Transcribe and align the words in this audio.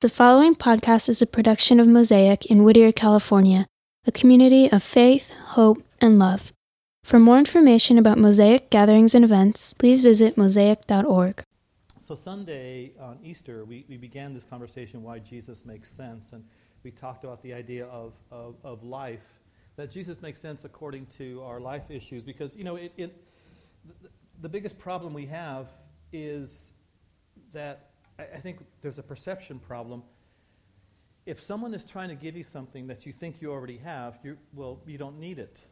The 0.00 0.08
following 0.08 0.54
podcast 0.54 1.10
is 1.10 1.20
a 1.20 1.26
production 1.26 1.78
of 1.78 1.86
Mosaic 1.86 2.46
in 2.46 2.64
Whittier, 2.64 2.90
California, 2.90 3.66
a 4.06 4.10
community 4.10 4.72
of 4.72 4.82
faith, 4.82 5.28
hope, 5.48 5.84
and 6.00 6.18
love. 6.18 6.54
For 7.04 7.18
more 7.18 7.36
information 7.36 7.98
about 7.98 8.16
Mosaic 8.16 8.70
gatherings 8.70 9.14
and 9.14 9.26
events, 9.26 9.74
please 9.74 10.00
visit 10.00 10.36
mosaic.org. 10.36 11.42
So, 12.00 12.14
Sunday 12.14 12.92
on 12.98 13.18
Easter, 13.22 13.66
we, 13.66 13.84
we 13.90 13.98
began 13.98 14.32
this 14.32 14.42
conversation 14.42 15.02
why 15.02 15.18
Jesus 15.18 15.66
makes 15.66 15.90
sense. 15.90 16.32
And 16.32 16.44
we 16.82 16.92
talked 16.92 17.24
about 17.24 17.42
the 17.42 17.52
idea 17.52 17.84
of, 17.84 18.14
of, 18.30 18.54
of 18.64 18.82
life, 18.82 19.42
that 19.76 19.90
Jesus 19.90 20.22
makes 20.22 20.40
sense 20.40 20.64
according 20.64 21.08
to 21.18 21.42
our 21.42 21.60
life 21.60 21.90
issues. 21.90 22.24
Because, 22.24 22.56
you 22.56 22.62
know, 22.64 22.76
it, 22.76 22.94
it, 22.96 23.22
the, 24.02 24.08
the 24.40 24.48
biggest 24.48 24.78
problem 24.78 25.12
we 25.12 25.26
have 25.26 25.68
is 26.10 26.72
that 27.52 27.89
I, 28.20 28.36
I 28.36 28.40
think 28.40 28.58
there's 28.82 28.98
a 28.98 29.02
perception 29.02 29.58
problem. 29.58 30.02
If 31.26 31.42
someone 31.42 31.74
is 31.74 31.84
trying 31.84 32.08
to 32.08 32.14
give 32.14 32.36
you 32.36 32.44
something 32.44 32.86
that 32.88 33.06
you 33.06 33.12
think 33.12 33.40
you 33.40 33.50
already 33.50 33.78
have, 33.78 34.18
you 34.22 34.36
well, 34.54 34.80
you 34.86 34.98
don't 34.98 35.18
need 35.18 35.38
it. 35.38 35.62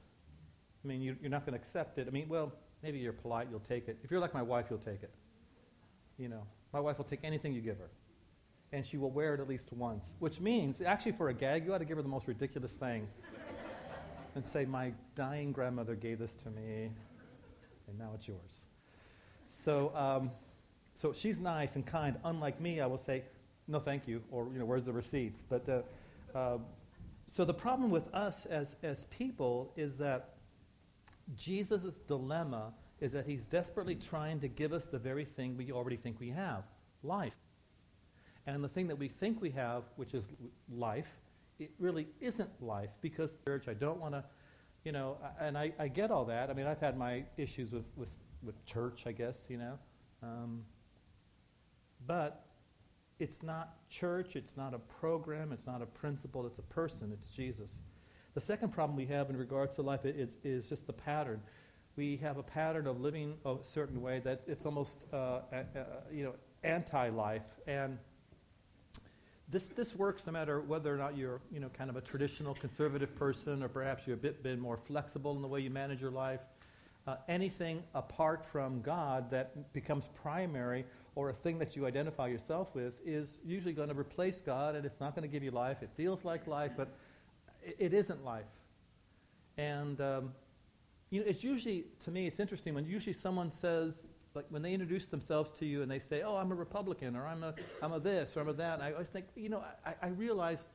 I 0.85 0.89
mean, 0.89 1.01
you, 1.01 1.17
you're 1.21 1.31
not 1.31 1.45
going 1.45 1.59
to 1.59 1.61
accept 1.61 1.99
it. 1.99 2.07
I 2.07 2.11
mean, 2.11 2.29
well, 2.29 2.53
maybe 2.83 2.99
you're 2.99 3.13
polite, 3.13 3.49
you'll 3.51 3.61
take 3.61 3.89
it. 3.89 3.99
If 4.05 4.11
you're 4.11 4.21
like 4.21 4.35
my 4.35 4.43
wife, 4.43 4.67
you'll 4.71 4.79
take 4.79 5.03
it. 5.03 5.11
You 6.19 6.29
know, 6.29 6.43
my 6.73 6.81
wife 6.81 6.99
will 6.99 7.05
take 7.05 7.21
anything 7.25 7.53
you 7.53 7.61
give 7.61 7.79
her. 7.79 7.91
And 8.73 8.85
she 8.85 8.99
will 8.99 9.11
wear 9.11 9.35
it 9.35 9.41
at 9.41 9.49
least 9.49 9.73
once, 9.73 10.13
which 10.19 10.41
means, 10.41 10.83
actually, 10.83 11.13
for 11.13 11.31
a 11.31 11.35
gag, 11.35 11.65
you 11.65 11.75
ought 11.75 11.79
to 11.79 11.87
give 11.87 11.97
her 11.97 12.03
the 12.03 12.09
most 12.09 12.29
ridiculous 12.29 12.75
thing 12.75 13.09
and 14.35 14.47
say, 14.47 14.67
My 14.67 14.93
dying 15.15 15.53
grandmother 15.53 15.95
gave 15.95 16.19
this 16.19 16.35
to 16.35 16.51
me, 16.51 16.91
and 17.89 17.99
now 17.99 18.11
it's 18.15 18.29
yours. 18.29 18.59
So, 19.49 19.91
um, 19.97 20.31
so 20.99 21.13
she's 21.13 21.39
nice 21.39 21.77
and 21.77 21.87
kind. 21.87 22.17
Unlike 22.25 22.61
me, 22.61 22.81
I 22.81 22.87
will 22.87 22.99
say, 22.99 23.23
no, 23.69 23.79
thank 23.79 24.09
you, 24.09 24.21
or, 24.33 24.49
you 24.53 24.59
know, 24.59 24.65
where's 24.65 24.85
the 24.85 24.93
receipt? 24.93 25.35
But, 25.49 25.69
uh, 25.69 26.37
uh, 26.37 26.59
so 27.29 27.45
the 27.45 27.55
problem 27.55 27.91
with 27.91 28.13
us 28.13 28.47
as, 28.47 28.75
as 28.83 29.05
people 29.05 29.73
is 29.77 29.97
that 29.99 30.31
Jesus' 31.37 32.01
dilemma 32.01 32.73
is 33.01 33.13
that 33.13 33.27
he's 33.27 33.47
desperately 33.47 33.95
trying 33.95 34.41
to 34.41 34.49
give 34.49 34.73
us 34.73 34.87
the 34.87 34.99
very 34.99 35.25
thing 35.25 35.57
we 35.57 35.71
already 35.71 35.97
think 35.97 36.19
we 36.19 36.31
have 36.31 36.65
life. 37.05 37.37
And 38.47 38.65
the 38.65 38.69
thing 38.69 38.89
that 38.89 38.99
we 38.99 39.07
think 39.09 39.41
we 39.41 39.51
have, 39.51 39.85
which 39.97 40.15
is 40.15 40.25
life, 40.69 41.09
it 41.61 41.71
really 41.79 42.09
isn't 42.21 42.51
life 42.61 42.91
because 43.03 43.37
church, 43.45 43.69
I 43.69 43.75
don't 43.75 44.01
want 44.01 44.15
to, 44.15 44.25
you 44.85 44.91
know, 44.91 45.19
and 45.39 45.57
I, 45.57 45.73
I 45.79 45.87
get 45.87 46.11
all 46.11 46.25
that. 46.25 46.51
I 46.51 46.55
mean, 46.55 46.67
I've 46.67 46.81
had 46.81 46.97
my 46.97 47.23
issues 47.37 47.71
with, 47.71 47.85
with, 47.95 48.17
with 48.43 48.65
church, 48.65 49.03
I 49.07 49.13
guess, 49.13 49.47
you 49.49 49.59
know. 49.59 49.79
Um, 50.23 50.65
but 52.09 52.43
it's 53.21 53.43
not 53.45 53.77
church, 53.89 54.35
it's 54.35 54.57
not 54.57 54.75
a 54.75 54.79
program, 54.79 55.53
it's 55.53 55.67
not 55.67 55.83
a 55.83 55.87
principle, 55.87 56.47
it's 56.47 56.59
a 56.59 56.63
person, 56.63 57.13
it's 57.13 57.29
Jesus. 57.29 57.71
The 58.35 58.41
second 58.41 58.71
problem 58.73 58.97
we 58.97 59.07
have 59.07 59.31
in 59.31 59.37
regards 59.37 59.77
to 59.77 59.83
life 59.83 60.05
is, 60.05 60.37
is 60.43 60.69
just 60.69 60.87
the 60.87 60.93
pattern. 60.93 61.41
We 61.97 62.17
have 62.19 62.39
a 62.39 62.43
pattern 62.43 62.87
of 62.87 63.01
living 63.01 63.35
a 63.45 63.57
certain 63.63 64.01
way 64.01 64.21
that 64.21 64.43
it's 64.47 64.65
almost, 64.65 65.07
uh, 65.13 65.41
uh, 65.53 65.63
you 66.13 66.25
know, 66.25 66.35
anti-life. 66.63 67.43
And 67.67 67.99
this, 69.49 69.69
this 69.69 69.95
works 69.95 70.27
no 70.27 70.33
matter 70.33 70.61
whether 70.61 70.95
or 70.95 70.99
not 70.99 71.17
you're, 71.17 71.41
you 71.51 71.59
know, 71.59 71.69
kind 71.71 71.91
of 71.91 71.97
a 71.97 72.01
traditional 72.01 72.55
conservative 72.55 73.15
person 73.17 73.63
or 73.63 73.69
perhaps 73.69 74.07
you're 74.07 74.17
a 74.17 74.19
bit, 74.19 74.59
more 74.59 74.77
flexible 74.77 75.35
in 75.35 75.43
the 75.43 75.49
way 75.49 75.61
you 75.61 75.71
manage 75.71 76.01
your 76.01 76.11
life. 76.11 76.41
Uh, 77.07 77.17
anything 77.29 77.83
apart 77.95 78.45
from 78.53 78.83
God 78.83 79.31
that 79.31 79.73
becomes 79.73 80.09
primary 80.23 80.85
or 81.19 81.31
a 81.31 81.35
thing 81.35 81.59
that 81.59 81.75
you 81.75 81.85
identify 81.85 82.29
yourself 82.29 82.69
with 82.75 82.95
is 83.05 83.39
usually 83.45 83.73
going 83.73 83.89
to 83.89 83.99
replace 83.99 84.39
God 84.39 84.77
and 84.77 84.87
it's 84.87 85.01
not 85.01 85.17
going 85.17 85.29
to 85.29 85.29
give 85.29 85.43
you 85.43 85.51
life. 85.51 85.79
It 85.83 85.91
feels 85.97 86.25
like 86.25 86.47
life, 86.47 86.71
but 86.77 86.87
it, 87.67 87.75
it 87.81 87.93
isn't 87.93 88.25
life. 88.25 88.47
And 89.57 90.01
um, 90.01 90.33
you 91.11 91.19
know, 91.21 91.27
it's 91.27 91.43
usually, 91.43 91.87
to 92.05 92.13
me, 92.13 92.29
it's 92.29 92.39
interesting 92.39 92.73
when 92.73 92.87
usually 92.87 93.15
someone 93.15 93.51
says, 93.51 94.11
like 94.37 94.45
when 94.51 94.63
they 94.63 94.73
introduce 94.73 95.07
themselves 95.07 95.51
to 95.59 95.67
you 95.67 95.83
and 95.83 95.91
they 95.91 95.99
say, 95.99 96.23
oh, 96.23 96.37
I'm 96.37 96.53
a 96.53 96.55
Republican 96.55 97.17
or 97.17 97.27
I'm 97.27 97.43
a, 97.43 97.53
I'm 97.83 97.93
a 97.93 97.99
this 97.99 98.37
or 98.37 98.43
I'm 98.43 98.49
a 98.49 98.53
that. 98.53 98.75
And 98.75 98.85
I 98.85 98.93
always 98.93 99.09
think, 99.09 99.27
you 99.35 99.49
know, 99.49 99.65
I, 99.85 99.95
I 100.01 100.09
realize 100.11 100.69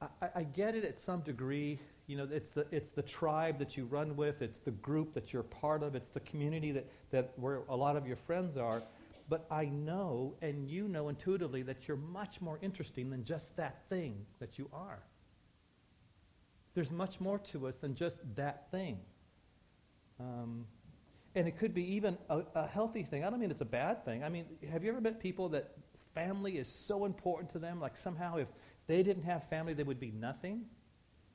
I, 0.00 0.28
I 0.34 0.42
get 0.44 0.76
it 0.76 0.84
at 0.86 0.98
some 0.98 1.20
degree. 1.20 1.78
You 2.06 2.16
know, 2.16 2.28
it's 2.32 2.52
the, 2.52 2.64
it's 2.70 2.88
the 2.92 3.02
tribe 3.02 3.58
that 3.58 3.76
you 3.76 3.84
run 3.84 4.16
with, 4.16 4.40
it's 4.40 4.60
the 4.60 4.70
group 4.70 5.12
that 5.12 5.34
you're 5.34 5.42
part 5.42 5.82
of, 5.82 5.94
it's 5.94 6.08
the 6.08 6.20
community 6.20 6.72
that, 6.72 6.86
that 7.10 7.32
where 7.36 7.60
a 7.68 7.76
lot 7.76 7.96
of 7.96 8.06
your 8.06 8.16
friends 8.16 8.56
are. 8.56 8.82
But 9.28 9.46
I 9.50 9.66
know, 9.66 10.36
and 10.40 10.68
you 10.68 10.88
know 10.88 11.08
intuitively, 11.08 11.62
that 11.62 11.86
you're 11.86 11.98
much 11.98 12.40
more 12.40 12.58
interesting 12.62 13.10
than 13.10 13.24
just 13.24 13.56
that 13.56 13.82
thing 13.88 14.24
that 14.40 14.58
you 14.58 14.70
are. 14.72 15.02
There's 16.74 16.90
much 16.90 17.20
more 17.20 17.38
to 17.38 17.66
us 17.66 17.76
than 17.76 17.94
just 17.94 18.20
that 18.36 18.70
thing. 18.70 18.98
Um, 20.18 20.64
and 21.34 21.46
it 21.46 21.58
could 21.58 21.74
be 21.74 21.94
even 21.94 22.16
a, 22.30 22.42
a, 22.54 22.66
healthy 22.66 23.02
thing. 23.02 23.24
I 23.24 23.30
don't 23.30 23.38
mean 23.38 23.50
it's 23.50 23.60
a 23.60 23.66
bad 23.66 24.04
thing. 24.04 24.24
I 24.24 24.28
mean, 24.28 24.46
have 24.70 24.82
you 24.82 24.90
ever 24.90 25.00
met 25.00 25.20
people 25.20 25.48
that 25.50 25.72
family 26.14 26.56
is 26.56 26.68
so 26.68 27.04
important 27.04 27.52
to 27.52 27.58
them? 27.58 27.80
Like 27.80 27.96
somehow 27.96 28.36
if 28.36 28.48
they 28.86 29.02
didn't 29.02 29.24
have 29.24 29.48
family, 29.48 29.74
they 29.74 29.82
would 29.82 30.00
be 30.00 30.10
nothing? 30.10 30.62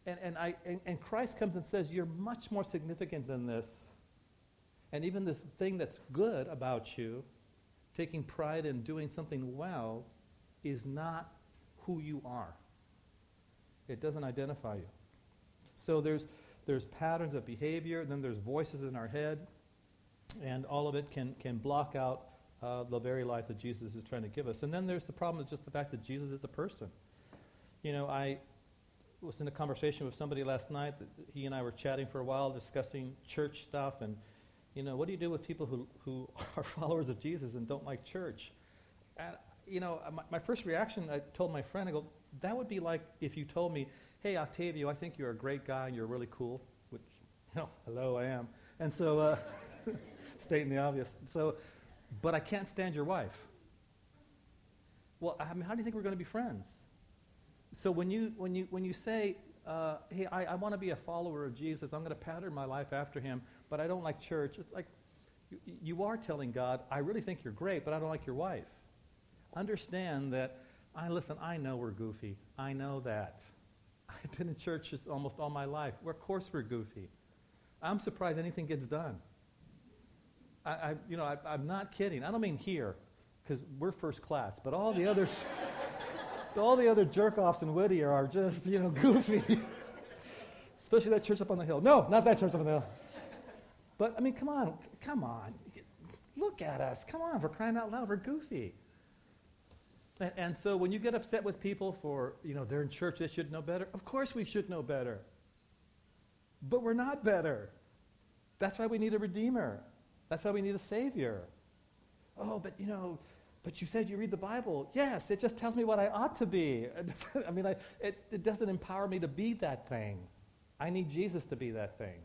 And, 0.06 0.18
and, 0.22 0.38
I, 0.38 0.56
and, 0.66 0.82
and 0.86 1.00
Christ 1.00 1.38
comes 1.38 1.56
and 1.56 1.66
says, 1.66 1.92
You're 1.92 2.06
much 2.06 2.52
more 2.52 2.64
significant 2.64 3.28
than 3.28 3.46
this. 3.46 3.90
And 4.92 5.06
even 5.06 5.26
this 5.26 5.46
thing 5.58 5.78
that's 5.78 6.00
good 6.12 6.48
about 6.48 6.98
you 6.98 7.24
taking 7.96 8.24
pride 8.24 8.66
in 8.66 8.82
doing 8.82 9.10
something 9.10 9.56
well 9.56 10.06
is 10.64 10.86
not 10.86 11.32
who 11.80 12.00
you 12.00 12.22
are. 12.26 12.54
It 13.88 14.02
doesn't 14.02 14.24
identify 14.24 14.76
you. 14.76 14.88
So 15.76 16.02
there's, 16.02 16.26
there's 16.66 16.86
patterns 16.86 17.34
of 17.34 17.46
behavior, 17.46 18.06
then 18.06 18.22
there's 18.22 18.38
voices 18.38 18.84
in 18.84 18.96
our 18.96 19.08
head, 19.08 19.48
and 20.42 20.66
all 20.66 20.88
of 20.88 20.96
it 20.96 21.12
can, 21.12 21.36
can 21.40 21.58
block 21.58 21.96
out 21.96 22.28
uh, 22.62 22.84
the 22.84 23.00
very 23.00 23.24
life 23.24 23.48
that 23.48 23.58
Jesus 23.58 23.94
is 23.96 24.04
trying 24.04 24.22
to 24.22 24.30
give 24.30 24.48
us. 24.48 24.64
And 24.64 24.74
then 24.74 24.88
there's 24.88 25.06
the 25.06 25.14
problem 25.14 25.44
of 25.44 25.50
just 25.50 25.66
the 25.66 25.72
fact 25.72 25.92
that 25.92 26.02
Jesus 26.02 26.30
is 26.30 26.44
a 26.44 26.48
person. 26.48 26.88
You 27.82 27.92
know, 27.92 28.08
I 28.08 28.38
was 29.22 29.42
in 29.42 29.48
a 29.48 29.52
conversation 29.52 30.06
with 30.06 30.16
somebody 30.16 30.44
last 30.44 30.72
night. 30.72 30.94
He 31.34 31.46
and 31.46 31.54
I 31.54 31.62
were 31.62 31.72
chatting 31.72 32.08
for 32.08 32.20
a 32.20 32.24
while, 32.24 32.50
discussing 32.52 33.14
church 33.28 33.64
stuff, 33.64 34.02
and 34.02 34.16
you 34.76 34.84
know, 34.84 34.96
what 34.96 35.08
do 35.08 35.12
you 35.12 35.18
do 35.18 35.30
with 35.30 35.46
people 35.46 35.66
who, 35.66 35.88
who 36.04 36.30
are 36.58 36.64
followers 36.64 37.10
of 37.10 37.20
Jesus 37.20 37.54
and 37.54 37.68
don't 37.68 37.86
like 37.86 38.04
church? 38.04 38.52
And, 39.18 39.36
you 39.68 39.80
know, 39.80 40.00
my, 40.12 40.24
my 40.32 40.40
first 40.40 40.66
reaction, 40.66 41.10
I 41.12 41.20
told 41.34 41.52
my 41.52 41.62
friend, 41.62 41.88
I 41.88 41.92
go, 41.92 42.06
that 42.42 42.56
would 42.56 42.68
be 42.68 42.80
like 42.80 43.02
if 43.22 43.38
you 43.38 43.46
told 43.46 43.74
me, 43.74 43.88
hey, 44.22 44.38
Octavio, 44.38 44.90
I 44.90 44.94
think 44.94 45.18
you're 45.18 45.30
a 45.30 45.36
great 45.36 45.66
guy 45.66 45.88
and 45.88 45.96
you're 45.96 46.08
really 46.08 46.28
cool, 46.32 46.62
which, 46.90 47.02
you 47.56 47.62
know, 47.62 47.70
hello, 47.86 48.18
I 48.18 48.26
am. 48.26 48.48
And 48.80 48.94
so, 48.94 49.20
uh, 49.20 49.38
stating 50.38 50.70
the 50.70 50.78
obvious. 50.78 51.16
So, 51.26 51.56
but 52.22 52.34
I 52.34 52.40
can't 52.40 52.68
stand 52.68 52.96
your 52.96 53.04
wife. 53.04 53.38
Well, 55.20 55.38
I 55.40 55.54
mean, 55.54 55.64
how 55.64 55.74
do 55.74 55.78
you 55.78 55.84
think 55.84 55.96
we're 55.96 56.02
going 56.02 56.14
to 56.16 56.18
be 56.18 56.24
friends? 56.24 56.66
So 57.72 57.92
when 57.92 58.12
you, 58.12 58.34
when 58.38 58.54
you, 58.54 58.68
when 58.70 58.84
you 58.84 58.94
say, 58.94 59.38
uh, 59.66 59.98
hey, 60.10 60.28
I, 60.32 60.46
I 60.46 60.56
want 60.56 60.74
to 60.74 60.78
be 60.78 60.90
a 60.90 60.96
follower 60.96 61.46
of 61.46 61.56
Jesus, 61.56 61.94
I'm 61.94 62.00
going 62.00 62.10
to 62.10 62.16
pattern 62.16 62.54
my 62.54 62.66
life 62.66 62.92
after 62.92 63.20
him, 63.20 63.42
but 63.74 63.80
I 63.80 63.88
don't 63.88 64.04
like 64.04 64.22
church. 64.22 64.58
It's 64.60 64.72
like 64.72 64.86
you, 65.82 66.04
are 66.04 66.16
telling 66.16 66.52
God, 66.52 66.82
I 66.92 67.00
really 67.00 67.22
think 67.22 67.40
you're 67.44 67.54
great, 67.54 67.84
but 67.84 67.92
I 67.92 67.98
don't 67.98 68.10
like 68.10 68.24
your 68.24 68.36
wife. 68.36 68.68
Understand 69.56 70.32
that, 70.34 70.60
I 70.96 71.10
listen, 71.10 71.38
I 71.42 71.58
know 71.58 71.76
we're 71.76 71.90
goofy. 71.90 72.38
I 72.56 72.74
know 72.74 73.00
that. 73.00 73.42
I've 74.10 74.32
been 74.38 74.48
in 74.48 74.56
churches 74.58 75.08
almost 75.08 75.40
all 75.40 75.50
my 75.50 75.66
life. 75.66 75.96
Of 76.06 76.20
course 76.20 76.48
we're 76.54 76.62
goofy. 76.62 77.10
I'm 77.82 78.00
surprised 78.00 78.38
anything 78.38 78.68
gets 78.68 78.84
done. 78.84 79.18
I, 80.64 80.72
I 80.72 80.96
you 81.10 81.18
know, 81.18 81.24
I, 81.24 81.56
am 81.56 81.66
not 81.66 81.92
kidding. 81.92 82.24
I 82.24 82.30
don't 82.30 82.42
mean 82.42 82.60
here, 82.60 82.96
because 83.44 83.64
we're 83.80 83.92
first 83.92 84.22
class, 84.22 84.60
but 84.64 84.76
all 84.76 84.94
the 84.94 85.08
others, 85.08 85.30
all 86.58 86.76
the 86.76 86.92
other 86.92 87.06
jerk-offs 87.06 87.64
in 87.64 87.74
Whittier 87.74 88.12
are 88.12 88.28
just, 88.28 88.68
you 88.68 88.78
know, 88.78 88.90
goofy. 89.02 89.42
Especially 90.78 91.10
that 91.10 91.24
church 91.24 91.42
up 91.42 91.50
on 91.50 91.58
the 91.58 91.66
hill. 91.66 91.82
No, 91.82 92.06
not 92.08 92.24
that 92.26 92.40
church 92.40 92.54
up 92.54 92.60
on 92.60 92.66
the 92.66 92.72
hill. 92.74 92.86
But 94.04 94.16
I 94.18 94.20
mean, 94.20 94.34
come 94.34 94.50
on, 94.50 94.74
come 95.00 95.24
on. 95.24 95.54
Look 96.36 96.62
at 96.62 96.82
us. 96.82 97.06
Come 97.08 97.22
on, 97.22 97.40
we're 97.40 97.48
crying 97.48 97.78
out 97.78 97.90
loud. 97.90 98.10
We're 98.10 98.18
goofy. 98.18 98.76
And, 100.20 100.32
and, 100.36 100.58
so 100.58 100.76
when 100.76 100.92
you 100.92 101.00
get 101.00 101.16
upset 101.16 101.42
with 101.42 101.58
people 101.62 101.98
for, 102.02 102.34
you 102.44 102.54
know, 102.54 102.66
they're 102.66 102.82
in 102.82 102.90
church, 102.90 103.20
they 103.20 103.30
should 103.30 103.50
know 103.50 103.62
better. 103.62 103.88
Of 103.94 104.04
course 104.04 104.36
we 104.36 104.44
should 104.44 104.70
know 104.70 104.82
better. 104.82 105.22
But 106.64 106.84
we're 106.84 106.92
not 106.92 107.24
better. 107.24 107.70
That's 108.60 108.78
why 108.78 108.88
we 108.88 108.98
need 108.98 109.14
a 109.14 109.20
redeemer. 109.20 109.80
That's 110.28 110.44
why 110.44 110.52
we 110.52 110.62
need 110.62 110.76
a 110.76 110.80
savior. 110.80 111.44
Oh, 112.38 112.60
but 112.60 112.74
you 112.78 112.88
know, 112.88 113.20
but 113.64 113.80
you 113.80 113.88
said 113.88 114.10
you 114.10 114.18
read 114.18 114.32
the 114.32 114.36
Bible. 114.36 114.92
Yes, 114.92 115.32
it 115.32 115.40
just 115.40 115.56
tells 115.56 115.78
me 115.78 115.86
what 115.86 116.00
I 116.00 116.10
ought 116.10 116.36
to 116.40 116.46
be. 116.46 116.88
I 117.48 117.52
mean, 117.52 117.66
I, 117.66 117.78
it, 118.02 118.22
it 118.32 118.44
doesn't 118.44 118.68
empower 118.68 119.08
me 119.08 119.20
to 119.20 119.30
be 119.30 119.54
that 119.54 119.88
thing. 119.88 120.28
I 120.78 120.90
need 120.90 121.10
Jesus 121.10 121.46
to 121.46 121.56
be 121.56 121.72
that 121.72 121.98
thing. 121.98 122.20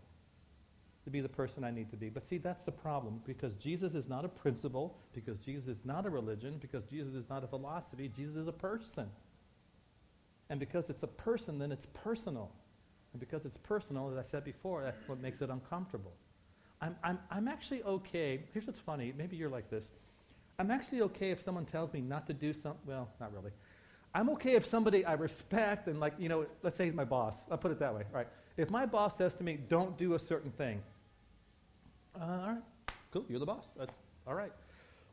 To 1.09 1.11
be 1.11 1.21
the 1.23 1.29
person 1.29 1.65
I 1.65 1.71
need 1.71 1.89
to 1.91 1.97
be. 1.97 2.11
But 2.11 2.29
see, 2.29 2.37
that's 2.37 2.65
the 2.65 2.71
problem 2.71 3.23
because 3.25 3.57
Jesus 3.57 3.95
is 3.95 4.11
not 4.11 4.27
a 4.27 4.29
principle, 4.29 4.95
because 5.15 5.41
Jesus 5.41 5.67
is 5.67 5.85
not 5.87 6.05
a 6.05 6.11
religion, 6.11 6.59
because 6.61 6.85
Jesus 6.85 7.15
is 7.15 7.31
not 7.31 7.43
a 7.43 7.47
philosophy. 7.47 8.13
Jesus 8.15 8.37
is 8.37 8.47
a 8.47 8.53
person. 8.53 9.09
And 10.51 10.61
because 10.61 10.91
it's 10.91 11.03
a 11.03 11.09
person, 11.09 11.59
then 11.59 11.73
it's 11.73 11.87
personal. 11.87 12.51
And 13.15 13.21
because 13.21 13.47
it's 13.47 13.57
personal, 13.57 14.11
as 14.11 14.19
I 14.19 14.23
said 14.23 14.45
before, 14.45 14.83
that's 14.83 15.01
what 15.09 15.19
makes 15.19 15.41
it 15.41 15.49
uncomfortable. 15.49 16.13
I'm, 16.83 16.95
I'm, 17.03 17.19
I'm 17.31 17.49
actually 17.49 17.83
okay. 17.85 18.41
Here's 18.53 18.67
what's 18.67 18.79
funny. 18.79 19.15
Maybe 19.17 19.35
you're 19.37 19.49
like 19.49 19.71
this. 19.71 19.91
I'm 20.59 20.71
actually 20.71 21.01
okay 21.03 21.31
if 21.31 21.41
someone 21.41 21.65
tells 21.65 21.91
me 21.95 22.03
not 22.03 22.27
to 22.27 22.35
do 22.35 22.53
something. 22.53 22.83
Well, 22.87 23.09
not 23.19 23.33
really. 23.33 23.53
I'm 24.15 24.29
okay 24.31 24.57
if 24.57 24.67
somebody 24.67 25.07
I 25.07 25.15
respect 25.15 25.89
and, 25.89 26.01
like, 26.01 26.15
you 26.19 26.29
know, 26.29 26.45
let's 26.63 26.77
say 26.77 26.85
he's 26.85 26.95
my 26.95 27.05
boss. 27.05 27.47
I'll 27.51 27.57
put 27.57 27.73
it 27.73 27.79
that 27.79 27.95
way. 27.95 28.03
right? 28.13 28.27
If 28.59 28.71
my 28.71 28.85
boss 28.85 29.17
says 29.17 29.35
to 29.37 29.45
me, 29.45 29.59
don't 29.69 29.97
do 29.97 30.15
a 30.15 30.19
certain 30.19 30.51
thing, 30.51 30.83
uh, 32.15 32.25
all 32.25 32.49
right, 32.49 32.63
cool, 33.13 33.25
you're 33.29 33.39
the 33.39 33.47
boss. 33.47 33.65
That's 33.77 33.93
all 34.27 34.35
right. 34.35 34.53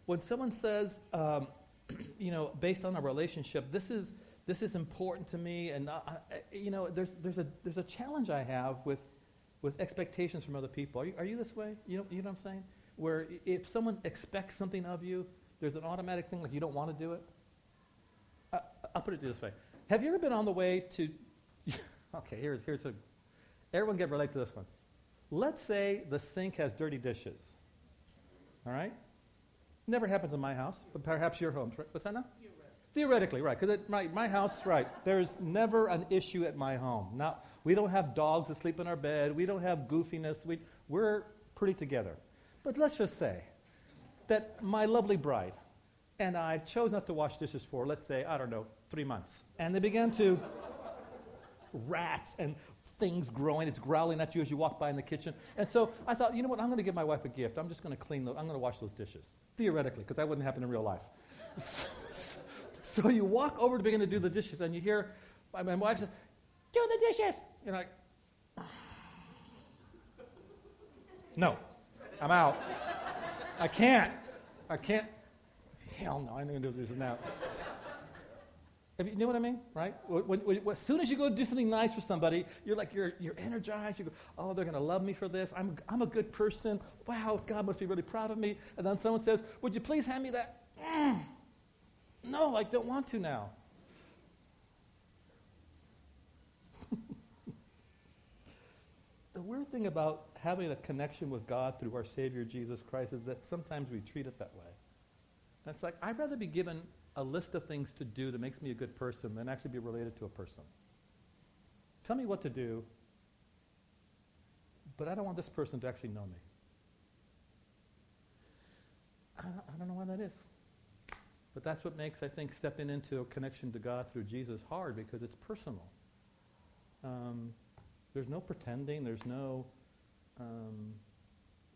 When 0.06 0.22
someone 0.22 0.52
says, 0.52 1.00
um, 1.14 1.48
you 2.20 2.32
know, 2.32 2.52
based 2.60 2.86
on 2.86 2.96
a 2.96 3.02
relationship, 3.02 3.72
this 3.72 3.90
is, 3.90 4.12
this 4.46 4.62
is 4.62 4.76
important 4.76 5.28
to 5.30 5.38
me, 5.38 5.70
and, 5.70 5.90
I, 5.90 6.02
you 6.52 6.72
know, 6.72 6.90
there's, 6.90 7.16
there's, 7.22 7.40
a, 7.40 7.48
there's 7.64 7.78
a 7.78 7.84
challenge 7.84 8.30
I 8.30 8.44
have 8.44 8.78
with, 8.86 9.00
with 9.62 9.80
expectations 9.80 10.44
from 10.44 10.56
other 10.56 10.68
people. 10.68 11.02
Are 11.02 11.06
you, 11.06 11.14
are 11.18 11.26
you 11.26 11.38
this 11.38 11.56
way? 11.56 11.76
You 11.88 11.98
know, 11.98 12.06
you 12.12 12.22
know 12.22 12.30
what 12.30 12.38
I'm 12.38 12.44
saying? 12.44 12.64
Where 12.98 13.28
if 13.46 13.68
someone 13.68 13.98
expects 14.04 14.56
something 14.56 14.86
of 14.86 15.04
you, 15.04 15.26
there's 15.60 15.76
an 15.76 15.84
automatic 15.84 16.30
thing 16.30 16.42
like 16.42 16.54
you 16.54 16.60
don't 16.60 16.76
want 16.76 16.96
to 16.96 17.04
do 17.04 17.14
it. 17.14 17.24
I, 18.54 18.60
I'll 18.94 19.02
put 19.02 19.14
it 19.14 19.22
this 19.22 19.42
way. 19.42 19.52
Have 19.90 20.04
you 20.04 20.10
ever 20.10 20.20
been 20.20 20.34
on 20.34 20.46
the 20.46 20.52
way 20.52 20.82
to, 20.92 21.10
okay, 22.16 22.38
here's, 22.40 22.64
here's 22.64 22.86
a, 22.86 22.94
everyone 23.74 23.98
get 23.98 24.10
relate 24.12 24.32
to 24.34 24.40
this 24.40 24.56
one. 24.56 24.66
Let's 25.32 25.62
say 25.64 26.04
the 26.10 26.20
sink 26.20 26.56
has 26.58 26.76
dirty 26.76 26.98
dishes. 26.98 27.42
All 28.66 28.74
right? 28.74 28.94
Never 29.88 30.08
happens 30.08 30.34
in 30.34 30.40
my 30.40 30.56
house, 30.56 30.84
but 30.94 31.04
perhaps 31.04 31.40
your 31.40 31.52
homes. 31.52 31.78
Right? 31.78 31.88
What's 31.92 32.04
that 32.04 32.14
now? 32.14 32.26
Theoretically, 32.94 33.42
right? 33.42 33.60
Because 33.60 33.78
my, 33.90 34.08
my 34.08 34.28
house, 34.28 34.66
right? 34.66 34.88
There's 35.04 35.40
never 35.42 35.88
an 35.88 36.06
issue 36.10 36.46
at 36.46 36.56
my 36.56 36.78
home. 36.78 37.10
Not, 37.16 37.46
we 37.64 37.76
don't 37.76 37.90
have 37.90 38.16
dogs 38.16 38.48
that 38.48 38.56
sleep 38.56 38.80
in 38.80 38.88
our 38.88 38.96
bed. 38.96 39.36
We 39.36 39.46
don't 39.46 39.62
have 39.62 39.80
goofiness. 39.80 40.46
We, 40.46 40.60
we're 40.88 41.24
pretty 41.56 41.74
together. 41.74 42.16
But 42.64 42.78
let's 42.78 42.98
just 42.98 43.18
say 43.18 43.44
that 44.28 44.64
my 44.64 44.86
lovely 44.86 45.18
bride 45.18 45.54
and 46.20 46.38
I 46.38 46.60
chose 46.60 46.94
not 46.94 47.06
to 47.08 47.14
wash 47.14 47.38
dishes 47.38 47.66
for, 47.70 47.86
let's 47.86 48.08
say, 48.08 48.24
I 48.24 48.38
don't 48.38 48.50
know, 48.50 48.66
three 48.90 49.04
months. 49.04 49.44
And 49.60 49.76
they 49.76 49.80
began 49.80 50.12
to 50.12 50.40
rats 51.74 52.36
and 52.40 52.56
things 53.00 53.30
growing. 53.30 53.68
It's 53.68 53.80
growling 53.80 54.22
at 54.22 54.36
you 54.36 54.42
as 54.42 54.50
you 54.50 54.58
walk 54.58 54.80
by 54.80 54.90
in 54.90 54.96
the 54.96 55.02
kitchen. 55.02 55.34
And 55.58 55.70
so 55.70 55.92
I 56.08 56.14
thought, 56.14 56.36
you 56.36 56.44
know 56.44 56.50
what? 56.50 56.60
I'm 56.60 56.68
going 56.68 56.78
to 56.78 56.84
give 56.84 56.96
my 56.96 57.04
wife 57.04 57.26
a 57.26 57.30
gift. 57.30 57.58
I'm 57.58 57.68
just 57.68 57.84
going 57.84 57.96
to 57.96 58.02
clean 58.02 58.26
those. 58.26 58.36
I'm 58.38 58.46
going 58.46 58.56
to 58.56 58.60
wash 58.60 58.80
those 58.80 58.94
dishes. 58.94 59.26
Theoretically, 59.58 60.04
because 60.04 60.18
that 60.18 60.28
wouldn't 60.28 60.46
happen 60.46 60.64
in 60.64 60.70
real 60.70 60.84
life. 60.84 61.02
so 62.84 63.10
you 63.10 63.24
walk 63.24 63.58
over 63.60 63.78
to 63.78 63.84
begin 63.84 64.00
to 64.00 64.08
do 64.08 64.20
the 64.20 64.30
dishes, 64.30 64.62
and 64.62 64.76
you 64.76 64.82
hear 64.82 65.12
my 65.54 65.76
wife 65.76 66.00
says, 66.00 66.10
"Do 66.74 66.86
the 66.90 67.08
dishes." 67.08 67.36
You're 67.66 67.74
like, 67.74 67.88
"No, 71.38 71.58
I'm 72.22 72.32
out. 72.32 72.58
I 73.60 73.70
can't. 73.70 74.12
I 74.70 74.76
can't. 74.76 75.08
Hell 75.96 76.20
no! 76.20 76.38
I'm 76.38 76.48
going 76.48 76.62
to 76.62 76.72
do 76.72 76.78
this 76.78 76.90
now." 76.98 77.18
Have 78.98 79.10
you, 79.10 79.16
know 79.16 79.28
what 79.28 79.36
I 79.36 79.40
mean, 79.40 79.60
right? 79.74 79.94
When, 80.08 80.40
when, 80.40 80.62
as 80.72 80.80
soon 80.80 81.02
as 81.02 81.10
you 81.10 81.18
go 81.18 81.30
do 81.30 81.44
something 81.44 81.70
nice 81.70 81.94
for 81.94 82.00
somebody, 82.00 82.46
you're 82.64 82.78
like, 82.78 82.94
you're, 82.94 83.12
you're 83.20 83.36
energized. 83.38 84.00
You 84.00 84.06
go, 84.06 84.12
oh, 84.38 84.54
they're 84.54 84.64
going 84.64 84.76
to 84.76 84.80
love 84.80 85.04
me 85.04 85.12
for 85.12 85.28
this. 85.28 85.52
I'm, 85.56 85.76
I'm 85.90 86.02
a 86.02 86.06
good 86.06 86.32
person. 86.32 86.80
Wow, 87.06 87.42
God 87.46 87.66
must 87.66 87.78
be 87.78 87.86
really 87.86 88.02
proud 88.02 88.32
of 88.32 88.38
me. 88.38 88.58
And 88.78 88.86
then 88.86 88.98
someone 88.98 89.22
says, 89.22 89.42
would 89.62 89.74
you 89.74 89.82
please 89.82 90.06
hand 90.06 90.24
me 90.24 90.30
that? 90.30 90.62
Mm. 90.82 91.24
No, 92.24 92.56
I 92.56 92.64
don't 92.64 92.86
want 92.86 93.08
to 93.08 93.20
now. 93.20 93.50
the 99.34 99.42
weird 99.42 99.70
thing 99.72 99.88
about 99.88 100.28
having 100.40 100.72
a 100.72 100.76
connection 100.78 101.30
with 101.30 101.46
God 101.48 101.82
through 101.82 101.94
our 101.96 102.06
Savior 102.06 102.46
Jesus 102.46 102.82
Christ 102.82 103.12
is 103.12 103.26
that 103.26 103.46
sometimes 103.46 103.92
we 103.92 104.00
treat 104.00 104.26
it 104.26 104.40
that 104.40 104.52
way. 104.56 104.72
That's 105.66 105.84
like, 105.84 105.96
I'd 106.02 106.18
rather 106.18 106.38
be 106.38 106.48
given 106.48 106.82
a 107.16 107.24
list 107.24 107.56
of 107.56 107.66
things 107.66 107.94
to 107.98 108.04
do 108.04 108.32
that 108.32 108.42
makes 108.42 108.62
me 108.62 108.72
a 108.72 108.74
good 108.74 108.96
person 108.96 109.36
than 109.36 109.48
actually 109.48 109.72
be 109.72 109.80
related 109.80 110.18
to 110.18 110.26
a 110.26 110.30
person. 110.30 110.64
Tell 112.06 112.16
me 112.16 112.26
what 112.26 112.42
to 112.42 112.50
do, 112.50 112.84
but 114.98 115.08
I 115.08 115.16
don't 115.16 115.26
want 115.26 115.38
this 115.38 115.50
person 115.50 115.80
to 115.82 115.88
actually 115.88 116.10
know 116.10 116.26
me. 116.26 116.40
I 119.40 119.44
I 119.44 119.78
don't 119.80 119.88
know 119.88 119.94
why 119.94 120.06
that 120.06 120.20
is. 120.20 120.32
But 121.56 121.64
that's 121.64 121.86
what 121.86 121.96
makes, 121.96 122.22
I 122.22 122.28
think, 122.28 122.54
stepping 122.54 122.90
into 122.90 123.22
a 123.22 123.26
connection 123.26 123.72
to 123.72 123.80
God 123.80 124.08
through 124.12 124.26
Jesus 124.26 124.60
hard 124.70 124.98
because 124.98 125.24
it's 125.24 125.36
personal. 125.36 125.86
Um, 127.02 127.54
there's 128.14 128.28
no 128.28 128.42
pretending. 128.42 129.06
There's 129.06 129.26
no, 129.26 129.66
um, 130.38 130.94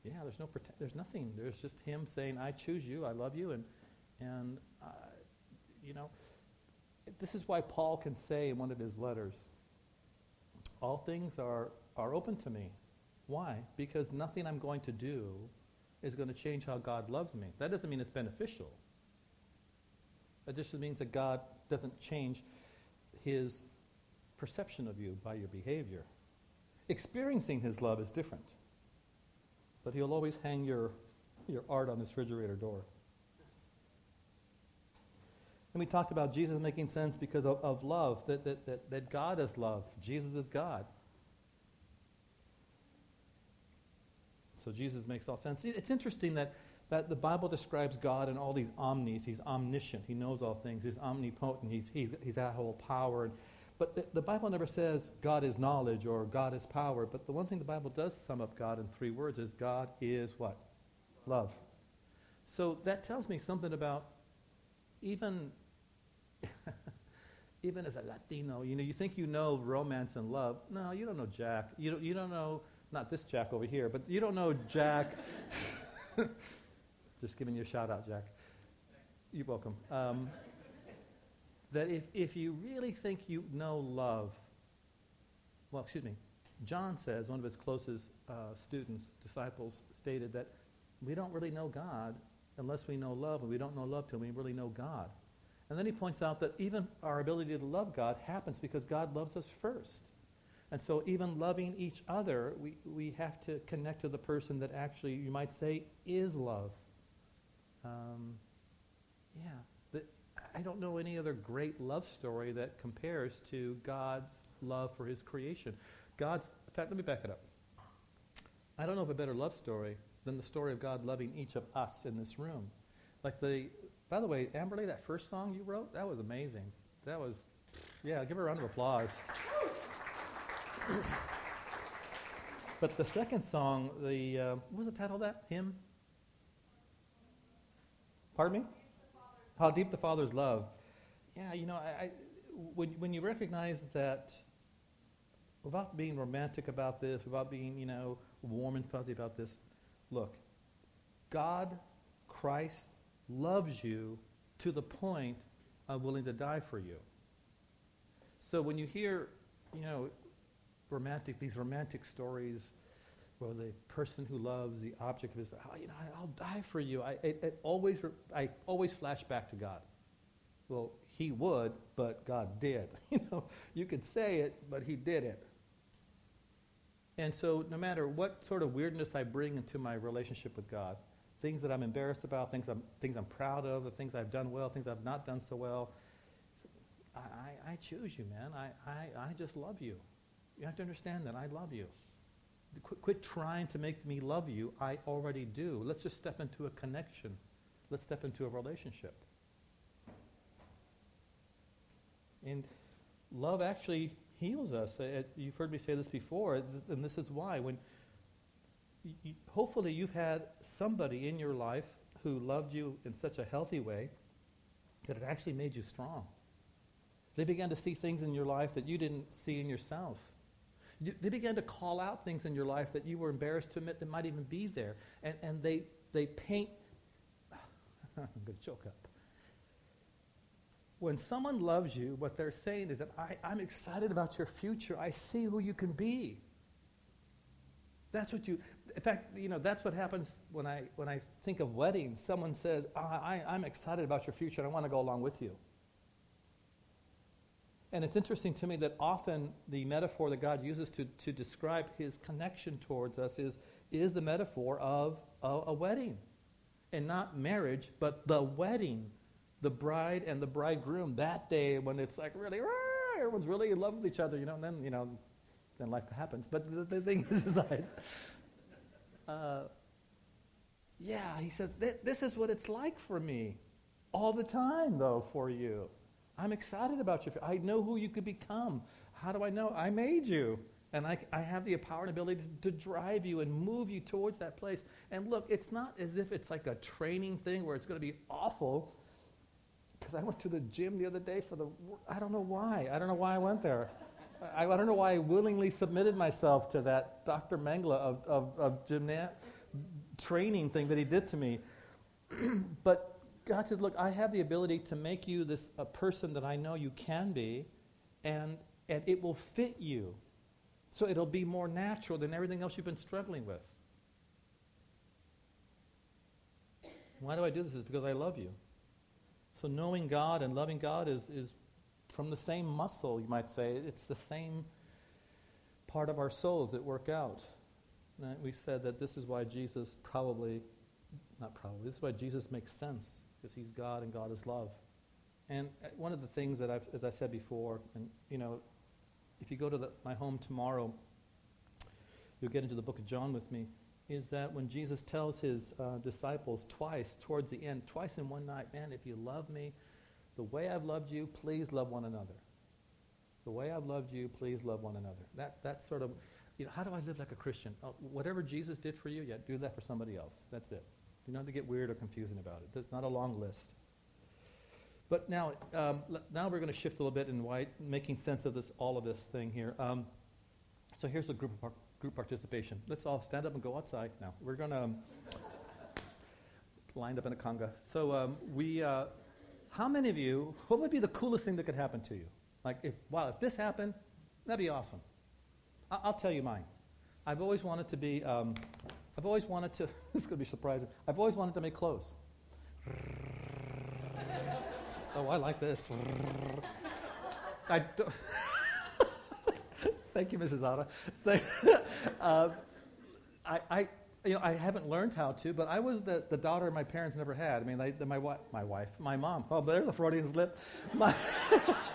yeah, 0.03 0.11
there's 0.21 0.37
no. 0.37 0.49
There's 0.79 0.95
nothing. 0.95 1.31
There's 1.37 1.61
just 1.61 1.79
Him 1.85 2.05
saying, 2.05 2.37
"I 2.37 2.51
choose 2.51 2.83
you. 2.83 3.05
I 3.05 3.13
love 3.13 3.37
you," 3.37 3.51
and 3.51 3.63
and 4.19 4.57
uh, 4.83 4.87
you 5.89 5.95
know, 5.95 6.09
this 7.19 7.33
is 7.33 7.47
why 7.47 7.61
Paul 7.61 7.97
can 7.97 8.15
say 8.15 8.49
in 8.49 8.59
one 8.59 8.69
of 8.69 8.77
his 8.77 8.99
letters, 8.99 9.33
all 10.81 10.97
things 10.97 11.39
are, 11.39 11.71
are 11.97 12.13
open 12.13 12.35
to 12.37 12.51
me. 12.51 12.71
Why? 13.25 13.57
Because 13.75 14.11
nothing 14.11 14.45
I'm 14.45 14.59
going 14.59 14.81
to 14.81 14.91
do 14.91 15.31
is 16.03 16.13
going 16.13 16.29
to 16.29 16.35
change 16.35 16.67
how 16.67 16.77
God 16.77 17.09
loves 17.09 17.33
me. 17.33 17.47
That 17.57 17.71
doesn't 17.71 17.89
mean 17.89 17.99
it's 17.99 18.11
beneficial. 18.11 18.69
That 20.45 20.55
just 20.55 20.75
means 20.75 20.99
that 20.99 21.11
God 21.11 21.41
doesn't 21.71 21.99
change 21.99 22.43
his 23.25 23.65
perception 24.37 24.87
of 24.87 24.99
you 24.99 25.17
by 25.23 25.33
your 25.33 25.47
behavior. 25.47 26.03
Experiencing 26.87 27.61
his 27.61 27.81
love 27.81 27.99
is 27.99 28.11
different. 28.11 28.45
But 29.83 29.95
he'll 29.95 30.13
always 30.13 30.37
hang 30.43 30.65
your, 30.65 30.91
your 31.47 31.63
art 31.67 31.89
on 31.89 31.99
his 31.99 32.09
refrigerator 32.09 32.55
door. 32.55 32.83
And 35.73 35.79
we 35.79 35.85
talked 35.85 36.11
about 36.11 36.33
Jesus 36.33 36.59
making 36.59 36.89
sense 36.89 37.15
because 37.15 37.45
of, 37.45 37.59
of 37.63 37.83
love, 37.83 38.25
that, 38.25 38.43
that, 38.43 38.65
that, 38.65 38.89
that 38.89 39.09
God 39.11 39.39
is 39.39 39.57
love. 39.57 39.83
Jesus 40.01 40.33
is 40.33 40.47
God. 40.47 40.85
So 44.57 44.71
Jesus 44.71 45.07
makes 45.07 45.29
all 45.29 45.37
sense. 45.37 45.63
It's 45.63 45.91
interesting 45.91 46.33
that, 46.35 46.53
that 46.89 47.07
the 47.07 47.15
Bible 47.15 47.47
describes 47.47 47.97
God 47.97 48.29
in 48.29 48.37
all 48.37 48.51
these 48.51 48.71
omnis. 48.77 49.23
He's 49.25 49.39
omniscient. 49.41 50.03
He 50.07 50.13
knows 50.13 50.41
all 50.41 50.55
things. 50.55 50.83
He's 50.83 50.97
omnipotent. 50.97 51.71
He's, 51.71 51.89
he's, 51.93 52.09
he's 52.23 52.37
at 52.37 52.53
whole 52.53 52.73
power. 52.73 53.31
But 53.77 53.95
the, 53.95 54.05
the 54.13 54.21
Bible 54.21 54.49
never 54.49 54.67
says 54.67 55.11
God 55.21 55.43
is 55.43 55.57
knowledge 55.57 56.05
or 56.05 56.25
God 56.25 56.53
is 56.53 56.65
power. 56.65 57.05
But 57.05 57.25
the 57.25 57.31
one 57.31 57.45
thing 57.45 57.59
the 57.59 57.65
Bible 57.65 57.91
does 57.91 58.19
sum 58.19 58.41
up 58.41 58.57
God 58.57 58.79
in 58.79 58.87
three 58.97 59.11
words 59.11 59.39
is 59.39 59.51
God 59.51 59.87
is 60.01 60.31
what? 60.37 60.57
Love. 61.25 61.55
So 62.47 62.79
that 62.83 63.03
tells 63.03 63.29
me 63.29 63.37
something 63.37 63.71
about 63.71 64.07
even 65.01 65.51
even 67.63 67.85
as 67.85 67.95
a 67.95 68.01
Latino, 68.01 68.63
you 68.63 68.75
know, 68.75 68.83
you 68.83 68.93
think 68.93 69.17
you 69.17 69.27
know 69.27 69.57
romance 69.63 70.15
and 70.15 70.31
love. 70.31 70.57
No, 70.69 70.91
you 70.91 71.05
don't 71.05 71.17
know 71.17 71.27
Jack. 71.27 71.69
You 71.77 71.91
don't, 71.91 72.03
you 72.03 72.13
don't 72.13 72.29
know, 72.29 72.61
not 72.91 73.09
this 73.09 73.23
Jack 73.23 73.53
over 73.53 73.65
here, 73.65 73.89
but 73.89 74.01
you 74.07 74.19
don't 74.19 74.35
know 74.35 74.53
Jack. 74.67 75.17
Just 77.21 77.37
giving 77.37 77.55
you 77.55 77.63
a 77.63 77.65
shout 77.65 77.89
out, 77.89 78.07
Jack. 78.07 78.23
You're 79.33 79.45
welcome. 79.45 79.75
Um, 79.91 80.29
that 81.71 81.89
if, 81.89 82.03
if 82.13 82.35
you 82.35 82.57
really 82.63 82.91
think 82.91 83.21
you 83.27 83.43
know 83.53 83.77
love, 83.77 84.31
well, 85.71 85.83
excuse 85.83 86.03
me, 86.03 86.15
John 86.65 86.97
says, 86.97 87.29
one 87.29 87.39
of 87.39 87.45
his 87.45 87.55
closest 87.55 88.05
uh, 88.29 88.55
students, 88.57 89.11
disciples, 89.21 89.81
stated 89.95 90.33
that 90.33 90.47
we 91.05 91.15
don't 91.15 91.31
really 91.31 91.51
know 91.51 91.67
God 91.67 92.15
unless 92.57 92.87
we 92.87 92.97
know 92.97 93.13
love, 93.13 93.41
and 93.41 93.49
we 93.49 93.57
don't 93.57 93.75
know 93.75 93.85
love 93.85 94.09
till 94.09 94.19
we 94.19 94.31
really 94.31 94.53
know 94.53 94.67
God. 94.67 95.09
And 95.69 95.77
then 95.77 95.85
he 95.85 95.91
points 95.91 96.21
out 96.21 96.39
that 96.39 96.53
even 96.57 96.87
our 97.03 97.19
ability 97.19 97.57
to 97.57 97.63
love 97.63 97.95
God 97.95 98.17
happens 98.25 98.57
because 98.57 98.85
God 98.85 99.15
loves 99.15 99.37
us 99.37 99.45
first. 99.61 100.11
And 100.71 100.81
so 100.81 101.03
even 101.05 101.37
loving 101.39 101.75
each 101.77 102.03
other, 102.07 102.53
we, 102.59 102.75
we 102.85 103.13
have 103.17 103.39
to 103.41 103.59
connect 103.67 104.01
to 104.01 104.09
the 104.09 104.17
person 104.17 104.59
that 104.59 104.73
actually, 104.73 105.13
you 105.13 105.31
might 105.31 105.51
say, 105.51 105.83
is 106.05 106.35
love. 106.35 106.71
Um, 107.85 108.33
yeah. 109.35 109.51
I 110.55 110.59
don't 110.59 110.79
know 110.79 110.97
any 110.97 111.17
other 111.17 111.33
great 111.33 111.79
love 111.79 112.07
story 112.07 112.51
that 112.53 112.79
compares 112.79 113.41
to 113.51 113.77
God's 113.83 114.33
love 114.61 114.91
for 114.97 115.05
his 115.05 115.21
creation. 115.21 115.73
God's, 116.17 116.47
in 116.67 116.73
fact, 116.73 116.89
let 116.89 116.97
me 116.97 117.03
back 117.03 117.21
it 117.23 117.29
up. 117.29 117.41
I 118.77 118.85
don't 118.85 118.95
know 118.95 119.01
of 119.01 119.09
a 119.09 119.13
better 119.13 119.33
love 119.33 119.53
story 119.53 119.97
than 120.25 120.37
the 120.37 120.43
story 120.43 120.71
of 120.71 120.79
God 120.79 121.05
loving 121.05 121.31
each 121.35 121.55
of 121.55 121.63
us 121.75 122.05
in 122.05 122.17
this 122.17 122.39
room. 122.39 122.69
Like 123.23 123.39
the, 123.39 123.67
by 124.09 124.19
the 124.19 124.27
way, 124.27 124.47
Amberly, 124.55 124.87
that 124.87 125.05
first 125.05 125.29
song 125.29 125.53
you 125.53 125.61
wrote, 125.63 125.93
that 125.93 126.07
was 126.07 126.19
amazing. 126.19 126.71
That 127.05 127.19
was, 127.19 127.35
yeah, 128.03 128.25
give 128.25 128.37
her 128.37 128.43
a 128.43 128.45
round 128.47 128.59
of 128.59 128.65
applause. 128.65 129.09
but 132.81 132.97
the 132.97 133.05
second 133.05 133.43
song, 133.43 133.91
the 134.03 134.39
uh, 134.39 134.55
what 134.71 134.85
was 134.85 134.87
the 134.87 134.91
title 134.91 135.15
of 135.15 135.21
that 135.21 135.43
hymn? 135.49 135.75
Pardon 138.35 138.61
me? 138.61 138.67
How 139.59 139.69
deep 139.69 139.91
the 139.91 139.97
Father's 139.97 140.33
love. 140.33 140.65
Yeah, 141.35 141.53
you 141.53 141.67
know, 141.67 141.75
I, 141.75 142.03
I, 142.03 142.09
when 142.73 142.89
when 142.97 143.13
you 143.13 143.21
recognize 143.21 143.83
that, 143.93 144.33
without 145.63 145.95
being 145.95 146.17
romantic 146.17 146.67
about 146.67 146.99
this, 146.99 147.23
without 147.25 147.51
being 147.51 147.77
you 147.77 147.85
know 147.85 148.17
warm 148.41 148.75
and 148.75 148.89
fuzzy 148.89 149.11
about 149.11 149.37
this, 149.37 149.57
look, 150.09 150.35
God, 151.29 151.77
Christ, 152.27 152.87
loves 153.29 153.83
you 153.83 154.17
to 154.59 154.71
the 154.71 154.81
point 154.81 155.37
of 155.87 156.03
willing 156.03 156.23
to 156.25 156.33
die 156.33 156.59
for 156.59 156.79
you. 156.79 156.97
So 158.39 158.61
when 158.61 158.77
you 158.77 158.85
hear, 158.85 159.29
you 159.75 159.81
know, 159.81 160.09
romantic 160.89 161.39
these 161.39 161.55
romantic 161.55 162.03
stories 162.05 162.71
where 163.37 163.53
the 163.53 163.71
person 163.87 164.25
who 164.29 164.37
loves 164.37 164.81
the 164.81 164.93
object 164.99 165.35
of 165.35 165.39
his, 165.39 165.53
oh, 165.53 165.75
you 165.79 165.87
know, 165.87 165.93
I, 165.99 166.19
will 166.19 166.27
die 166.27 166.61
for 166.67 166.79
you. 166.79 167.01
I, 167.01 167.11
it, 167.23 167.39
it 167.41 167.59
always, 167.63 167.99
I 168.35 168.49
always 168.65 168.91
flash 168.91 169.23
back 169.23 169.49
to 169.51 169.55
God. 169.55 169.79
Well, 170.67 170.91
he 171.17 171.31
would, 171.31 171.71
but 171.95 172.25
God 172.25 172.59
did. 172.59 172.89
You 173.11 173.19
know, 173.31 173.43
you 173.73 173.85
could 173.85 174.05
say 174.05 174.37
it, 174.39 174.55
but 174.69 174.83
he 174.83 174.95
did 174.95 175.23
it. 175.23 175.45
And 177.17 177.33
so, 177.33 177.65
no 177.69 177.77
matter 177.77 178.07
what 178.07 178.43
sort 178.43 178.63
of 178.63 178.73
weirdness 178.73 179.15
I 179.15 179.23
bring 179.23 179.55
into 179.55 179.77
my 179.77 179.95
relationship 179.95 180.55
with 180.55 180.69
God, 180.69 180.95
things 181.41 181.61
that 181.61 181.71
I'm 181.71 181.83
embarrassed 181.83 182.23
about, 182.23 182.51
things 182.51 182.67
I'm, 182.67 182.83
things 182.99 183.15
I'm 183.15 183.25
proud 183.25 183.65
of, 183.65 183.83
the 183.83 183.91
things 183.91 184.15
I've 184.15 184.31
done 184.31 184.51
well, 184.51 184.69
things 184.69 184.87
I've 184.87 185.03
not 185.03 185.25
done 185.25 185.39
so 185.39 185.55
well, 185.55 185.91
I, 187.15 187.19
I, 187.19 187.71
I 187.71 187.75
choose 187.77 188.17
you, 188.17 188.25
man. 188.29 188.51
I, 188.55 188.89
I, 188.89 189.29
I 189.29 189.33
just 189.37 189.55
love 189.55 189.77
you. 189.79 189.95
You 190.57 190.65
have 190.65 190.75
to 190.77 190.81
understand 190.81 191.25
that 191.25 191.35
I 191.35 191.45
love 191.47 191.73
you. 191.73 191.85
Quit, 192.83 193.01
quit 193.01 193.23
trying 193.23 193.67
to 193.67 193.77
make 193.77 194.05
me 194.05 194.19
love 194.19 194.49
you. 194.49 194.73
I 194.79 194.97
already 195.07 195.45
do. 195.45 195.81
Let's 195.83 196.03
just 196.03 196.17
step 196.17 196.39
into 196.39 196.65
a 196.65 196.69
connection. 196.71 197.35
Let's 197.89 198.03
step 198.03 198.23
into 198.23 198.45
a 198.45 198.49
relationship. 198.49 199.13
And 202.45 202.63
love 203.31 203.61
actually 203.61 204.11
heals 204.39 204.73
us. 204.73 204.99
Uh, 204.99 205.23
you've 205.35 205.55
heard 205.55 205.71
me 205.71 205.77
say 205.77 205.95
this 205.95 206.07
before, 206.07 206.61
and 206.89 207.03
this 207.03 207.17
is 207.17 207.31
why. 207.31 207.59
When 207.59 207.77
you, 209.23 209.33
hopefully 209.49 209.91
you've 209.91 210.13
had 210.13 210.43
somebody 210.61 211.27
in 211.27 211.39
your 211.39 211.53
life 211.53 211.85
who 212.23 212.39
loved 212.39 212.73
you 212.73 212.97
in 213.05 213.13
such 213.13 213.39
a 213.39 213.43
healthy 213.43 213.79
way 213.79 214.09
that 215.07 215.17
it 215.17 215.23
actually 215.25 215.53
made 215.53 215.75
you 215.75 215.83
strong. 215.83 216.25
They 217.35 217.43
began 217.45 217.69
to 217.69 217.75
see 217.75 217.93
things 217.93 218.21
in 218.21 218.33
your 218.33 218.45
life 218.45 218.73
that 218.75 218.87
you 218.87 218.97
didn't 218.97 219.25
see 219.33 219.59
in 219.59 219.69
yourself. 219.69 220.17
They 220.99 221.29
began 221.29 221.55
to 221.55 221.61
call 221.61 222.01
out 222.01 222.25
things 222.25 222.43
in 222.45 222.53
your 222.53 222.65
life 222.65 222.91
that 222.91 223.05
you 223.05 223.17
were 223.17 223.29
embarrassed 223.29 223.71
to 223.71 223.79
admit 223.79 224.01
that 224.01 224.09
might 224.09 224.25
even 224.25 224.43
be 224.43 224.67
there. 224.67 224.97
And, 225.23 225.35
and 225.41 225.63
they, 225.63 225.83
they 226.11 226.25
paint, 226.25 226.69
I'm 228.17 228.27
going 228.45 228.57
to 228.57 228.65
choke 228.65 228.83
up. 228.85 229.07
When 230.99 231.15
someone 231.15 231.61
loves 231.61 231.95
you, 231.95 232.17
what 232.19 232.35
they're 232.35 232.51
saying 232.51 232.89
is 232.89 232.97
that 232.97 233.11
I, 233.17 233.37
I'm 233.41 233.61
excited 233.61 234.11
about 234.11 234.37
your 234.37 234.47
future. 234.47 234.99
I 234.99 235.11
see 235.11 235.45
who 235.45 235.59
you 235.59 235.73
can 235.73 235.93
be. 235.93 236.39
That's 238.11 238.33
what 238.33 238.47
you, 238.47 238.59
in 238.95 239.01
fact, 239.01 239.37
you 239.37 239.49
know, 239.49 239.59
that's 239.59 239.83
what 239.83 239.93
happens 239.93 240.39
when 240.51 240.65
I, 240.65 240.83
when 240.95 241.07
I 241.07 241.21
think 241.43 241.59
of 241.59 241.75
weddings. 241.75 242.21
Someone 242.21 242.55
says, 242.55 242.85
oh, 242.95 242.99
I, 242.99 243.41
I'm 243.47 243.65
excited 243.65 244.05
about 244.05 244.27
your 244.27 244.33
future 244.33 244.61
and 244.61 244.67
I 244.67 244.71
want 244.71 244.85
to 244.85 244.89
go 244.89 244.99
along 244.99 245.21
with 245.21 245.41
you. 245.41 245.51
And 247.91 248.03
it's 248.03 248.15
interesting 248.15 248.53
to 248.55 248.67
me 248.67 248.75
that 248.77 248.95
often 248.99 249.49
the 249.67 249.83
metaphor 249.85 250.29
that 250.29 250.41
God 250.41 250.63
uses 250.63 250.91
to, 250.91 251.05
to 251.05 251.31
describe 251.31 251.85
his 251.97 252.17
connection 252.17 252.77
towards 252.77 253.17
us 253.17 253.39
is, 253.39 253.57
is 253.91 254.13
the 254.13 254.21
metaphor 254.21 254.77
of 254.79 255.17
a, 255.41 255.61
a 255.67 255.73
wedding. 255.73 256.17
And 256.93 257.07
not 257.07 257.37
marriage, 257.37 257.89
but 257.99 258.27
the 258.27 258.41
wedding. 258.41 259.09
The 259.61 259.69
bride 259.69 260.23
and 260.25 260.41
the 260.41 260.47
bridegroom 260.47 261.15
that 261.17 261.49
day 261.49 261.79
when 261.79 261.99
it's 261.99 262.17
like 262.17 262.31
really, 262.35 262.59
everyone's 263.17 263.45
really 263.45 263.71
in 263.71 263.79
love 263.79 263.95
with 263.95 264.05
each 264.05 264.19
other, 264.19 264.37
you 264.37 264.45
know, 264.45 264.55
and 264.55 264.63
then, 264.63 264.81
you 264.83 264.89
know, 264.89 265.09
then 265.79 265.89
life 265.89 266.03
happens. 266.15 266.47
But 266.49 266.69
the, 266.71 266.83
the 266.83 267.01
thing 267.01 267.25
is, 267.29 267.45
is 267.45 267.55
like, 267.55 267.83
uh, 269.29 269.67
yeah, 270.99 271.39
he 271.39 271.49
says, 271.49 271.69
this 272.03 272.23
is 272.23 272.35
what 272.35 272.49
it's 272.49 272.67
like 272.67 272.99
for 272.99 273.19
me 273.19 273.57
all 274.11 274.33
the 274.33 274.43
time, 274.43 274.97
though, 274.97 275.23
for 275.31 275.49
you. 275.49 275.87
I'm 276.37 276.51
excited 276.51 276.99
about 276.99 277.25
you. 277.25 277.31
I 277.43 277.57
know 277.57 277.83
who 277.83 277.97
you 277.97 278.09
could 278.09 278.25
become. 278.25 278.81
How 279.13 279.31
do 279.31 279.43
I 279.43 279.49
know? 279.49 279.73
I 279.75 279.89
made 279.89 280.25
you. 280.25 280.59
And 280.91 281.05
I, 281.05 281.19
I 281.31 281.41
have 281.41 281.65
the 281.65 281.77
power 281.77 282.01
and 282.01 282.09
ability 282.09 282.41
to, 282.61 282.71
to, 282.71 282.77
drive 282.77 283.23
you 283.23 283.41
and 283.41 283.51
move 283.51 283.91
you 283.91 283.99
towards 283.99 284.39
that 284.39 284.57
place. 284.57 284.85
And 285.11 285.29
look, 285.29 285.45
it's 285.47 285.71
not 285.71 285.93
as 285.99 286.17
if 286.17 286.31
it's 286.31 286.49
like 286.49 286.65
a 286.65 286.75
training 286.75 287.37
thing 287.37 287.63
where 287.63 287.75
it's 287.75 287.85
going 287.85 287.99
to 287.99 288.05
be 288.05 288.17
awful. 288.29 288.95
Because 289.99 290.15
I 290.15 290.23
went 290.23 290.39
to 290.39 290.49
the 290.49 290.61
gym 290.61 290.97
the 290.97 291.05
other 291.05 291.19
day 291.19 291.41
for 291.47 291.55
the, 291.55 291.67
I 292.07 292.19
don't 292.19 292.31
know 292.31 292.39
why. 292.39 292.89
I 292.91 292.97
don't 292.97 293.07
know 293.07 293.13
why 293.13 293.35
I 293.35 293.37
went 293.37 293.61
there. 293.61 293.91
I, 294.55 294.65
I 294.65 294.77
don't 294.77 294.85
know 294.85 294.93
why 294.93 295.13
I 295.13 295.17
willingly 295.17 295.69
submitted 295.69 296.15
myself 296.15 296.69
to 296.71 296.81
that 296.81 297.25
Dr. 297.25 297.57
Mengele 297.57 297.93
of, 297.93 298.23
of, 298.25 298.57
of 298.57 298.79
training 300.17 300.69
thing 300.69 300.87
that 300.87 300.97
he 300.97 301.03
did 301.03 301.27
to 301.29 301.37
me. 301.37 301.59
but 302.83 303.19
God 303.45 303.67
says, 303.67 303.81
Look, 303.81 303.95
I 303.97 304.09
have 304.09 304.31
the 304.31 304.41
ability 304.41 304.79
to 304.79 304.95
make 304.95 305.27
you 305.27 305.43
this 305.43 305.69
a 305.77 305.85
person 305.85 306.33
that 306.33 306.43
I 306.43 306.55
know 306.55 306.75
you 306.75 306.91
can 306.91 307.31
be, 307.31 307.65
and, 308.23 308.57
and 308.87 309.01
it 309.05 309.21
will 309.21 309.35
fit 309.55 309.75
you. 309.79 310.13
So 310.91 311.07
it'll 311.07 311.25
be 311.25 311.45
more 311.45 311.67
natural 311.67 312.17
than 312.17 312.33
everything 312.33 312.61
else 312.61 312.73
you've 312.77 312.85
been 312.85 312.97
struggling 312.97 313.45
with. 313.45 313.61
Why 317.19 317.35
do 317.35 317.43
I 317.43 317.49
do 317.49 317.63
this? 317.63 317.73
Is 317.73 317.83
because 317.83 318.05
I 318.05 318.13
love 318.13 318.37
you. 318.37 318.49
So 319.61 319.67
knowing 319.67 320.07
God 320.07 320.41
and 320.41 320.55
loving 320.55 320.79
God 320.79 321.07
is, 321.07 321.29
is 321.29 321.51
from 322.19 322.29
the 322.29 322.35
same 322.35 322.65
muscle, 322.65 323.21
you 323.21 323.29
might 323.29 323.49
say. 323.49 323.77
It's 323.87 324.07
the 324.07 324.13
same 324.13 324.65
part 325.87 326.09
of 326.09 326.19
our 326.19 326.29
souls 326.29 326.73
that 326.73 326.83
work 326.83 327.07
out. 327.07 327.43
we 328.43 328.51
said 328.51 328.83
that 328.83 328.99
this 328.99 329.15
is 329.15 329.25
why 329.25 329.45
Jesus 329.45 329.95
probably, 330.03 330.59
not 331.39 331.55
probably, 331.55 331.79
this 331.85 331.95
is 331.95 332.01
why 332.01 332.11
Jesus 332.11 332.51
makes 332.51 332.73
sense 332.73 333.21
because 333.37 333.55
he's 333.55 333.69
God 333.69 334.03
and 334.03 334.11
God 334.11 334.33
is 334.33 334.45
love. 334.45 334.67
And 335.49 335.69
uh, 335.81 335.87
one 335.95 336.11
of 336.11 336.19
the 336.19 336.27
things 336.27 336.59
that 336.59 336.69
I've, 336.69 336.81
as 336.93 337.05
I 337.05 337.09
said 337.09 337.31
before, 337.31 337.79
and 337.95 338.09
you 338.29 338.37
know, 338.37 338.59
if 339.39 339.49
you 339.49 339.55
go 339.55 339.69
to 339.69 339.77
the, 339.77 339.91
my 340.03 340.13
home 340.13 340.37
tomorrow, 340.39 340.93
you'll 342.41 342.51
get 342.51 342.63
into 342.63 342.75
the 342.75 342.81
book 342.81 342.99
of 342.99 343.05
John 343.05 343.31
with 343.31 343.49
me, 343.49 343.67
is 344.09 344.27
that 344.27 344.51
when 344.51 344.67
Jesus 344.67 345.03
tells 345.03 345.39
his 345.39 345.73
uh, 345.79 345.99
disciples 345.99 346.65
twice, 346.67 347.15
towards 347.21 347.49
the 347.49 347.65
end, 347.65 347.87
twice 347.87 348.17
in 348.17 348.27
one 348.27 348.45
night, 348.45 348.73
man, 348.73 348.91
if 348.91 349.05
you 349.05 349.15
love 349.15 349.49
me 349.49 349.71
the 350.39 350.43
way 350.43 350.69
I've 350.69 350.85
loved 350.85 351.11
you, 351.11 351.27
please 351.27 351.73
love 351.73 351.89
one 351.89 352.05
another. 352.05 352.33
The 353.43 353.51
way 353.51 353.71
I've 353.71 353.87
loved 353.87 354.13
you, 354.13 354.29
please 354.29 354.63
love 354.63 354.83
one 354.83 354.95
another. 354.95 355.25
That, 355.35 355.57
that's 355.63 355.85
sort 355.85 356.01
of, 356.01 356.11
you 356.57 356.63
know, 356.63 356.71
how 356.73 356.81
do 356.81 356.93
I 356.93 357.01
live 357.05 357.19
like 357.19 357.33
a 357.33 357.35
Christian? 357.35 357.75
Oh, 357.83 357.93
whatever 357.99 358.41
Jesus 358.41 358.79
did 358.79 358.97
for 358.97 359.09
you, 359.09 359.23
yeah, 359.23 359.35
do 359.45 359.57
that 359.57 359.75
for 359.75 359.81
somebody 359.81 360.15
else. 360.15 360.45
That's 360.49 360.71
it. 360.71 360.85
You 361.27 361.33
don't 361.33 361.41
have 361.41 361.45
to 361.47 361.51
get 361.51 361.67
weird 361.67 361.89
or 361.89 361.93
confusing 361.93 362.37
about 362.37 362.61
it. 362.63 362.79
It's 362.79 362.89
not 362.89 363.03
a 363.03 363.07
long 363.09 363.37
list. 363.37 363.73
But 365.09 365.29
now, 365.29 365.51
um, 365.73 366.03
now 366.33 366.47
we're 366.47 366.59
going 366.59 366.71
to 366.71 366.79
shift 366.79 367.01
a 367.01 367.03
little 367.03 367.11
bit 367.11 367.27
in 367.27 367.43
why, 367.43 367.67
making 367.77 368.17
sense 368.17 368.45
of 368.45 368.53
this, 368.53 368.71
all 368.77 368.97
of 368.97 369.03
this 369.03 369.25
thing 369.25 369.51
here. 369.51 369.75
Um, 369.77 370.05
so 370.97 371.09
here's 371.09 371.29
a 371.29 371.33
group 371.33 371.59
par- 371.59 371.73
group 371.99 372.15
participation. 372.15 372.81
Let's 372.87 373.05
all 373.05 373.19
stand 373.19 373.45
up 373.45 373.55
and 373.55 373.61
go 373.61 373.75
outside 373.75 374.11
now. 374.21 374.35
We're 374.39 374.55
going 374.55 374.69
to 374.69 374.83
um, 374.83 374.95
lined 376.95 377.19
up 377.19 377.25
in 377.25 377.33
a 377.33 377.35
conga. 377.35 377.71
So 377.83 378.13
um, 378.13 378.37
we, 378.53 378.81
uh, 378.81 379.07
how 379.69 379.87
many 379.87 380.09
of 380.09 380.17
you? 380.17 380.53
What 380.67 380.79
would 380.79 380.91
be 380.91 380.99
the 380.99 381.07
coolest 381.09 381.45
thing 381.45 381.55
that 381.57 381.65
could 381.65 381.75
happen 381.75 382.01
to 382.01 382.15
you? 382.15 382.25
Like, 382.63 382.77
if 382.83 382.93
wow, 383.09 383.29
if 383.29 383.39
this 383.39 383.55
happened, 383.55 383.93
that'd 384.45 384.59
be 384.59 384.69
awesome. 384.69 384.99
I- 385.91 385.99
will 386.05 386.13
tell 386.13 386.31
you 386.31 386.43
mine. 386.43 386.63
I've 387.25 387.41
always 387.41 387.63
wanted 387.63 387.87
to 387.89 387.97
be. 387.97 388.23
Um, 388.23 388.55
I've 389.17 389.25
always 389.25 389.45
wanted 389.45 389.73
to, 389.73 389.83
this 390.13 390.23
is 390.23 390.25
going 390.25 390.39
to 390.39 390.45
be 390.45 390.49
surprising. 390.49 390.87
I've 391.07 391.19
always 391.19 391.35
wanted 391.35 391.53
to 391.55 391.61
make 391.61 391.73
clothes. 391.73 392.13
oh, 395.15 395.27
I 395.27 395.35
like 395.35 395.59
this. 395.59 395.87
I 397.69 397.83
Thank 400.13 400.31
you, 400.31 400.39
Mrs. 400.39 400.63
Otta. 400.63 400.87
uh, 402.21 402.49
I, 403.45 403.59
I, 403.69 403.87
you 404.25 404.33
know, 404.33 404.39
I 404.43 404.53
haven't 404.53 404.89
learned 404.89 405.13
how 405.13 405.31
to, 405.31 405.53
but 405.53 405.67
I 405.69 405.79
was 405.79 406.01
the, 406.01 406.23
the 406.29 406.35
daughter 406.35 406.69
my 406.71 406.83
parents 406.83 407.15
never 407.15 407.33
had. 407.33 407.61
I 407.61 407.65
mean, 407.65 407.77
they, 407.77 407.91
the, 407.91 408.05
my, 408.05 408.19
my 408.51 408.63
wife, 408.63 408.89
my 408.99 409.15
mom. 409.15 409.45
Oh, 409.49 409.61
there's 409.61 409.85
the 409.85 409.93
Freudian 409.93 410.27
slip. 410.31 410.57
My 410.93 411.15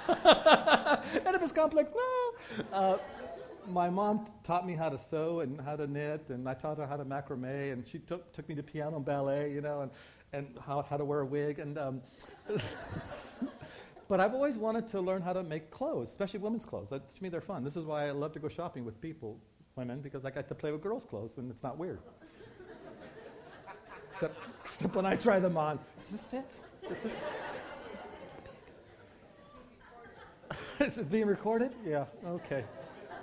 Oedipus 1.27 1.53
complex, 1.53 1.93
no. 1.95 2.73
Uh, 2.73 2.99
my 3.67 3.91
mom 3.91 4.27
taught 4.43 4.67
me 4.67 4.75
how 4.75 4.89
to 4.89 4.99
sew 4.99 5.41
and 5.41 5.61
how 5.61 5.77
to 5.77 5.87
knit, 5.87 6.27
and 6.31 6.49
I 6.49 6.55
taught 6.55 6.79
her 6.79 6.87
how 6.87 6.97
to 6.97 7.05
macrame, 7.05 7.73
and 7.75 7.87
she 7.87 7.99
took, 7.99 8.33
took 8.33 8.49
me 8.49 8.55
to 8.55 8.63
piano 8.63 8.97
and 8.97 9.05
ballet, 9.05 9.53
you 9.53 9.61
know, 9.61 9.83
and, 9.83 9.91
and 10.33 10.59
how, 10.65 10.83
how 10.83 10.97
to 10.97 11.05
wear 11.05 11.21
a 11.21 11.27
wig. 11.27 11.59
And, 11.59 11.77
um, 11.77 12.03
but 14.09 14.21
I've 14.21 14.33
always 14.33 14.57
wanted 14.57 14.89
to 14.89 15.01
learn 15.01 15.21
how 15.21 15.35
to 15.35 15.43
make 15.43 15.71
clothes, 15.71 16.11
especially 16.11 16.41
women's 16.41 16.65
clothes. 16.65 16.89
That, 16.89 17.15
to 17.15 17.23
me, 17.23 17.29
they're 17.29 17.43
fun. 17.43 17.65
This 17.65 17.77
is 17.77 17.85
why 17.85 18.09
I 18.09 18.13
love 18.13 18.33
to 18.33 18.39
go 18.39 18.49
shopping 18.49 18.85
with 18.87 18.99
people 19.01 19.39
women 19.77 20.01
because 20.01 20.25
I 20.25 20.31
got 20.31 20.49
to 20.49 20.55
play 20.55 20.71
with 20.73 20.83
girls' 20.83 21.05
clothes 21.05 21.37
and 21.37 21.51
it's 21.51 21.63
not 21.63 21.79
weird. 21.79 21.99
except, 24.13 24.39
except 24.65 24.95
when 24.95 25.07
I 25.07 25.17
try 25.17 25.41
them 25.41 25.57
on. 25.57 25.79
Does 25.99 26.09
this 26.09 26.25
fit? 26.25 26.61
Does 26.89 27.03
this? 27.03 27.23
this 30.79 30.99
is 30.99 31.09
being 31.09 31.27
recorded? 31.27 31.73
Yeah, 31.85 32.05
okay. 32.27 32.65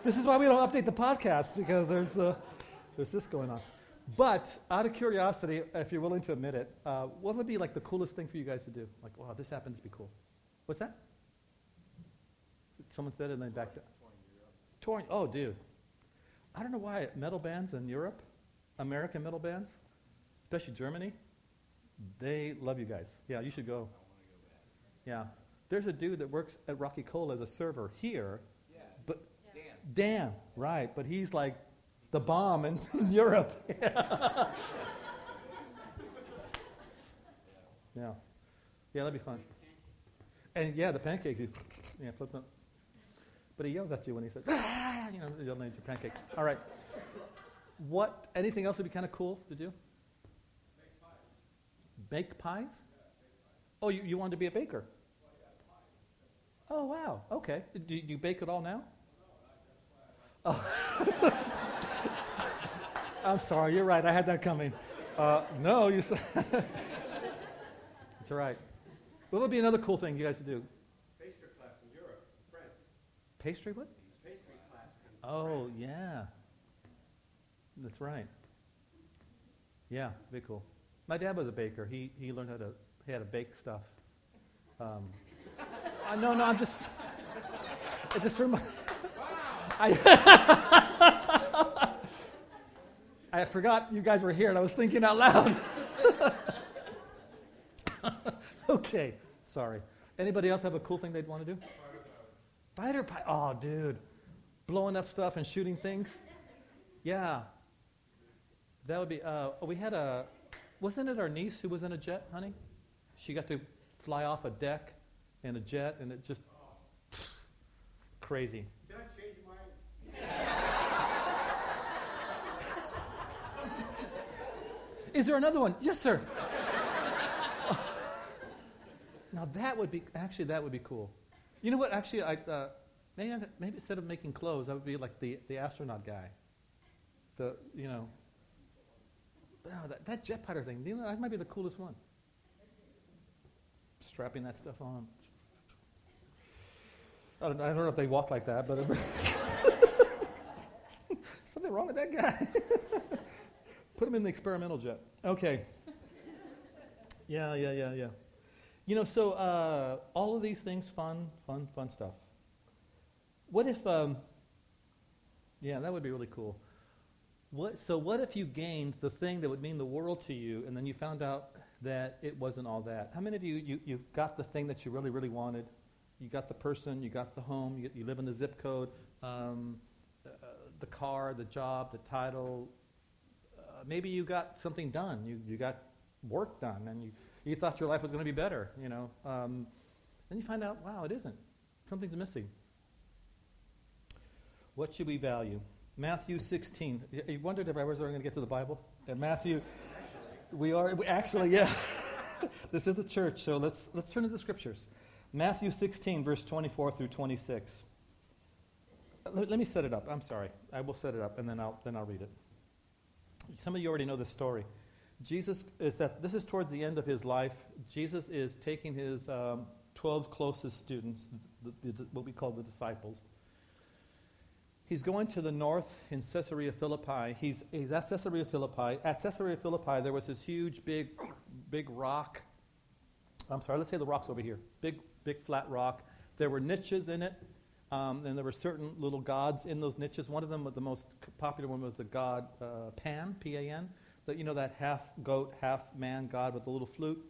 This 0.03 0.17
is 0.17 0.25
why 0.25 0.38
we 0.38 0.46
don't 0.46 0.60
update 0.60 0.86
the 0.86 0.91
podcast 0.91 1.55
because 1.55 1.88
there's, 1.88 2.20
uh, 2.20 2.36
there's 2.98 3.12
this 3.12 3.27
going 3.27 3.50
on. 3.50 3.62
But 4.17 4.53
out 4.70 4.86
of 4.86 4.93
curiosity, 4.93 5.62
if 5.74 5.91
you're 5.91 6.01
willing 6.01 6.22
to 6.24 6.34
admit 6.34 6.55
it, 6.55 6.70
uh, 6.86 7.03
what 7.22 7.36
would 7.36 7.48
be 7.48 7.58
like 7.58 7.74
the 7.74 7.79
coolest 7.81 8.13
thing 8.13 8.27
for 8.27 8.38
you 8.38 8.43
guys 8.43 8.63
to 8.63 8.72
do? 8.72 8.88
Like, 9.01 9.17
wow, 9.17 9.34
this 9.38 9.50
happens 9.50 9.77
to 9.77 9.84
be 9.84 9.89
cool. 9.89 10.10
What's 10.65 10.79
that? 10.79 10.98
Someone 12.93 13.13
said 13.13 13.29
it 13.29 13.34
and 13.34 13.41
then 13.41 13.51
back 13.51 13.74
to. 13.75 13.79
Touring. 14.81 15.05
Oh, 15.10 15.27
dude. 15.27 15.55
I 16.55 16.62
don't 16.62 16.72
know 16.72 16.77
why 16.77 17.08
metal 17.15 17.39
bands 17.39 17.74
in 17.74 17.88
Europe, 17.88 18.22
American 18.79 19.24
metal 19.24 19.39
bands, 19.39 19.70
especially 20.43 20.74
Germany, 20.74 21.13
they 22.20 22.55
love 22.62 22.79
you 22.79 22.86
guys. 22.86 23.15
Yeah, 23.27 23.41
you 23.41 23.51
should 23.51 23.67
go. 23.67 23.88
Yeah. 25.05 25.25
There's 25.70 25.88
a 25.88 25.93
dude 25.93 26.20
that 26.20 26.29
works 26.29 26.58
at 26.67 26.79
Rocky 26.79 27.03
Cola 27.03 27.36
as 27.36 27.41
a 27.41 27.48
server 27.48 27.91
here. 27.96 28.41
Yeah. 28.74 28.81
But 29.05 29.24
Dan. 29.53 29.63
Dan, 29.93 30.34
right. 30.55 30.93
But 30.96 31.05
he's 31.05 31.34
like 31.34 31.55
the 32.12 32.20
bomb 32.20 32.65
in, 32.65 32.79
in 32.93 33.12
Europe. 33.13 33.53
yeah. 33.81 34.51
Yeah, 38.93 39.03
that'd 39.03 39.13
be 39.13 39.20
fun. 39.20 39.39
And 40.55 40.75
yeah, 40.75 40.91
the 40.91 41.00
pancakes, 41.00 41.39
yeah, 42.03 42.12
flip 42.17 42.34
them. 42.34 42.43
But 43.62 43.68
he 43.68 43.75
yells 43.75 43.91
at 43.91 44.08
you 44.08 44.15
when 44.15 44.24
he 44.24 44.30
says, 44.32 44.41
ah, 44.48 45.08
you 45.13 45.20
know, 45.20 45.27
yelling 45.46 45.70
need 45.70 45.75
your 45.75 45.84
pancakes. 45.86 46.18
All 46.36 46.44
right. 46.44 46.58
What, 47.89 48.25
anything 48.36 48.65
else 48.65 48.77
would 48.77 48.86
be 48.86 48.89
kind 48.89 49.06
of 49.06 49.12
cool 49.12 49.39
to 49.50 49.53
do? 49.53 49.72
Bake 50.80 51.00
pies. 51.00 51.12
Bake 52.10 52.38
pies? 52.39 52.82
Oh, 53.80 53.89
you, 53.89 54.01
you 54.03 54.18
wanted 54.18 54.32
to 54.32 54.38
be 54.38 54.48
a 54.48 54.51
baker? 54.51 54.84
Oh, 56.72 56.86
wow. 56.86 57.22
Okay. 57.32 57.62
Do 57.88 57.94
you 57.94 58.18
bake 58.18 58.41
it 58.41 58.50
all 58.50 58.62
now? 58.62 58.82
Oh. 60.44 60.60
I'm 63.24 63.41
sorry, 63.41 63.75
you're 63.75 63.86
right. 63.86 64.03
I 64.03 64.12
had 64.12 64.25
that 64.25 64.41
coming. 64.41 64.74
Uh, 65.20 65.44
no, 65.62 65.89
you 65.89 66.01
said. 66.01 66.20
That's 66.34 66.65
right. 68.32 68.58
What 69.30 69.44
would 69.44 69.51
be 69.51 69.60
another 69.60 69.77
cool 69.77 69.98
thing 69.98 70.18
you 70.18 70.25
guys 70.25 70.38
to 70.38 70.44
do? 70.44 70.63
Pastry 71.20 71.50
class 71.60 71.75
in 71.84 71.94
Europe, 71.94 72.25
France. 72.50 72.74
Pastry 73.43 73.74
what? 73.74 73.88
Pastry 74.24 74.53
Oh, 75.24 75.65
France. 75.65 75.71
yeah. 75.77 76.21
That's 77.77 78.00
right. 78.00 78.27
Yeah, 79.89 80.12
very 80.29 80.41
cool. 80.48 80.63
My 81.07 81.17
dad 81.17 81.36
was 81.36 81.48
a 81.48 81.51
baker. 81.51 81.86
He, 81.89 82.12
he 82.19 82.31
learned 82.31 82.50
how 82.50 82.57
to, 82.57 82.67
he 83.05 83.12
had 83.12 83.19
to 83.19 83.25
bake 83.25 83.55
stuff. 83.55 83.81
Um, 84.79 85.03
uh, 86.07 86.15
no, 86.15 86.33
no, 86.33 86.43
I'm 86.43 86.57
just, 86.57 86.88
it 88.15 88.21
just 88.21 88.38
remi- 88.39 88.60
I, 89.79 89.98
I 93.33 93.45
forgot 93.45 93.89
you 93.91 94.01
guys 94.01 94.21
were 94.21 94.31
here 94.31 94.50
and 94.50 94.57
I 94.57 94.62
was 94.62 94.74
thinking 94.74 95.03
out 95.03 95.17
loud. 95.17 95.57
okay, 98.69 99.15
sorry. 99.43 99.81
Anybody 100.19 100.50
else 100.50 100.62
have 100.62 100.75
a 100.75 100.79
cool 100.79 100.98
thing 101.00 101.12
they'd 101.12 101.27
want 101.27 101.45
to 101.45 101.53
do? 101.55 101.60
Fighter 102.75 103.04
pilot. 103.04 103.25
Oh, 103.28 103.54
dude. 103.60 103.98
Blowing 104.68 104.96
up 104.96 105.08
stuff 105.08 105.38
and 105.38 105.46
shooting 105.46 105.75
things. 105.75 106.18
Yeah. 107.04 107.42
That 108.88 109.00
would 109.00 109.10
be, 109.10 109.22
uh, 109.22 109.50
we 109.62 109.75
had 109.75 109.94
a, 109.94 110.25
wasn't 110.80 111.10
it 111.10 111.20
our 111.20 111.30
niece 111.30 111.60
who 111.60 111.70
was 111.70 111.84
in 111.84 111.92
a 111.92 111.98
jet, 111.98 112.28
honey? 112.32 112.54
She 113.18 113.34
got 113.34 113.48
to 113.48 113.60
fly 114.04 114.24
off 114.24 114.46
a 114.46 114.50
deck 114.50 114.94
in 115.44 115.56
a 115.56 115.60
jet 115.60 115.98
and 116.00 116.12
it 116.12 116.24
just, 116.24 116.42
crazy. 118.20 118.66
Can 118.88 118.98
I 118.98 119.22
change 119.22 119.36
mine? 119.46 120.24
Is 125.13 125.26
there 125.26 125.36
another 125.36 125.60
one? 125.60 125.76
Yes, 125.82 126.00
sir. 126.00 126.22
now 129.34 129.48
that 129.54 129.78
would 129.78 129.91
be 129.91 130.04
actually 130.15 130.45
that 130.45 130.63
would 130.63 130.72
be 130.72 130.80
cool. 130.80 131.10
You 131.62 131.71
know 131.71 131.78
what? 131.78 131.91
Actually, 131.93 132.24
I 132.24 132.34
uh, 132.34 132.69
maybe 133.17 133.34
I- 133.34 133.47
maybe 133.60 133.76
instead 133.76 133.97
of 133.97 134.06
making 134.06 134.34
clothes, 134.34 134.69
I 134.69 134.74
would 134.74 134.86
be 134.86 134.97
like 134.97 135.19
the, 135.19 135.38
the 135.47 135.58
astronaut 135.58 136.06
guy. 136.06 136.28
The 137.38 137.56
you 137.76 137.88
know. 137.88 138.08
Wow, 139.65 139.84
that, 139.89 140.06
that 140.06 140.26
jet 140.26 140.43
fighter 140.45 140.63
thing. 140.63 140.84
You 140.86 140.95
know, 140.95 141.04
that 141.06 141.19
might 141.19 141.30
be 141.30 141.38
the 141.38 141.45
coolest 141.45 141.80
one. 141.80 141.93
Strapping 144.00 144.43
that 144.43 144.58
stuff 144.58 144.82
on. 144.82 145.06
I 147.41 147.47
don't, 147.47 147.62
I 147.62 147.67
don't 147.67 147.78
know 147.78 147.88
if 147.88 147.95
they 147.95 148.08
walk 148.08 148.32
like 148.32 148.45
that, 148.45 148.67
but 148.67 148.80
something 151.47 151.71
wrong 151.71 151.88
with 151.88 151.95
that 151.95 152.15
guy. 152.15 152.47
Put 153.97 154.08
him 154.08 154.15
in 154.15 154.24
the 154.24 154.30
experimental 154.30 154.78
jet. 154.78 155.00
Okay. 155.26 155.62
Yeah, 157.28 157.54
yeah, 157.56 157.71
yeah, 157.71 157.93
yeah. 157.93 158.08
You 158.91 158.95
know, 158.95 159.06
so 159.06 159.32
uh, 159.32 159.99
all 160.13 160.36
of 160.36 160.41
these 160.41 160.60
things, 160.60 160.89
fun, 160.89 161.30
fun, 161.47 161.65
fun 161.73 161.89
stuff. 161.89 162.12
What 163.49 163.65
if, 163.65 163.88
um, 163.88 164.17
yeah, 165.62 165.80
that 165.80 165.93
would 165.93 166.04
be 166.04 166.12
really 166.12 166.27
cool. 166.30 166.60
What, 167.51 167.80
so, 167.80 167.97
what 167.97 168.19
if 168.19 168.36
you 168.36 168.43
gained 168.43 168.95
the 168.99 169.10
thing 169.10 169.39
that 169.39 169.49
would 169.49 169.62
mean 169.62 169.77
the 169.77 169.86
world 169.86 170.27
to 170.27 170.34
you, 170.34 170.65
and 170.67 170.75
then 170.75 170.86
you 170.86 170.93
found 170.93 171.23
out 171.23 171.51
that 171.82 172.17
it 172.21 172.38
wasn't 172.38 172.67
all 172.67 172.82
that? 172.82 173.12
How 173.15 173.21
many 173.21 173.38
of 173.38 173.45
you, 173.45 173.56
you, 173.56 173.80
you 173.86 173.99
got 174.13 174.36
the 174.36 174.43
thing 174.43 174.67
that 174.67 174.84
you 174.84 174.91
really, 174.91 175.10
really 175.10 175.30
wanted? 175.30 175.67
You 176.19 176.27
got 176.27 176.49
the 176.49 176.54
person, 176.54 177.01
you 177.01 177.10
got 177.10 177.34
the 177.34 177.39
home, 177.39 177.80
you, 177.80 177.89
you 177.95 178.06
live 178.06 178.19
in 178.19 178.25
the 178.25 178.34
zip 178.34 178.62
code, 178.62 178.89
um, 179.23 179.77
uh, 180.25 180.32
the 180.82 180.88
car, 180.88 181.34
the 181.34 181.45
job, 181.45 181.93
the 181.93 181.99
title, 182.10 182.67
uh, 183.58 183.86
maybe 183.88 184.10
you 184.10 184.25
got 184.25 184.60
something 184.62 184.91
done. 184.91 185.23
You, 185.25 185.39
you 185.47 185.56
got 185.56 185.77
work 186.27 186.60
done, 186.60 186.89
and 186.89 187.06
you, 187.06 187.12
you 187.45 187.56
thought 187.56 187.80
your 187.80 187.89
life 187.89 188.01
was 188.01 188.12
going 188.12 188.23
to 188.23 188.32
be 188.32 188.36
better, 188.36 188.71
you 188.82 188.89
know. 188.89 189.10
Um, 189.25 189.67
then 190.30 190.39
you 190.39 190.45
find 190.45 190.63
out, 190.63 190.77
wow, 190.86 191.04
it 191.04 191.12
isn't. 191.12 191.36
Something's 191.89 192.15
missing. 192.15 192.47
What 194.75 194.93
should 194.93 195.08
we 195.08 195.17
value? 195.17 195.60
Matthew 195.97 196.39
16. 196.39 197.04
You- 197.27 197.39
wondered 197.41 197.67
if 197.67 197.77
I 197.77 197.84
was 197.84 197.99
ever 197.99 198.10
going 198.10 198.21
to 198.21 198.23
get 198.23 198.34
to 198.36 198.39
the 198.39 198.45
Bible? 198.45 198.80
And 199.08 199.19
Matthew, 199.19 199.62
we 200.51 200.71
are, 200.73 200.95
we 200.95 201.06
actually, 201.06 201.49
yeah. 201.49 201.69
this 202.71 202.88
is 202.88 202.97
a 202.99 203.04
church, 203.04 203.43
so 203.43 203.58
let's, 203.58 203.89
let's 203.93 204.10
turn 204.10 204.23
to 204.23 204.30
the 204.30 204.38
scriptures. 204.38 204.88
Matthew 205.34 205.71
16, 205.71 206.23
verse 206.23 206.43
24 206.43 206.91
through 206.91 207.08
26. 207.08 207.84
Let, 209.34 209.49
let 209.49 209.60
me 209.60 209.65
set 209.65 209.86
it 209.86 209.93
up. 209.93 210.08
I'm 210.10 210.21
sorry. 210.21 210.49
I 210.71 210.82
will 210.82 210.93
set 210.93 211.13
it 211.15 211.21
up, 211.21 211.39
and 211.39 211.47
then 211.47 211.60
I'll, 211.60 211.80
then 211.84 211.95
I'll 211.95 212.06
read 212.06 212.21
it. 212.21 212.30
Some 213.63 213.75
of 213.75 213.82
you 213.82 213.89
already 213.89 214.06
know 214.06 214.15
this 214.15 214.30
story. 214.30 214.65
Jesus 215.23 215.65
is 215.79 216.01
at, 216.01 216.21
this 216.21 216.34
is 216.34 216.45
towards 216.45 216.71
the 216.71 216.84
end 216.84 216.97
of 216.97 217.05
his 217.05 217.23
life. 217.23 217.53
Jesus 217.91 218.27
is 218.29 218.55
taking 218.55 218.93
his 218.93 219.29
um, 219.29 219.65
12 219.95 220.31
closest 220.31 220.77
students, 220.77 221.27
the, 221.63 221.91
the, 221.91 222.07
what 222.12 222.25
we 222.25 222.31
call 222.31 222.51
the 222.51 222.63
disciples. 222.63 223.23
He's 224.86 225.03
going 225.03 225.27
to 225.27 225.41
the 225.41 225.51
north 225.51 225.93
in 226.10 226.21
Caesarea 226.21 226.71
Philippi. 226.71 227.36
He's, 227.39 227.63
he's 227.71 227.91
at 227.91 228.10
Caesarea 228.10 228.43
Philippi. 228.43 228.99
At 229.05 229.21
Caesarea 229.21 229.55
Philippi, 229.55 230.01
there 230.01 230.12
was 230.12 230.27
this 230.27 230.41
huge, 230.41 230.84
big, 230.84 231.10
big 231.69 231.89
rock. 231.89 232.41
I'm 233.49 233.62
sorry, 233.62 233.77
let's 233.77 233.89
say 233.89 233.97
the 233.97 234.05
rock's 234.05 234.29
over 234.29 234.41
here. 234.41 234.60
Big, 234.81 234.95
big 235.23 235.41
flat 235.45 235.69
rock. 235.69 236.03
There 236.38 236.49
were 236.49 236.60
niches 236.60 237.10
in 237.10 237.21
it. 237.21 237.34
Um, 237.91 238.25
and 238.25 238.38
there 238.38 238.43
were 238.45 238.53
certain 238.53 238.91
little 238.97 239.19
gods 239.19 239.65
in 239.65 239.81
those 239.81 239.97
niches. 239.97 240.29
One 240.29 240.43
of 240.43 240.49
them, 240.49 240.69
the 240.73 240.81
most 240.81 241.07
popular 241.38 241.69
one, 241.69 241.81
was 241.81 241.93
the 241.93 242.05
god 242.05 242.47
uh, 242.62 242.91
Pan, 242.95 243.36
P-A-N. 243.41 243.89
That 244.25 244.38
you 244.38 244.43
know 244.43 244.53
that 244.53 244.75
half 244.79 245.01
goat, 245.23 245.53
half 245.62 245.81
man 245.97 246.27
god 246.31 246.53
with 246.53 246.63
the 246.63 246.69
little 246.69 246.88
flute. 246.88 247.23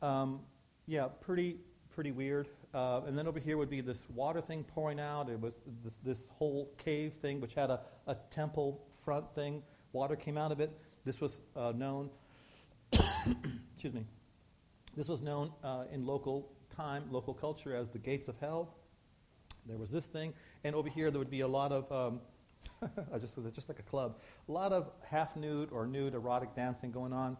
Um, 0.00 0.40
yeah, 0.86 1.08
pretty 1.20 1.56
pretty 1.94 2.10
weird. 2.10 2.48
Uh, 2.74 3.02
and 3.06 3.16
then 3.16 3.26
over 3.26 3.38
here 3.38 3.58
would 3.58 3.70
be 3.70 3.80
this 3.80 4.02
water 4.14 4.40
thing 4.40 4.64
pouring 4.64 4.98
out. 4.98 5.28
It 5.28 5.40
was 5.40 5.54
this, 5.84 5.98
this 6.04 6.28
whole 6.38 6.70
cave 6.78 7.12
thing, 7.20 7.40
which 7.40 7.54
had 7.54 7.70
a, 7.70 7.80
a 8.06 8.16
temple 8.34 8.82
front 9.04 9.26
thing. 9.34 9.62
Water 9.92 10.16
came 10.16 10.38
out 10.38 10.52
of 10.52 10.60
it. 10.60 10.70
This 11.04 11.20
was 11.20 11.40
uh, 11.54 11.72
known. 11.76 12.08
excuse 12.92 13.92
me. 13.92 14.06
This 14.96 15.08
was 15.08 15.22
known 15.22 15.52
uh, 15.62 15.84
in 15.92 16.06
local 16.06 16.50
time, 16.74 17.04
local 17.10 17.34
culture 17.34 17.74
as 17.74 17.88
the 17.90 17.98
gates 17.98 18.28
of 18.28 18.38
hell. 18.40 18.74
There 19.66 19.78
was 19.78 19.90
this 19.90 20.06
thing, 20.06 20.32
and 20.64 20.74
over 20.74 20.88
here 20.88 21.10
there 21.10 21.18
would 21.18 21.30
be 21.30 21.40
a 21.40 21.48
lot 21.48 21.72
of, 21.72 21.92
um, 21.92 22.20
I 23.14 23.18
just 23.18 23.38
just 23.54 23.68
like 23.68 23.78
a 23.78 23.82
club, 23.82 24.16
a 24.48 24.52
lot 24.52 24.72
of 24.72 24.90
half 25.02 25.36
nude 25.36 25.70
or 25.72 25.86
nude 25.86 26.14
erotic 26.14 26.54
dancing 26.54 26.90
going 26.90 27.12
on. 27.12 27.36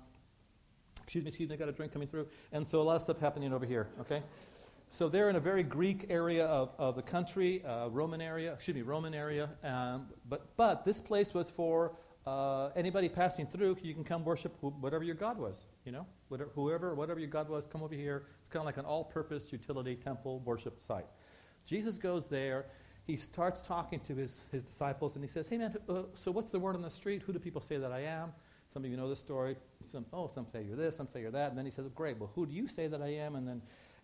Excuse 1.03 1.25
me, 1.25 1.29
excuse 1.29 1.49
me, 1.49 1.55
I 1.55 1.59
got 1.59 1.69
a 1.69 1.73
drink 1.73 1.93
coming 1.93 2.09
through, 2.09 2.29
and 2.53 2.67
so 2.67 2.81
a 2.81 2.85
lot 2.85 2.97
of 2.97 3.03
stuff 3.03 3.19
happening 3.19 3.53
over 3.53 3.67
here. 3.67 3.89
Okay, 4.01 4.23
So 4.91 5.09
they're 5.09 5.31
in 5.31 5.37
a 5.37 5.41
very 5.41 5.63
Greek 5.63 6.07
area 6.11 6.47
of, 6.47 6.71
of 6.79 6.97
the 6.97 7.03
country, 7.03 7.65
uh, 7.65 7.89
Roman 7.89 8.21
area, 8.21 8.53
excuse 8.53 8.75
me, 8.75 8.83
Roman 8.83 9.15
area. 9.15 9.49
Um, 9.65 10.07
but, 10.29 10.57
but 10.57 10.85
this 10.85 11.01
place 11.01 11.35
was 11.35 11.51
for 11.51 11.97
uh, 12.27 12.69
anybody 12.77 13.09
passing 13.09 13.47
through. 13.47 13.79
You 13.83 13.95
can 13.95 14.05
come 14.05 14.25
worship 14.25 14.55
wh- 14.61 14.83
whatever 14.83 15.03
your 15.03 15.15
God 15.15 15.39
was, 15.39 15.67
you 15.85 15.93
know, 15.93 16.07
whatever, 16.29 16.51
whoever, 16.55 16.95
whatever 16.95 17.19
your 17.19 17.31
God 17.31 17.49
was, 17.49 17.67
come 17.67 17.83
over 17.83 17.95
here. 17.95 18.27
It's 18.43 18.51
kind 18.51 18.61
of 18.61 18.67
like 18.67 18.77
an 18.77 18.85
all-purpose 18.85 19.51
utility 19.51 19.97
temple 19.97 20.41
worship 20.41 20.81
site. 20.81 21.07
Jesus 21.67 21.99
goes 21.99 22.29
there. 22.29 22.67
He 23.07 23.17
starts 23.17 23.61
talking 23.61 24.01
to 24.01 24.15
his, 24.15 24.39
his 24.53 24.65
disciples, 24.65 25.15
and 25.17 25.25
he 25.25 25.29
says, 25.29 25.49
hey, 25.49 25.59
man, 25.59 25.75
uh, 25.89 26.03
so 26.15 26.31
what's 26.31 26.51
the 26.51 26.59
word 26.59 26.77
on 26.77 26.83
the 26.83 26.91
street? 26.91 27.23
Who 27.23 27.33
do 27.33 27.39
people 27.39 27.61
say 27.61 27.77
that 27.79 27.93
I 27.93 28.01
am? 28.01 28.33
Some 28.73 28.85
of 28.85 28.91
you 28.91 28.97
know 28.97 29.09
this 29.09 29.19
story. 29.19 29.57
Some, 29.91 30.07
oh, 30.13 30.31
some 30.33 30.47
say 30.47 30.63
you're 30.63 30.77
this, 30.77 30.97
some 30.97 31.09
say 31.09 31.21
you're 31.21 31.33
that. 31.33 31.49
And 31.49 31.59
then 31.59 31.65
he 31.65 31.71
says, 31.71 31.87
great, 31.95 32.19
well, 32.19 32.31
who 32.35 32.47
do 32.47 32.53
you 32.53 32.69
say 32.69 32.87
that 32.87 33.03
I 33.03 33.09
am? 33.09 33.35
And 33.35 33.47
then 33.47 33.61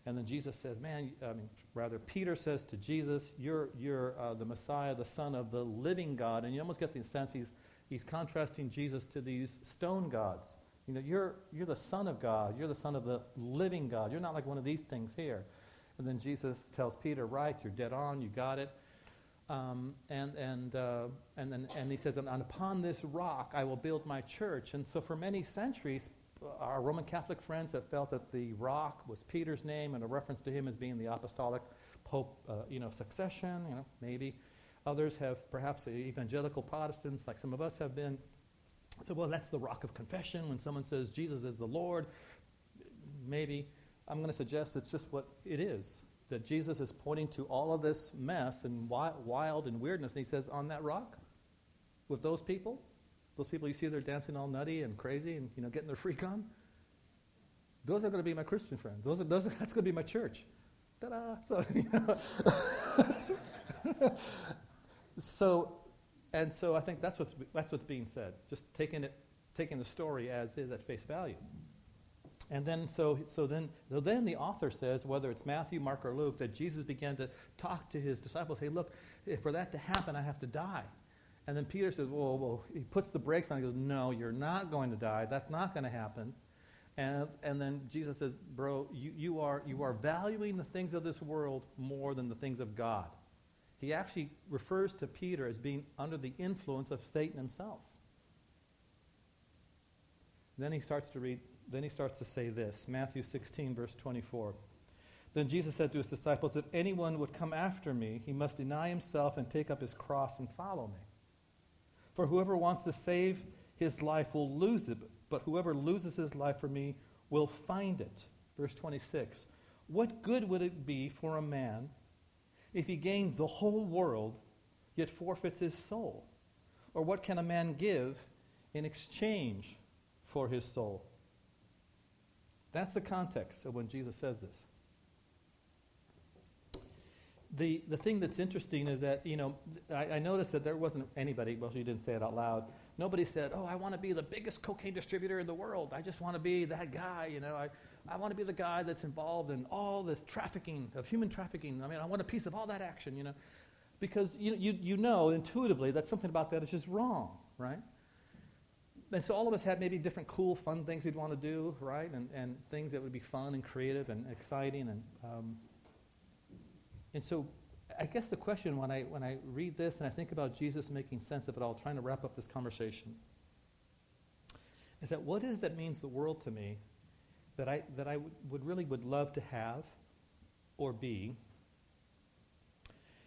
and 0.09 0.17
then 0.17 0.25
Jesus 0.25 0.57
says, 0.57 0.81
Man, 0.81 1.11
I 1.23 1.35
mean, 1.35 1.51
rather, 1.75 1.99
Peter 1.99 2.35
says 2.35 2.65
to 2.65 2.79
Jesus, 2.79 3.33
You're, 3.39 3.69
you're 3.79 4.15
uh, 4.19 4.33
the 4.33 4.45
Messiah, 4.47 4.95
the 4.95 5.05
Son 5.05 5.35
of 5.35 5.51
the 5.51 5.63
living 5.63 6.17
God. 6.17 6.45
And 6.45 6.55
you 6.55 6.61
almost 6.63 6.81
get 6.81 6.95
the 6.95 7.05
sense 7.05 7.31
he's, 7.31 7.53
he's 7.91 8.05
contrasting 8.05 8.71
Jesus 8.71 9.05
to 9.07 9.21
these 9.21 9.59
stone 9.61 10.09
gods. 10.09 10.57
You 10.87 10.95
know, 10.95 11.03
you're, 11.05 11.35
you're 11.53 11.67
the 11.67 11.77
Son 11.77 12.09
of 12.09 12.21
God. 12.21 12.59
You're 12.59 12.69
the 12.69 12.75
Son 12.75 12.97
of 12.97 13.05
the 13.05 13.21
living 13.37 13.91
God. 13.91 14.11
You're 14.11 14.21
not 14.21 14.33
like 14.33 14.47
one 14.47 14.57
of 14.57 14.65
these 14.65 14.81
things 14.81 15.13
here. 15.15 15.45
And 15.99 16.09
then 16.09 16.19
Jesus 16.19 16.71
tells 16.75 16.97
Peter, 16.97 17.27
Right, 17.27 17.57
you're 17.63 17.73
dead 17.73 17.93
on. 17.93 18.23
You 18.23 18.29
got 18.29 18.59
it. 18.59 18.71
Um, 19.51 19.95
and, 20.11 20.35
and, 20.35 20.75
uh, 20.77 21.05
and, 21.39 21.51
then, 21.51 21.69
and 21.75 21.91
he 21.91 21.97
says, 21.97 22.19
and 22.19 22.29
upon 22.29 22.83
this 22.83 23.03
rock 23.03 23.53
I 23.55 23.65
will 23.65 23.77
build 23.77 24.05
my 24.05 24.21
church. 24.23 24.75
And 24.75 24.87
so 24.87 25.01
for 25.01 25.17
many 25.17 25.43
centuries, 25.43 26.11
our 26.61 26.83
Roman 26.83 27.05
Catholic 27.05 27.41
friends 27.41 27.73
have 27.73 27.87
felt 27.89 28.11
that 28.11 28.31
the 28.31 28.53
rock 28.55 29.09
was 29.09 29.23
Peter's 29.25 29.65
name 29.65 29.95
and 29.95 30.05
a 30.05 30.07
reference 30.07 30.41
to 30.43 30.51
him 30.51 30.69
as 30.69 30.77
being 30.77 30.99
the 30.99 31.13
apostolic 31.13 31.63
pope, 32.05 32.39
uh, 32.49 32.63
you 32.69 32.79
know, 32.79 32.91
succession, 32.91 33.65
you 33.69 33.75
know, 33.75 33.85
maybe. 34.01 34.37
Others 34.87 35.17
have 35.17 35.51
perhaps 35.51 35.89
evangelical 35.89 36.63
Protestants, 36.63 37.27
like 37.27 37.39
some 37.39 37.53
of 37.53 37.61
us 37.61 37.77
have 37.79 37.95
been. 37.95 38.19
So, 39.07 39.15
well, 39.15 39.29
that's 39.29 39.49
the 39.49 39.59
rock 39.59 39.85
of 39.85 39.95
confession. 39.95 40.49
When 40.49 40.59
someone 40.59 40.85
says 40.85 41.11
Jesus 41.11 41.45
is 41.45 41.57
the 41.57 41.67
Lord, 41.67 42.07
maybe. 43.27 43.69
I'm 44.07 44.19
going 44.19 44.29
to 44.29 44.37
suggest 44.37 44.77
it's 44.77 44.91
just 44.91 45.07
what 45.11 45.29
it 45.45 45.61
is. 45.61 46.01
That 46.31 46.47
Jesus 46.47 46.81
is 46.81 46.93
pointing 46.93 47.29
to 47.29 47.45
all 47.45 47.73
of 47.73 47.81
this 47.81 48.13
mess 48.19 48.65
and 48.65 48.89
wild 48.89 49.67
and 49.67 49.81
weirdness, 49.81 50.15
and 50.15 50.25
he 50.25 50.29
says, 50.29 50.49
on 50.49 50.69
that 50.69 50.83
rock, 50.83 51.17
with 52.09 52.23
those 52.23 52.43
people, 52.43 52.83
those 53.39 53.47
people 53.47 53.69
you 53.69 53.75
see 53.75 53.87
they're 53.87 54.01
dancing 54.01 54.37
all 54.37 54.49
nutty 54.49 54.83
and 54.83 54.97
crazy 54.97 55.37
and 55.37 55.49
you 55.57 55.63
know 55.63 55.69
getting 55.69 55.87
their 55.87 55.97
freak 55.97 56.25
on. 56.25 56.45
Those 57.85 58.05
are 58.05 58.11
going 58.11 58.23
to 58.23 58.25
be 58.25 58.35
my 58.35 58.43
Christian 58.43 58.77
friends. 58.77 59.05
Those 59.05 59.21
are, 59.21 59.25
those 59.25 59.47
are, 59.47 59.49
that's 59.61 59.73
going 59.73 59.85
to 59.85 59.91
be 59.91 59.93
my 59.93 60.03
church. 60.03 60.45
Ta-da! 61.01 61.37
So, 61.47 61.65
you 61.75 61.85
know. 61.93 62.19
so, 65.19 65.73
and 66.33 66.53
so 66.53 66.75
I 66.75 66.81
think 66.81 67.01
that's 67.01 67.19
what's 67.19 67.35
that's 67.55 67.71
what's 67.71 67.85
being 67.85 68.07
said. 68.07 68.35
Just 68.51 68.65
taking 68.75 69.05
it, 69.05 69.15
taking 69.57 69.79
the 69.79 69.85
story 69.85 70.31
as 70.31 70.59
is 70.59 70.73
at 70.73 70.85
face 70.87 71.05
value. 71.05 71.37
And 72.51 72.65
then 72.65 72.89
so 72.89 73.19
so 73.27 73.47
then 73.47 73.69
so 73.91 74.01
then 74.01 74.25
the 74.25 74.37
author 74.37 74.71
says 74.71 75.05
whether 75.05 75.31
it's 75.31 75.45
Matthew, 75.45 75.81
Mark, 75.81 76.05
or 76.05 76.15
Luke 76.15 76.39
that 76.39 76.55
Jesus 76.55 76.83
began 76.83 77.17
to 77.17 77.29
talk 77.59 77.91
to 77.91 78.01
his 78.01 78.21
disciples. 78.21 78.59
Hey, 78.59 78.71
look, 78.71 78.93
for 79.43 79.53
that 79.53 79.71
to 79.73 79.79
happen, 79.79 80.17
I 80.17 80.23
have 80.23 80.39
to 80.41 80.47
die. 80.47 80.85
And 81.47 81.57
then 81.57 81.65
Peter 81.65 81.91
says, 81.91 82.09
well, 82.09 82.37
well, 82.37 82.65
he 82.75 82.81
puts 82.81 83.11
the 83.11 83.19
brakes 83.19 83.51
on. 83.51 83.57
He 83.57 83.65
goes, 83.65 83.75
no, 83.75 84.11
you're 84.11 84.33
not 84.33 84.71
going 84.71 84.91
to 84.91 84.97
die. 84.97 85.27
That's 85.31 85.49
not 85.49 85.73
going 85.73 85.85
to 85.85 85.91
happen. 85.91 86.35
And, 86.99 87.27
and 87.43 87.59
then 87.59 87.83
Jesus 87.91 88.19
says, 88.19 88.33
bro, 88.55 88.87
you, 88.93 89.13
you, 89.17 89.41
are, 89.41 89.63
you 89.67 89.83
are 89.83 89.95
valuing 89.95 90.59
the 90.59 90.65
things 90.65 90.93
of 90.93 91.05
this 91.05 91.23
world 91.23 91.63
more 91.79 92.13
than 92.13 92.29
the 92.29 92.35
things 92.35 92.61
of 92.61 92.77
God. 92.77 93.07
He 93.81 93.95
actually 93.95 94.31
refers 94.51 94.93
to 94.95 95.07
Peter 95.07 95.47
as 95.47 95.57
being 95.57 95.85
under 95.99 96.19
the 96.19 96.33
influence 96.39 96.91
of 96.91 97.01
Satan 97.15 97.39
himself. 97.39 97.79
Then 100.59 100.73
he 100.73 100.81
starts 100.81 101.09
to 101.11 101.21
read, 101.21 101.39
then 101.71 101.83
he 101.83 101.89
starts 101.89 102.19
to 102.19 102.25
say 102.25 102.49
this, 102.49 102.87
Matthew 102.89 103.23
16, 103.23 103.75
verse 103.75 103.95
24. 103.95 104.55
Then 105.35 105.49
Jesus 105.49 105.75
said 105.75 105.93
to 105.93 105.99
his 105.99 106.09
disciples, 106.09 106.57
If 106.57 106.65
anyone 106.73 107.19
would 107.19 107.33
come 107.33 107.53
after 107.53 107.93
me, 107.93 108.23
he 108.25 108.33
must 108.33 108.57
deny 108.57 108.89
himself 108.89 109.37
and 109.37 109.49
take 109.49 109.71
up 109.71 109.81
his 109.81 109.93
cross 109.93 110.39
and 110.39 110.49
follow 110.57 110.87
me. 110.89 111.03
For 112.15 112.27
whoever 112.27 112.57
wants 112.57 112.85
to 112.85 112.93
save 112.93 113.39
his 113.77 114.03
life 114.03 114.35
will 114.35 114.51
lose 114.51 114.89
it, 114.89 114.99
but 115.31 115.43
whoever 115.43 115.75
loses 115.75 116.17
his 116.17 116.35
life 116.35 116.59
for 116.59 116.69
me 116.69 116.97
will 117.31 117.47
find 117.47 118.01
it. 118.01 118.25
Verse 118.59 118.75
26. 118.75 119.47
What 119.89 120.23
good 120.23 120.49
would 120.49 120.63
it 120.63 120.87
be 120.87 121.09
for 121.09 121.37
a 121.37 121.43
man 121.43 121.89
if 122.75 122.87
he 122.87 122.97
gains 122.97 123.37
the 123.37 123.47
whole 123.47 123.85
world 123.85 124.35
yet 124.97 125.11
forfeits 125.11 125.61
his 125.61 125.77
soul? 125.77 126.25
Or 126.95 127.03
what 127.03 127.23
can 127.23 127.39
a 127.39 127.43
man 127.43 127.75
give 127.75 128.19
in 128.75 128.85
exchange 128.85 129.77
for 130.27 130.49
his 130.49 130.65
soul? 130.65 131.05
That's 132.79 132.95
the 132.95 133.01
context 133.01 133.65
of 133.65 133.75
when 133.75 133.89
Jesus 133.89 134.15
says 134.15 134.39
this 134.39 134.65
the, 137.57 137.83
the 137.89 137.97
thing 137.97 138.21
that's 138.21 138.39
interesting 138.39 138.87
is 138.87 139.01
that, 139.01 139.27
you 139.27 139.37
know, 139.37 139.57
I, 139.93 140.05
I, 140.05 140.19
noticed 140.21 140.53
that 140.53 140.63
there 140.63 140.77
wasn't 140.77 141.09
anybody, 141.17 141.57
well, 141.57 141.73
you 141.75 141.83
didn't 141.83 142.05
say 142.05 142.13
it 142.13 142.23
out 142.23 142.37
loud. 142.37 142.67
Nobody 142.99 143.25
said, 143.25 143.51
oh, 143.55 143.65
I 143.65 143.75
want 143.75 143.95
to 143.95 143.99
be 143.99 144.13
the 144.13 144.23
biggest 144.23 144.63
cocaine 144.63 144.95
distributor 144.95 145.41
in 145.41 145.47
the 145.47 145.55
world. 145.55 145.93
I 145.93 146.03
just 146.03 146.21
want 146.21 146.35
to 146.35 146.39
be 146.39 146.67
that 146.67 146.93
guy, 146.93 147.31
you 147.33 147.41
know. 147.41 147.57
I, 147.57 147.69
I 148.07 148.17
want 148.17 148.31
to 148.31 148.37
be 148.37 148.45
the 148.45 148.53
guy 148.53 148.85
that's 148.85 149.03
involved 149.03 149.51
in 149.51 149.65
all 149.71 150.05
this 150.05 150.23
trafficking, 150.27 150.93
of 150.95 151.09
human 151.09 151.29
trafficking. 151.31 151.83
I 151.83 151.89
mean, 151.89 151.99
I 151.99 152.05
want 152.05 152.21
a 152.21 152.25
piece 152.25 152.47
of 152.47 152.55
all 152.55 152.67
that 152.67 152.83
action, 152.83 153.17
you 153.17 153.25
know. 153.25 153.35
Because 153.99 154.37
you, 154.39 154.55
you, 154.57 154.77
you 154.81 154.97
know 154.97 155.31
intuitively 155.31 155.91
that 155.93 156.07
something 156.07 156.31
about 156.31 156.51
that 156.53 156.63
is 156.63 156.71
just 156.71 156.87
wrong, 156.87 157.31
right? 157.57 157.81
And 159.13 159.25
so 159.25 159.35
all 159.35 159.49
of 159.49 159.55
us 159.55 159.63
had 159.63 159.81
maybe 159.81 159.97
different 159.97 160.29
cool, 160.29 160.55
fun 160.55 160.85
things 160.85 161.05
we'd 161.05 161.17
want 161.17 161.31
to 161.31 161.37
do, 161.37 161.75
right? 161.81 162.13
And, 162.13 162.29
and 162.35 162.57
things 162.71 162.93
that 162.93 163.03
would 163.03 163.13
be 163.13 163.21
fun 163.21 163.55
and 163.55 163.65
creative 163.65 164.11
and 164.11 164.27
exciting 164.31 164.89
and 164.89 165.03
um, 165.25 165.57
and 167.15 167.25
so 167.25 167.49
I 167.99 168.07
guess 168.07 168.29
the 168.29 168.37
question 168.37 168.77
when 168.77 168.91
I, 168.91 169.03
when 169.03 169.23
I 169.23 169.39
read 169.45 169.77
this 169.77 169.97
and 169.97 170.07
I 170.07 170.11
think 170.11 170.33
about 170.33 170.57
Jesus 170.57 170.91
making 170.91 171.23
sense 171.23 171.49
of 171.49 171.57
it 171.57 171.63
all, 171.63 171.75
trying 171.75 171.97
to 171.97 172.01
wrap 172.01 172.25
up 172.25 172.37
this 172.37 172.47
conversation, 172.47 173.15
is 175.03 175.09
that 175.09 175.23
what 175.23 175.43
is 175.43 175.55
it 175.55 175.61
that 175.63 175.77
means 175.77 175.99
the 175.99 176.09
world 176.09 176.43
to 176.45 176.51
me 176.51 176.79
that 177.57 177.69
I, 177.69 177.83
that 177.97 178.07
I 178.07 178.15
w- 178.15 178.31
would 178.51 178.65
really 178.65 178.85
would 178.85 179.05
love 179.05 179.33
to 179.33 179.41
have 179.51 179.85
or 180.77 180.93
be? 180.93 181.35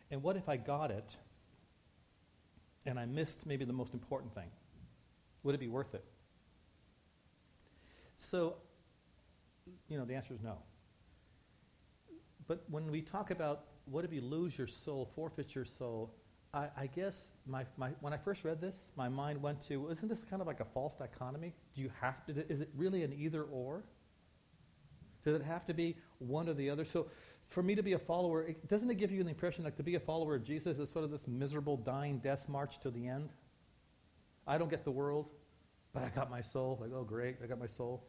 And 0.10 0.22
what 0.24 0.38
if 0.38 0.48
I 0.48 0.58
got 0.58 0.91
it 0.91 1.15
and 2.86 3.00
I 3.00 3.06
missed 3.06 3.46
maybe 3.46 3.65
the 3.65 3.74
most 3.74 3.94
important 3.94 4.34
thing? 4.34 4.50
Would 5.43 5.56
it 5.56 5.60
be 5.60 5.67
worth 5.67 5.93
it? 5.93 6.04
So, 8.17 8.56
you 9.89 9.97
know, 9.97 10.06
the 10.06 10.15
answer 10.15 10.34
is 10.34 10.41
no. 10.41 10.58
But 12.47 12.63
when 12.69 12.91
we 12.91 13.01
talk 13.01 13.32
about 13.32 13.65
what 13.86 14.06
if 14.06 14.13
you 14.13 14.21
lose 14.21 14.58
your 14.58 14.67
soul, 14.67 15.10
forfeit 15.15 15.56
your 15.56 15.65
soul? 15.65 16.13
I, 16.54 16.67
I 16.77 16.88
guess 16.88 17.32
my, 17.45 17.65
my, 17.77 17.89
when 18.01 18.13
I 18.13 18.17
first 18.17 18.43
read 18.43 18.60
this, 18.60 18.91
my 18.95 19.10
mind 19.10 19.41
went 19.41 19.62
to, 19.67 19.89
isn't 19.89 20.08
this 20.08 20.23
kind 20.23 20.41
of 20.41 20.47
like 20.47 20.60
a 20.60 20.65
false 20.65 20.95
dichotomy? 20.95 21.54
Do 21.75 21.82
you 21.82 21.89
have 21.99 22.25
to, 22.25 22.51
is 22.51 22.62
it 22.62 22.69
really 22.75 23.04
an 23.04 23.13
either 23.13 23.43
or? 23.43 23.84
Does 25.23 25.36
it 25.36 25.43
have 25.43 25.65
to 25.65 25.73
be 25.73 25.97
one 26.19 26.49
or 26.49 26.54
the 26.54 26.69
other? 26.69 26.84
So 26.84 27.08
for 27.47 27.63
me 27.63 27.75
to 27.75 27.84
be 27.84 27.93
a 27.93 27.99
follower, 27.99 28.43
it, 28.43 28.67
doesn't 28.67 28.89
it 28.89 28.95
give 28.95 29.12
you 29.12 29.23
the 29.23 29.30
impression 29.30 29.63
like 29.63 29.77
to 29.77 29.84
be 29.84 29.95
a 29.95 29.99
follower 29.99 30.36
of 30.36 30.43
Jesus 30.43 30.77
is 30.77 30.89
sort 30.89 31.06
of 31.06 31.12
this 31.12 31.27
miserable 31.27 31.77
dying 31.77 32.19
death 32.19 32.49
march 32.49 32.80
to 32.80 32.91
the 32.91 33.08
end? 33.08 33.30
I 34.47 34.58
don't 34.58 34.69
get 34.69 34.84
the 34.84 34.91
world, 34.91 35.27
but 35.93 36.04
I 36.04 36.10
got 36.10 36.30
my 36.30 36.41
soul. 36.41 36.77
Like, 36.82 36.91
oh 36.95 37.04
great, 37.04 37.38
I 37.43 37.47
got 37.47 37.60
my 37.60 37.67
soul. 37.67 38.04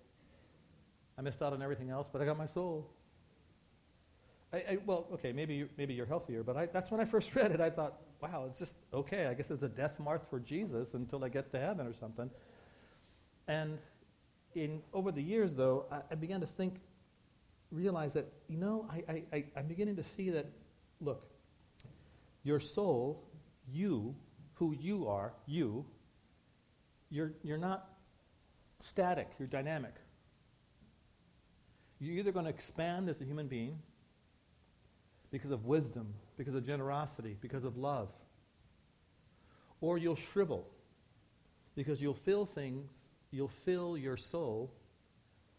I 1.19 1.23
missed 1.23 1.43
out 1.43 1.53
on 1.53 1.63
everything 1.63 1.91
else, 1.91 2.09
but 2.11 2.23
I 2.23 2.25
got 2.25 2.39
my 2.39 2.47
soul. 2.47 2.91
I, 4.53 4.57
I, 4.57 4.79
well, 4.85 5.07
okay, 5.15 5.33
maybe, 5.33 5.55
you, 5.55 5.69
maybe 5.79 5.95
you're 5.95 6.07
healthier, 6.07 6.43
but 6.43 6.57
I, 6.57 6.67
that's 6.67 6.91
when 6.91 7.01
I 7.01 7.05
first 7.05 7.35
read 7.35 7.53
it. 7.53 7.61
I 7.61 7.71
thought, 7.71 7.99
wow, 8.21 8.45
it's 8.49 8.59
just 8.59 8.77
okay. 8.93 9.27
I 9.27 9.35
guess 9.35 9.51
it's 9.51 9.63
a 9.63 9.69
death 9.69 9.99
march 9.99 10.23
for 10.29 10.39
Jesus 10.39 10.95
until 10.95 11.25
I 11.25 11.29
get 11.29 11.51
to 11.53 11.59
heaven 11.59 11.87
or 11.87 11.95
something. 11.95 12.31
And 13.49 13.79
in, 14.55 14.83
over 14.93 15.11
the 15.11 15.23
years, 15.23 15.55
though, 15.55 15.87
I, 15.91 16.01
I 16.11 16.15
began 16.15 16.41
to 16.41 16.47
think, 16.47 16.77
realize 17.71 18.13
that, 18.13 18.31
you 18.49 18.59
know, 18.59 18.87
I, 18.91 19.23
I, 19.33 19.45
I'm 19.57 19.67
beginning 19.67 19.97
to 19.97 20.05
see 20.05 20.31
that, 20.31 20.47
look, 21.01 21.27
your 22.43 22.61
soul, 22.61 23.25
you, 23.71 24.15
who 24.55 24.77
you 24.79 25.09
are, 25.09 25.33
you, 25.47 25.87
you're, 27.13 27.35
you're 27.45 27.59
not 27.59 27.89
static, 28.81 29.29
you're 29.39 29.47
dynamic. 29.47 29.95
You're 32.01 32.19
either 32.19 32.33
going 32.33 32.47
to 32.47 32.51
expand 32.51 33.09
as 33.09 33.21
a 33.21 33.25
human 33.25 33.47
being 33.47 33.79
because 35.31 35.53
of 35.53 35.67
wisdom, 35.67 36.15
because 36.37 36.55
of 36.55 36.67
generosity, 36.67 37.37
because 37.41 37.63
of 37.63 37.77
love. 37.77 38.09
Or 39.81 39.99
you'll 39.99 40.17
shrivel 40.17 40.67
because 41.75 42.03
you'll 42.03 42.15
fill 42.15 42.47
things, 42.47 43.09
you'll 43.31 43.49
fill 43.49 43.97
your 43.97 44.17
soul 44.17 44.73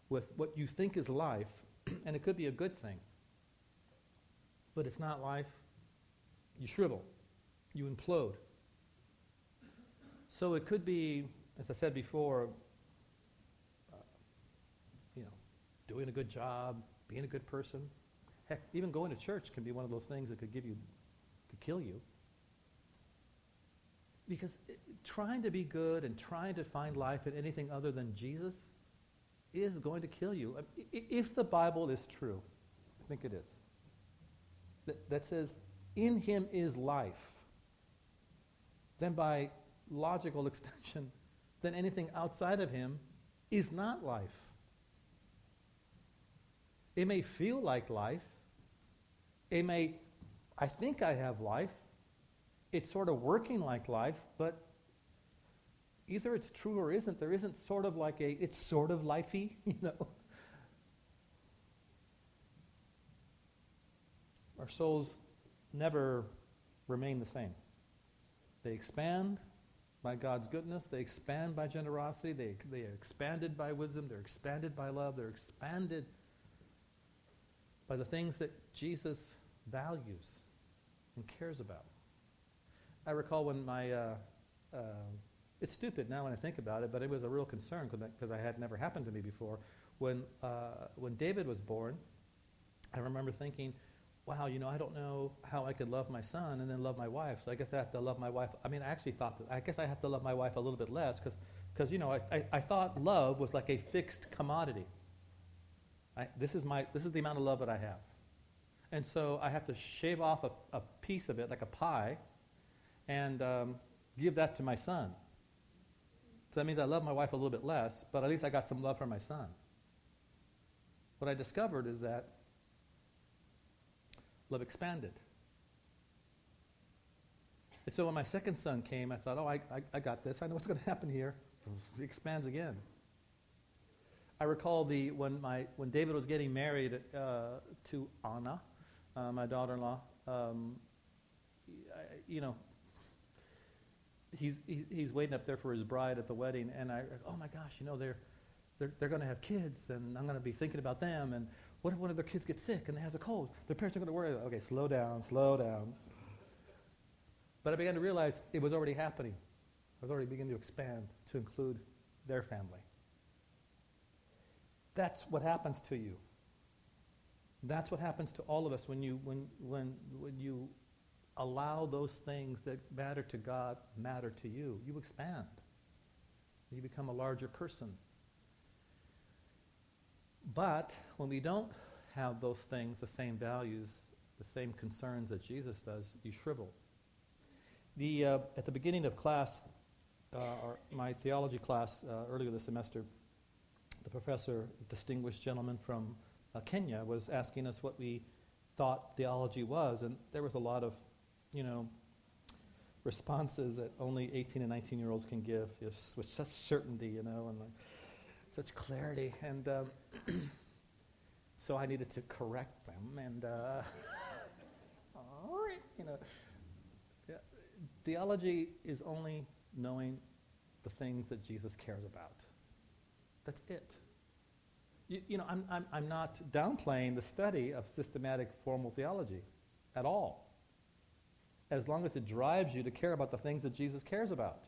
with 0.08 0.24
what 0.36 0.56
you 0.56 0.66
think 0.66 0.96
is 0.96 1.08
life, 1.08 1.50
and 2.06 2.14
it 2.14 2.22
could 2.22 2.36
be 2.36 2.46
a 2.46 2.52
good 2.52 2.80
thing. 2.80 2.98
but 4.74 4.86
it's 4.86 4.98
not 4.98 5.22
life, 5.22 5.46
you 6.60 6.66
shrivel, 6.66 7.04
you 7.72 7.84
implode. 7.84 8.34
So 10.28 10.54
it 10.54 10.66
could 10.66 10.84
be, 10.84 11.24
as 11.58 11.70
I 11.70 11.72
said 11.72 11.94
before, 11.94 12.48
uh, 13.92 13.96
you 15.16 15.22
know, 15.22 15.28
doing 15.88 16.08
a 16.08 16.12
good 16.12 16.28
job, 16.28 16.76
being 17.08 17.24
a 17.24 17.28
good 17.28 17.46
person. 17.46 17.80
Heck, 18.48 18.60
even 18.72 18.90
going 18.90 19.14
to 19.14 19.16
church 19.16 19.52
can 19.54 19.62
be 19.62 19.72
one 19.72 19.84
of 19.84 19.90
those 19.90 20.04
things 20.04 20.28
that 20.28 20.38
could 20.38 20.52
give 20.52 20.66
you, 20.66 20.76
could 21.50 21.60
kill 21.60 21.80
you. 21.80 22.00
Because 24.28 24.50
it, 24.68 24.78
trying 25.04 25.42
to 25.42 25.50
be 25.50 25.64
good 25.64 26.04
and 26.04 26.18
trying 26.18 26.54
to 26.54 26.64
find 26.64 26.96
life 26.96 27.26
in 27.26 27.36
anything 27.36 27.70
other 27.70 27.92
than 27.92 28.14
Jesus 28.14 28.54
is 29.52 29.78
going 29.78 30.02
to 30.02 30.08
kill 30.08 30.34
you. 30.34 30.56
If 30.92 31.34
the 31.34 31.44
Bible 31.44 31.88
is 31.90 32.06
true, 32.18 32.42
I 33.02 33.08
think 33.08 33.24
it 33.24 33.32
is, 33.32 33.46
that, 34.86 35.10
that 35.10 35.24
says, 35.24 35.56
in 35.96 36.20
him 36.20 36.48
is 36.52 36.76
life, 36.76 37.32
then 38.98 39.12
by 39.12 39.50
logical 39.90 40.46
extension, 40.48 41.10
then 41.64 41.74
anything 41.74 42.10
outside 42.14 42.60
of 42.60 42.70
him 42.70 42.98
is 43.50 43.72
not 43.72 44.04
life. 44.04 44.36
It 46.94 47.08
may 47.08 47.22
feel 47.22 47.58
like 47.60 47.88
life. 47.88 48.22
It 49.50 49.64
may, 49.64 49.94
I 50.58 50.66
think 50.66 51.00
I 51.00 51.14
have 51.14 51.40
life. 51.40 51.70
It's 52.70 52.90
sort 52.92 53.08
of 53.08 53.22
working 53.22 53.60
like 53.60 53.88
life, 53.88 54.18
but 54.36 54.60
either 56.06 56.34
it's 56.34 56.50
true 56.50 56.78
or 56.78 56.92
isn't. 56.92 57.18
There 57.18 57.32
isn't 57.32 57.56
sort 57.66 57.86
of 57.86 57.96
like 57.96 58.20
a, 58.20 58.32
it's 58.32 58.58
sort 58.58 58.90
of 58.90 59.00
lifey, 59.00 59.52
you 59.64 59.74
know. 59.80 60.06
Our 64.60 64.68
souls 64.68 65.16
never 65.72 66.26
remain 66.88 67.20
the 67.20 67.26
same. 67.26 67.54
They 68.64 68.72
expand 68.72 69.38
by 70.04 70.14
God's 70.14 70.46
goodness, 70.46 70.86
they 70.86 71.00
expand 71.00 71.56
by 71.56 71.66
generosity, 71.66 72.34
they, 72.34 72.56
they 72.70 72.82
are 72.82 72.92
expanded 72.92 73.56
by 73.56 73.72
wisdom, 73.72 74.06
they're 74.06 74.20
expanded 74.20 74.76
by 74.76 74.90
love, 74.90 75.16
they're 75.16 75.30
expanded 75.30 76.04
by 77.88 77.96
the 77.96 78.04
things 78.04 78.36
that 78.36 78.52
Jesus 78.74 79.32
values 79.72 80.40
and 81.16 81.26
cares 81.26 81.58
about. 81.58 81.86
I 83.06 83.12
recall 83.12 83.46
when 83.46 83.64
my, 83.64 83.92
uh, 83.92 84.14
uh, 84.74 84.78
it's 85.62 85.72
stupid 85.72 86.10
now 86.10 86.24
when 86.24 86.34
I 86.34 86.36
think 86.36 86.58
about 86.58 86.82
it, 86.82 86.92
but 86.92 87.02
it 87.02 87.08
was 87.08 87.24
a 87.24 87.28
real 87.28 87.46
concern 87.46 87.88
because 87.88 88.30
I 88.30 88.38
had 88.38 88.58
never 88.58 88.76
happened 88.76 89.06
to 89.06 89.12
me 89.12 89.22
before. 89.22 89.58
When, 90.00 90.22
uh, 90.42 90.88
when 90.96 91.14
David 91.14 91.46
was 91.46 91.62
born, 91.62 91.96
I 92.92 92.98
remember 92.98 93.32
thinking, 93.32 93.72
wow, 94.26 94.46
you 94.46 94.58
know, 94.58 94.68
I 94.68 94.78
don't 94.78 94.94
know 94.94 95.32
how 95.42 95.66
I 95.66 95.72
could 95.72 95.90
love 95.90 96.08
my 96.08 96.22
son 96.22 96.60
and 96.60 96.70
then 96.70 96.82
love 96.82 96.96
my 96.96 97.08
wife. 97.08 97.38
So 97.44 97.50
I 97.50 97.54
guess 97.54 97.72
I 97.74 97.76
have 97.76 97.90
to 97.92 98.00
love 98.00 98.18
my 98.18 98.30
wife. 98.30 98.50
I 98.64 98.68
mean, 98.68 98.82
I 98.82 98.86
actually 98.86 99.12
thought 99.12 99.38
that, 99.38 99.54
I 99.54 99.60
guess 99.60 99.78
I 99.78 99.86
have 99.86 100.00
to 100.00 100.08
love 100.08 100.22
my 100.22 100.32
wife 100.32 100.56
a 100.56 100.60
little 100.60 100.78
bit 100.78 100.88
less 100.88 101.20
because, 101.74 101.90
you 101.92 101.98
know, 101.98 102.10
I, 102.10 102.20
I, 102.32 102.44
I, 102.52 102.60
thought 102.60 103.02
love 103.02 103.38
was 103.38 103.52
like 103.52 103.68
a 103.68 103.76
fixed 103.92 104.30
commodity. 104.30 104.86
I, 106.16 106.28
this, 106.38 106.54
is 106.54 106.64
my, 106.64 106.86
this 106.94 107.04
is 107.04 107.12
the 107.12 107.20
amount 107.20 107.36
of 107.36 107.44
love 107.44 107.58
that 107.58 107.68
I 107.68 107.76
have. 107.76 107.98
And 108.92 109.04
so 109.04 109.40
I 109.42 109.50
have 109.50 109.66
to 109.66 109.74
shave 109.74 110.20
off 110.20 110.44
a, 110.44 110.50
a 110.72 110.80
piece 111.02 111.28
of 111.28 111.38
it, 111.38 111.50
like 111.50 111.62
a 111.62 111.66
pie, 111.66 112.16
and 113.08 113.42
um, 113.42 113.74
give 114.18 114.36
that 114.36 114.56
to 114.56 114.62
my 114.62 114.76
son. 114.76 115.10
So 116.50 116.60
that 116.60 116.66
means 116.66 116.78
I 116.78 116.84
love 116.84 117.04
my 117.04 117.12
wife 117.12 117.32
a 117.32 117.36
little 117.36 117.50
bit 117.50 117.64
less, 117.64 118.04
but 118.12 118.24
at 118.24 118.30
least 118.30 118.44
I 118.44 118.48
got 118.48 118.68
some 118.68 118.80
love 118.80 118.96
for 118.96 119.06
my 119.06 119.18
son. 119.18 119.46
What 121.18 121.28
I 121.28 121.34
discovered 121.34 121.86
is 121.86 122.00
that 122.00 122.28
love 124.50 124.62
expanded. 124.62 125.12
And 127.86 127.94
so 127.94 128.06
when 128.06 128.14
my 128.14 128.22
second 128.22 128.56
son 128.56 128.82
came, 128.82 129.12
I 129.12 129.16
thought, 129.16 129.36
oh, 129.38 129.46
I, 129.46 129.60
I, 129.70 129.82
I 129.92 130.00
got 130.00 130.24
this. 130.24 130.40
I 130.40 130.46
know 130.46 130.54
what's 130.54 130.66
going 130.66 130.78
to 130.78 130.84
happen 130.84 131.10
here. 131.10 131.34
It 131.98 132.02
expands 132.02 132.46
again. 132.46 132.76
I 134.40 134.44
recall 134.44 134.84
the 134.84 135.10
when 135.12 135.40
my 135.40 135.66
when 135.76 135.90
David 135.90 136.14
was 136.14 136.24
getting 136.24 136.52
married 136.52 137.00
uh, 137.16 137.60
to 137.90 138.08
Anna, 138.24 138.60
uh, 139.16 139.32
my 139.32 139.46
daughter-in-law. 139.46 140.00
Um, 140.26 140.76
you 142.26 142.40
know, 142.40 142.54
he's, 144.38 144.56
he's 144.66 145.12
waiting 145.12 145.34
up 145.34 145.46
there 145.46 145.56
for 145.56 145.72
his 145.72 145.82
bride 145.82 146.18
at 146.18 146.26
the 146.26 146.34
wedding, 146.34 146.70
and 146.78 146.90
I, 146.90 147.02
oh 147.26 147.36
my 147.38 147.48
gosh, 147.48 147.74
you 147.78 147.86
know, 147.86 147.96
they're, 147.96 148.16
they're, 148.78 148.92
they're 148.98 149.08
going 149.08 149.20
to 149.20 149.26
have 149.26 149.40
kids, 149.40 149.78
and 149.88 150.16
I'm 150.16 150.24
going 150.24 150.36
to 150.36 150.44
be 150.44 150.52
thinking 150.52 150.80
about 150.80 151.00
them, 151.00 151.32
and 151.32 151.46
what 151.84 151.92
if 151.92 152.00
one 152.00 152.08
of 152.08 152.16
their 152.16 152.24
kids 152.24 152.46
gets 152.46 152.62
sick 152.62 152.88
and 152.88 152.98
has 152.98 153.14
a 153.14 153.18
cold? 153.18 153.50
Their 153.66 153.76
parents 153.76 153.94
are 153.94 154.00
going 154.00 154.06
to 154.06 154.12
worry. 154.14 154.30
Okay, 154.46 154.58
slow 154.58 154.88
down, 154.88 155.22
slow 155.22 155.58
down. 155.58 155.92
But 157.62 157.74
I 157.74 157.76
began 157.76 157.92
to 157.92 158.00
realize 158.00 158.40
it 158.54 158.62
was 158.62 158.72
already 158.72 158.94
happening. 158.94 159.34
I 159.34 159.98
was 160.00 160.10
already 160.10 160.26
beginning 160.26 160.48
to 160.52 160.56
expand 160.56 161.08
to 161.30 161.36
include 161.36 161.78
their 162.26 162.42
family. 162.42 162.78
That's 164.94 165.26
what 165.28 165.42
happens 165.42 165.82
to 165.90 165.96
you. 165.96 166.14
That's 167.64 167.90
what 167.90 168.00
happens 168.00 168.32
to 168.32 168.42
all 168.44 168.66
of 168.66 168.72
us 168.72 168.84
when 168.88 169.02
you, 169.02 169.20
when, 169.22 169.46
when, 169.60 169.92
when 170.18 170.38
you 170.38 170.70
allow 171.36 171.84
those 171.84 172.12
things 172.24 172.60
that 172.64 172.78
matter 172.96 173.22
to 173.24 173.36
God 173.36 173.76
matter 173.98 174.30
to 174.40 174.48
you. 174.48 174.80
You 174.86 174.96
expand. 174.96 175.44
You 176.70 176.80
become 176.80 177.10
a 177.10 177.12
larger 177.12 177.46
person. 177.46 177.92
But 180.54 180.94
when 181.16 181.28
we 181.28 181.40
don't 181.40 181.70
have 182.14 182.40
those 182.40 182.58
things, 182.58 183.00
the 183.00 183.06
same 183.06 183.36
values, 183.36 183.88
the 184.38 184.44
same 184.44 184.72
concerns 184.74 185.30
that 185.30 185.42
Jesus 185.42 185.80
does, 185.80 186.14
you 186.22 186.32
shrivel. 186.32 186.70
The, 187.96 188.24
uh, 188.24 188.38
at 188.56 188.64
the 188.66 188.72
beginning 188.72 189.06
of 189.06 189.16
class, 189.16 189.62
uh, 190.34 190.38
my 190.90 191.12
theology 191.12 191.58
class 191.58 192.02
uh, 192.08 192.30
earlier 192.30 192.50
this 192.50 192.64
semester, 192.64 193.04
the 194.02 194.10
professor, 194.10 194.64
distinguished 194.88 195.42
gentleman 195.42 195.78
from 195.78 196.14
uh, 196.54 196.60
Kenya, 196.60 197.02
was 197.04 197.28
asking 197.28 197.66
us 197.66 197.82
what 197.82 197.98
we 197.98 198.22
thought 198.76 199.16
theology 199.16 199.62
was, 199.62 200.02
and 200.02 200.16
there 200.32 200.42
was 200.42 200.54
a 200.54 200.58
lot 200.58 200.82
of 200.82 200.92
you 201.54 201.62
know, 201.62 201.88
responses 203.04 203.76
that 203.76 203.92
only 204.00 204.30
18 204.34 204.60
and 204.60 204.70
19 204.70 204.98
year 204.98 205.08
olds 205.08 205.24
can 205.24 205.40
give 205.40 205.68
with 205.80 206.26
such 206.26 206.48
certainty, 206.48 207.08
you 207.08 207.22
know, 207.22 207.46
and 207.48 207.60
like, 207.60 207.70
such 208.54 208.74
clarity. 208.74 209.34
And 209.42 209.68
um, 209.68 209.90
so 211.58 211.76
I 211.76 211.86
needed 211.86 212.10
to 212.10 212.22
correct 212.22 212.86
them. 212.86 213.18
And, 213.24 213.44
uh, 213.44 213.82
you 215.98 216.04
know, 216.04 216.18
theology 218.04 218.68
is 218.84 219.02
only 219.04 219.46
knowing 219.76 220.18
the 220.84 220.90
things 220.90 221.28
that 221.28 221.42
Jesus 221.42 221.74
cares 221.76 222.04
about. 222.04 222.32
That's 223.44 223.62
it. 223.68 223.94
You, 225.08 225.20
you 225.28 225.38
know, 225.38 225.44
I'm, 225.48 225.64
I'm, 225.70 225.86
I'm 225.92 226.08
not 226.08 226.40
downplaying 226.52 227.14
the 227.16 227.22
study 227.22 227.72
of 227.72 227.86
systematic 227.86 228.50
formal 228.64 228.90
theology 228.90 229.42
at 229.96 230.04
all 230.04 230.44
as 231.70 231.88
long 231.88 232.04
as 232.04 232.14
it 232.16 232.26
drives 232.26 232.74
you 232.74 232.82
to 232.82 232.90
care 232.90 233.12
about 233.12 233.30
the 233.30 233.38
things 233.38 233.62
that 233.62 233.74
Jesus 233.74 234.02
cares 234.02 234.30
about. 234.30 234.58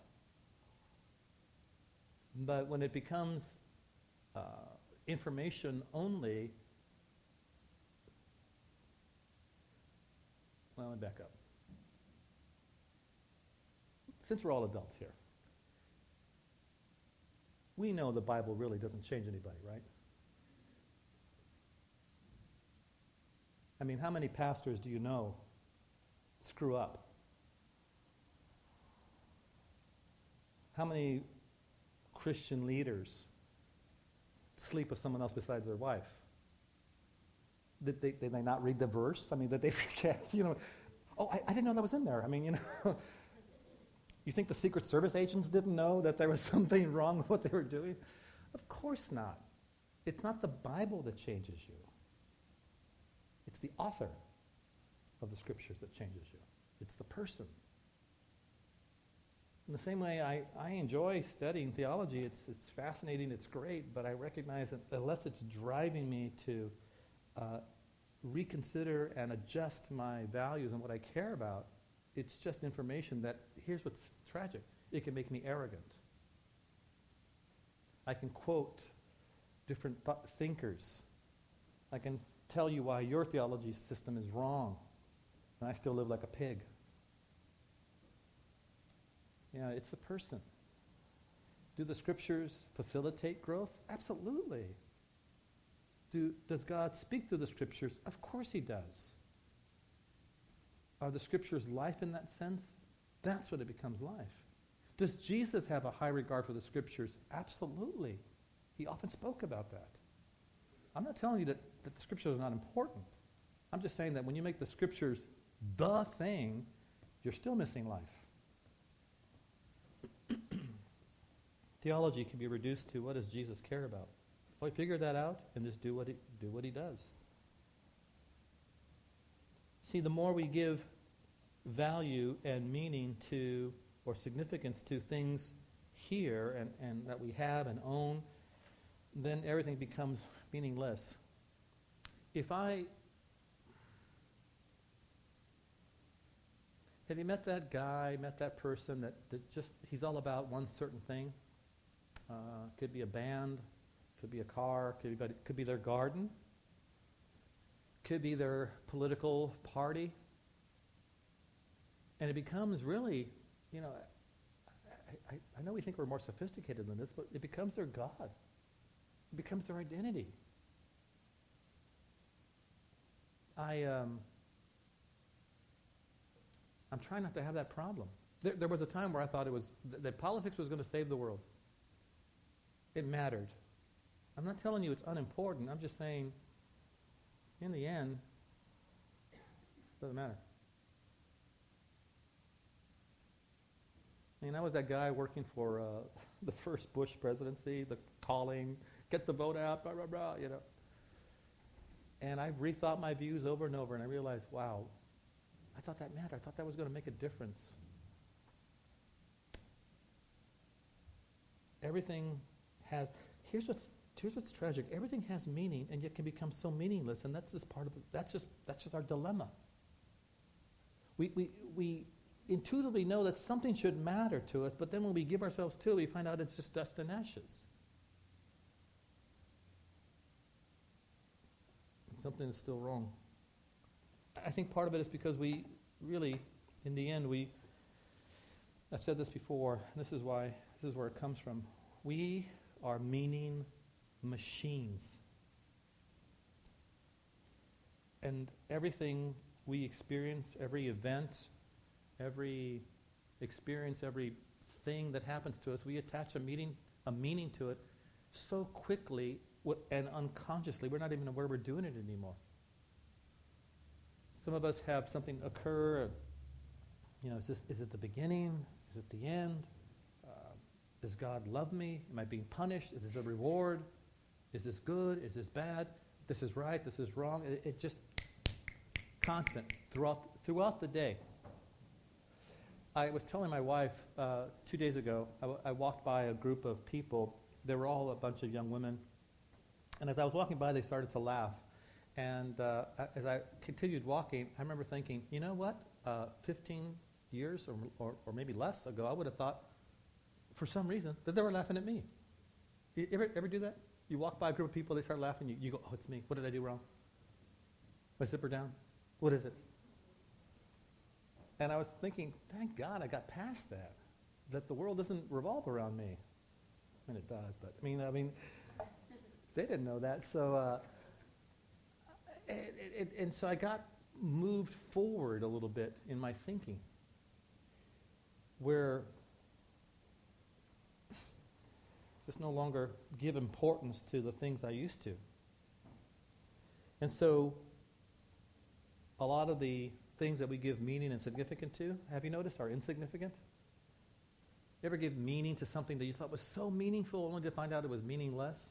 But 2.35 2.69
when 2.69 2.83
it 2.83 2.93
becomes 2.93 3.57
uh, 4.37 4.41
information 5.07 5.83
only, 5.95 6.51
well, 10.77 10.89
let 10.89 11.01
me 11.01 11.07
back 11.07 11.17
up. 11.21 11.31
Since 14.29 14.45
we're 14.45 14.53
all 14.53 14.65
adults 14.65 14.97
here, 14.99 15.13
we 17.77 17.93
know 17.93 18.13
the 18.13 18.21
Bible 18.21 18.55
really 18.55 18.79
doesn't 18.79 19.05
change 19.05 19.27
anybody, 19.29 19.57
right? 19.67 19.83
I 23.81 23.85
mean, 23.85 23.99
how 23.99 24.11
many 24.11 24.29
pastors 24.29 24.81
do 24.81 24.89
you 24.89 24.99
know 24.99 25.35
screw 26.41 26.77
up? 26.77 27.07
How 30.77 30.85
many 30.85 31.23
Christian 32.15 32.67
leaders 32.67 33.25
sleep 34.57 34.91
with 34.91 34.99
someone 34.99 35.23
else 35.23 35.33
besides 35.33 35.67
their 35.67 35.77
wife? 35.77 36.07
Did 37.85 38.01
they, 38.01 38.13
did 38.13 38.33
they 38.33 38.43
not 38.43 38.63
read 38.65 38.79
the 38.79 38.87
verse? 38.87 39.31
I 39.33 39.37
mean, 39.37 39.49
did 39.49 39.63
they 39.63 39.71
forget? 39.85 40.27
You 40.33 40.45
know, 40.45 40.57
oh, 41.19 41.29
I, 41.33 41.41
I 41.49 41.53
didn't 41.53 41.65
know 41.65 41.75
that 41.75 41.83
was 41.83 41.95
in 41.95 42.05
there. 42.05 42.23
I 42.23 42.29
mean, 42.29 42.45
you 42.45 42.51
know, 42.53 42.59
you 44.25 44.33
think 44.33 44.49
the 44.49 44.55
Secret 44.55 44.87
Service 44.87 45.15
agents 45.15 45.49
didn't 45.49 45.75
know 45.75 46.01
that 46.01 46.19
there 46.19 46.29
was 46.29 46.41
something 46.53 46.93
wrong 46.93 47.19
with 47.19 47.29
what 47.29 47.43
they 47.43 47.51
were 47.53 47.63
doing? 47.63 47.97
Of 48.55 48.69
course 48.69 49.13
not. 49.13 49.39
It's 50.07 50.23
not 50.23 50.41
the 50.41 50.49
Bible 50.49 51.03
that 51.03 51.17
changes 51.17 51.59
you. 51.69 51.75
It's 53.47 53.59
the 53.59 53.71
author 53.79 54.09
of 55.23 55.31
the 55.31 55.37
scriptures 55.37 55.77
that 55.81 55.93
changes 55.93 56.23
you. 56.33 56.39
It's 56.81 56.95
the 56.95 57.05
person. 57.05 57.47
In 59.67 59.73
the 59.73 59.79
same 59.79 59.99
way, 59.99 60.21
I, 60.21 60.43
I 60.61 60.71
enjoy 60.71 61.25
studying 61.29 61.73
theology. 61.73 62.25
It's, 62.25 62.47
it's 62.49 62.71
fascinating, 62.71 63.33
it's 63.33 63.49
great, 63.49 63.93
but 63.93 64.07
I 64.07 64.13
recognize 64.13 64.71
that 64.71 64.81
unless 64.93 65.27
it's 65.27 65.41
driving 65.41 66.09
me 66.09 66.31
to 66.45 66.71
uh, 67.37 67.59
reconsider 68.23 69.13
and 69.17 69.33
adjust 69.33 69.91
my 69.91 70.23
values 70.33 70.73
and 70.73 70.81
what 70.81 70.93
I 70.93 70.99
care 70.99 71.33
about, 71.33 71.67
it's 72.15 72.37
just 72.37 72.63
information 72.63 73.23
that, 73.23 73.41
here's 73.67 73.85
what's 73.85 74.11
tragic 74.31 74.63
it 74.93 75.03
can 75.03 75.15
make 75.15 75.33
me 75.33 75.43
arrogant. 75.45 75.97
I 78.07 78.15
can 78.15 78.29
quote 78.31 78.83
different 79.67 80.03
th- 80.05 80.17
thinkers. 80.39 81.03
I 81.93 81.99
can 81.99 82.21
tell 82.49 82.71
you 82.71 82.85
why 82.85 83.01
your 83.01 83.25
theology 83.25 83.73
system 83.73 84.17
is 84.17 84.29
wrong, 84.29 84.77
and 85.61 85.69
I 85.69 85.73
still 85.73 85.93
live 85.93 86.09
like 86.09 86.23
a 86.23 86.29
pig. 86.29 86.61
Yeah, 89.57 89.71
it's 89.71 89.89
the 89.89 89.97
person. 89.97 90.41
Do 91.77 91.85
the 91.85 91.95
scriptures 91.95 92.59
facilitate 92.75 93.43
growth? 93.43 93.79
Absolutely. 93.91 94.65
Do, 96.11 96.33
does 96.49 96.65
God 96.65 96.95
speak 96.95 97.29
through 97.29 97.39
the 97.39 97.47
scriptures? 97.47 98.01
Of 98.07 98.21
course 98.21 98.51
he 98.51 98.61
does. 98.61 99.13
Are 101.01 101.11
the 101.11 101.21
scriptures 101.21 101.67
life 101.69 102.03
in 102.03 102.13
that 102.13 102.33
sense? 102.33 102.65
That's 103.23 103.51
what 103.51 103.61
it 103.61 103.67
becomes 103.67 104.01
life. 104.01 104.27
Does 104.97 105.17
Jesus 105.17 105.67
have 105.67 105.85
a 105.85 105.91
high 105.91 106.09
regard 106.09 106.47
for 106.47 106.53
the 106.53 106.61
scriptures? 106.61 107.19
Absolutely. 107.33 108.19
He 108.79 108.87
often 108.87 109.11
spoke 109.11 109.43
about 109.43 109.71
that. 109.73 109.89
I'm 110.95 111.05
not 111.05 111.17
telling 111.17 111.41
you 111.41 111.47
that, 111.47 111.61
that 111.85 111.95
the 111.95 112.01
scriptures 112.01 112.35
are 112.35 112.41
not 112.41 112.53
important. 112.53 113.05
I'm 113.73 113.83
just 113.83 113.97
saying 113.97 114.15
that 114.15 114.25
when 114.25 114.35
you 114.35 114.43
make 114.43 114.59
the 114.59 114.67
scriptures 114.67 115.27
the 115.77 116.07
thing, 116.19 116.65
you're 117.25 117.35
still 117.35 117.55
missing 117.55 117.87
life. 117.87 118.01
Theology 121.87 122.25
can 122.25 122.41
be 122.41 122.49
reduced 122.49 122.89
to 122.89 122.99
what 122.99 123.15
does 123.15 123.27
Jesus 123.27 123.61
care 123.61 123.85
about? 123.85 124.09
Well, 124.59 124.69
figure 124.73 124.99
that 124.99 125.15
out 125.15 125.39
and 125.55 125.65
just 125.65 125.81
do 125.81 125.95
what 125.95 126.09
he, 126.09 126.15
do 126.41 126.49
what 126.51 126.65
he 126.65 126.71
does. 126.73 127.11
See, 129.83 130.01
the 130.01 130.11
more 130.11 130.33
we 130.33 130.49
give 130.49 130.81
value 131.65 132.35
and 132.43 132.73
meaning 132.73 133.15
to, 133.31 133.73
or 134.05 134.17
significance 134.17 134.83
to 134.83 134.99
things 134.99 135.53
here 135.95 136.57
and, 136.59 136.71
and 136.83 137.07
that 137.07 137.21
we 137.21 137.31
have 137.39 137.69
and 137.69 137.79
own, 137.87 138.21
then 139.15 139.45
everything 139.47 139.77
becomes 139.77 140.27
meaningless. 140.53 141.15
If 142.35 142.51
I. 142.51 142.83
Have 147.09 147.17
you 147.17 147.25
met 147.25 147.45
that 147.45 147.71
guy, 147.71 148.17
met 148.21 148.41
that 148.41 148.57
person 148.57 149.01
that, 149.03 149.15
that 149.31 149.53
just, 149.53 149.71
he's 149.89 150.03
all 150.03 150.17
about 150.17 150.49
one 150.49 150.69
certain 150.69 150.99
thing? 151.07 151.33
Uh, 152.29 152.35
could 152.79 152.93
be 152.93 153.03
a 153.03 153.07
band, 153.07 153.59
could 154.21 154.31
be 154.31 154.41
a 154.41 154.45
car, 154.45 154.97
could 155.01 155.19
be, 155.19 155.27
could 155.45 155.57
be 155.57 155.63
their 155.63 155.77
garden, 155.77 156.29
could 158.03 158.21
be 158.21 158.35
their 158.35 158.73
political 158.89 159.55
party. 159.63 160.13
And 162.21 162.29
it 162.29 162.35
becomes 162.35 162.83
really, 162.83 163.29
you 163.73 163.81
know, 163.81 163.91
I, 164.89 165.35
I, 165.35 165.39
I 165.59 165.63
know 165.63 165.73
we 165.73 165.81
think 165.81 165.99
we're 165.99 166.07
more 166.07 166.19
sophisticated 166.19 166.87
than 166.87 166.99
this, 166.99 167.13
but 167.15 167.27
it 167.33 167.41
becomes 167.41 167.77
their 167.77 167.87
God. 167.87 168.31
It 169.33 169.37
becomes 169.37 169.67
their 169.67 169.79
identity. 169.79 170.27
I, 173.57 173.85
um, 173.85 174.19
I'm 176.91 176.99
trying 176.99 177.23
not 177.23 177.35
to 177.35 177.43
have 177.43 177.55
that 177.55 177.71
problem. 177.71 178.09
There, 178.43 178.55
there 178.55 178.69
was 178.69 178.83
a 178.83 178.87
time 178.87 179.13
where 179.13 179.23
I 179.23 179.27
thought 179.27 179.47
it 179.47 179.53
was 179.53 179.71
th- 179.91 180.03
that 180.03 180.19
politics 180.19 180.59
was 180.59 180.69
going 180.69 180.81
to 180.81 180.89
save 180.89 181.09
the 181.09 181.17
world. 181.17 181.41
It 182.97 183.07
mattered. 183.07 183.49
I'm 184.39 184.45
not 184.45 184.57
telling 184.57 184.83
you 184.83 184.91
it's 184.91 185.03
unimportant. 185.07 185.69
I'm 185.69 185.79
just 185.79 185.99
saying, 185.99 186.33
in 187.61 187.71
the 187.71 187.87
end, 187.87 188.19
it 189.33 190.01
doesn't 190.01 190.17
matter. 190.17 190.37
I 194.41 194.47
mean, 194.47 194.55
I 194.55 194.63
was 194.63 194.73
that 194.73 194.89
guy 194.89 195.11
working 195.11 195.45
for 195.55 195.81
uh, 195.81 195.85
the 196.43 196.53
first 196.53 196.91
Bush 196.95 197.11
presidency, 197.21 197.85
the 197.85 197.99
calling, 198.23 198.79
get 199.11 199.27
the 199.27 199.33
vote 199.33 199.59
out, 199.59 199.83
blah, 199.83 199.93
blah, 199.93 200.07
blah, 200.07 200.37
you 200.41 200.49
know. 200.49 200.61
And 202.23 202.41
I 202.41 202.53
rethought 202.59 202.99
my 202.99 203.13
views 203.13 203.45
over 203.45 203.67
and 203.67 203.77
over, 203.77 203.95
and 203.95 204.03
I 204.03 204.07
realized, 204.07 204.47
wow, 204.51 204.85
I 205.77 205.83
thought 205.83 205.99
that 205.99 206.15
mattered. 206.15 206.37
I 206.37 206.39
thought 206.39 206.57
that 206.57 206.65
was 206.65 206.77
going 206.77 206.89
to 206.89 206.95
make 206.95 207.09
a 207.09 207.11
difference. 207.11 207.75
Everything 211.83 212.41
has, 212.91 213.09
here's 213.51 213.67
what's, 213.69 213.89
here's 214.21 214.35
what's 214.35 214.53
tragic. 214.53 214.87
Everything 214.93 215.25
has 215.29 215.47
meaning, 215.47 215.87
and 215.91 216.03
yet 216.03 216.15
can 216.15 216.25
become 216.25 216.53
so 216.53 216.71
meaningless, 216.71 217.25
and 217.25 217.35
that's 217.35 217.53
just 217.53 217.69
part 217.69 217.87
of 217.87 217.95
the, 217.95 218.01
that's 218.13 218.33
just, 218.33 218.47
that's 218.67 218.83
just 218.83 218.95
our 218.95 219.03
dilemma. 219.03 219.49
We, 221.19 221.31
we, 221.35 221.51
we 221.75 222.07
intuitively 222.49 223.05
know 223.05 223.25
that 223.25 223.39
something 223.39 223.75
should 223.75 223.99
matter 223.99 224.43
to 224.53 224.65
us, 224.65 224.75
but 224.75 224.91
then 224.91 225.03
when 225.03 225.15
we 225.15 225.25
give 225.25 225.43
ourselves 225.43 225.77
to 225.77 225.91
it, 225.91 225.97
we 225.97 226.07
find 226.07 226.29
out 226.29 226.41
it's 226.41 226.57
just 226.57 226.75
dust 226.75 226.99
and 226.99 227.11
ashes. 227.11 227.63
something 232.27 232.49
is 232.49 232.57
still 232.57 232.81
wrong. 232.81 233.09
I 234.45 234.51
think 234.51 234.75
part 234.75 234.89
of 234.89 234.95
it 234.95 235.01
is 235.01 235.07
because 235.07 235.37
we 235.37 235.65
really, 236.01 236.41
in 236.85 236.97
the 236.97 237.09
end, 237.09 237.25
we, 237.25 237.49
I've 238.93 239.05
said 239.05 239.17
this 239.17 239.29
before, 239.29 239.79
this 239.95 240.11
is 240.11 240.23
why, 240.23 240.47
this 240.83 240.91
is 240.91 240.97
where 240.97 241.07
it 241.07 241.21
comes 241.21 241.39
from. 241.39 241.63
We 242.03 242.49
are 242.83 242.99
meaning 242.99 243.65
machines. 244.23 245.19
And 248.23 248.51
everything 248.71 249.35
we 249.67 249.85
experience, 249.85 250.57
every 250.61 250.89
event, 250.89 251.49
every 252.21 252.83
experience, 253.41 254.03
every 254.03 254.33
thing 254.85 255.13
that 255.13 255.25
happens 255.25 255.59
to 255.61 255.75
us, 255.75 255.85
we 255.85 255.99
attach 255.99 256.35
a 256.35 256.41
meaning, 256.41 256.77
a 257.07 257.13
meaning 257.13 257.51
to 257.59 257.71
it 257.71 257.79
so 258.33 258.65
quickly 258.73 259.39
and 259.91 260.09
unconsciously. 260.15 260.89
We're 260.89 260.99
not 260.99 261.13
even 261.13 261.27
aware 261.29 261.47
we're 261.47 261.57
doing 261.57 261.85
it 261.85 261.95
anymore. 261.97 262.35
Some 264.45 264.55
of 264.55 264.65
us 264.65 264.81
have 264.87 265.09
something 265.09 265.41
occur. 265.45 266.09
You 267.23 267.31
know, 267.31 267.37
is 267.37 267.49
this 267.49 267.65
is 267.69 267.81
it 267.81 267.91
the 267.91 267.99
beginning? 267.99 268.65
Is 268.93 268.97
it 268.99 269.11
the 269.11 269.27
end? 269.27 269.65
Does 271.07 271.15
God 271.15 271.47
love 271.47 271.73
me? 271.73 272.01
Am 272.11 272.19
I 272.19 272.25
being 272.25 272.47
punished? 272.51 272.93
Is 272.93 273.05
this 273.05 273.15
a 273.15 273.23
reward? 273.23 273.85
Is 274.53 274.65
this 274.65 274.79
good? 274.79 275.23
Is 275.23 275.35
this 275.35 275.49
bad? 275.49 275.87
This 276.27 276.43
is 276.43 276.57
right. 276.57 276.85
This 276.85 276.99
is 276.99 277.17
wrong. 277.17 277.45
It, 277.47 277.63
it 277.65 277.79
just 277.79 277.99
constant 279.23 279.73
throughout 279.93 280.23
throughout 280.45 280.81
the 280.81 280.89
day. 280.89 281.17
I 282.97 283.11
was 283.11 283.23
telling 283.23 283.51
my 283.51 283.61
wife 283.61 283.93
uh, 284.19 284.47
two 284.69 284.77
days 284.77 284.97
ago. 284.97 285.29
I, 285.41 285.47
w- 285.47 285.61
I 285.65 285.71
walked 285.71 286.05
by 286.05 286.25
a 286.25 286.35
group 286.35 286.65
of 286.65 286.85
people. 286.85 287.37
They 287.65 287.77
were 287.77 287.87
all 287.87 288.11
a 288.11 288.17
bunch 288.17 288.43
of 288.43 288.53
young 288.53 288.69
women 288.69 288.99
and 290.01 290.11
as 290.11 290.19
I 290.19 290.25
was 290.25 290.35
walking 290.35 290.59
by, 290.59 290.73
they 290.73 290.83
started 290.83 291.11
to 291.13 291.19
laugh. 291.19 291.53
And 292.17 292.59
uh, 292.61 292.85
as 293.15 293.27
I 293.27 293.41
continued 293.61 294.05
walking, 294.05 294.49
I 294.59 294.63
remember 294.63 294.85
thinking, 294.85 295.23
you 295.31 295.41
know 295.41 295.55
what? 295.55 295.77
Uh, 296.05 296.27
15 296.43 296.95
years 297.31 297.69
or, 297.69 297.77
or, 297.99 298.15
or, 298.27 298.33
maybe 298.33 298.53
less 298.53 298.87
ago, 298.87 299.07
I 299.07 299.13
would 299.13 299.27
have 299.27 299.37
thought, 299.37 299.63
for 300.57 300.67
some 300.67 300.89
reason, 300.89 301.17
that 301.25 301.35
they 301.35 301.43
were 301.43 301.53
laughing 301.53 301.77
at 301.77 301.85
me. 301.85 302.03
You 302.97 303.07
ever, 303.13 303.31
ever 303.37 303.47
do 303.47 303.59
that? 303.61 303.77
You 304.09 304.19
walk 304.19 304.41
by 304.41 304.51
a 304.51 304.53
group 304.53 304.71
of 304.71 304.75
people, 304.75 304.97
they 304.97 305.03
start 305.03 305.21
laughing, 305.21 305.49
you, 305.49 305.57
you 305.61 305.71
go, 305.71 305.81
oh, 305.85 305.91
it's 305.93 306.09
me. 306.09 306.23
What 306.27 306.37
did 306.37 306.47
I 306.47 306.51
do 306.51 306.63
wrong? 306.63 306.81
My 308.19 308.27
zipper 308.27 308.49
down? 308.49 308.73
What 309.21 309.33
is 309.33 309.45
it? 309.45 309.55
And 311.61 311.73
I 311.73 311.77
was 311.77 311.89
thinking, 312.01 312.33
thank 312.57 312.77
God 312.77 313.03
I 313.03 313.07
got 313.07 313.29
past 313.29 313.71
that. 313.71 313.93
That 314.53 314.69
the 314.69 314.75
world 314.75 314.99
doesn't 314.99 315.25
revolve 315.29 315.67
around 315.69 315.97
me. 315.97 316.05
I 316.05 317.13
mean, 317.13 317.19
it 317.19 317.29
does, 317.29 317.55
but 317.61 317.75
I 317.81 317.85
mean, 317.85 318.01
I 318.01 318.11
mean, 318.11 318.33
they 319.55 319.63
didn't 319.63 319.85
know 319.85 319.99
that. 319.99 320.25
So, 320.25 320.55
uh, 320.55 320.79
it, 322.49 322.75
it, 322.97 323.13
and 323.19 323.35
so 323.35 323.49
I 323.49 323.55
got 323.55 323.87
moved 324.21 324.77
forward 324.91 325.43
a 325.43 325.47
little 325.47 325.69
bit 325.69 325.97
in 326.09 326.19
my 326.19 326.33
thinking, 326.33 326.79
where 328.59 329.03
just 332.27 332.41
no 332.41 332.51
longer 332.51 332.91
give 333.19 333.37
importance 333.37 334.03
to 334.11 334.21
the 334.21 334.33
things 334.33 334.65
I 334.65 334.71
used 334.71 335.03
to. 335.05 335.15
And 337.01 337.13
so, 337.13 337.55
a 339.21 339.25
lot 339.25 339.49
of 339.49 339.61
the 339.61 339.93
things 340.19 340.39
that 340.41 340.49
we 340.49 340.57
give 340.57 340.81
meaning 340.81 341.13
and 341.13 341.23
significance 341.23 341.79
to, 341.79 341.97
have 342.11 342.25
you 342.25 342.31
noticed, 342.31 342.61
are 342.61 342.69
insignificant? 342.69 343.33
You 344.83 344.89
ever 344.89 344.97
give 344.97 345.17
meaning 345.17 345.57
to 345.57 345.67
something 345.67 345.99
that 345.99 346.05
you 346.05 346.13
thought 346.13 346.31
was 346.31 346.41
so 346.41 346.71
meaningful 346.71 347.27
only 347.27 347.43
to 347.43 347.51
find 347.51 347.73
out 347.73 347.85
it 347.85 347.91
was 347.91 348.03
meaningless? 348.03 348.71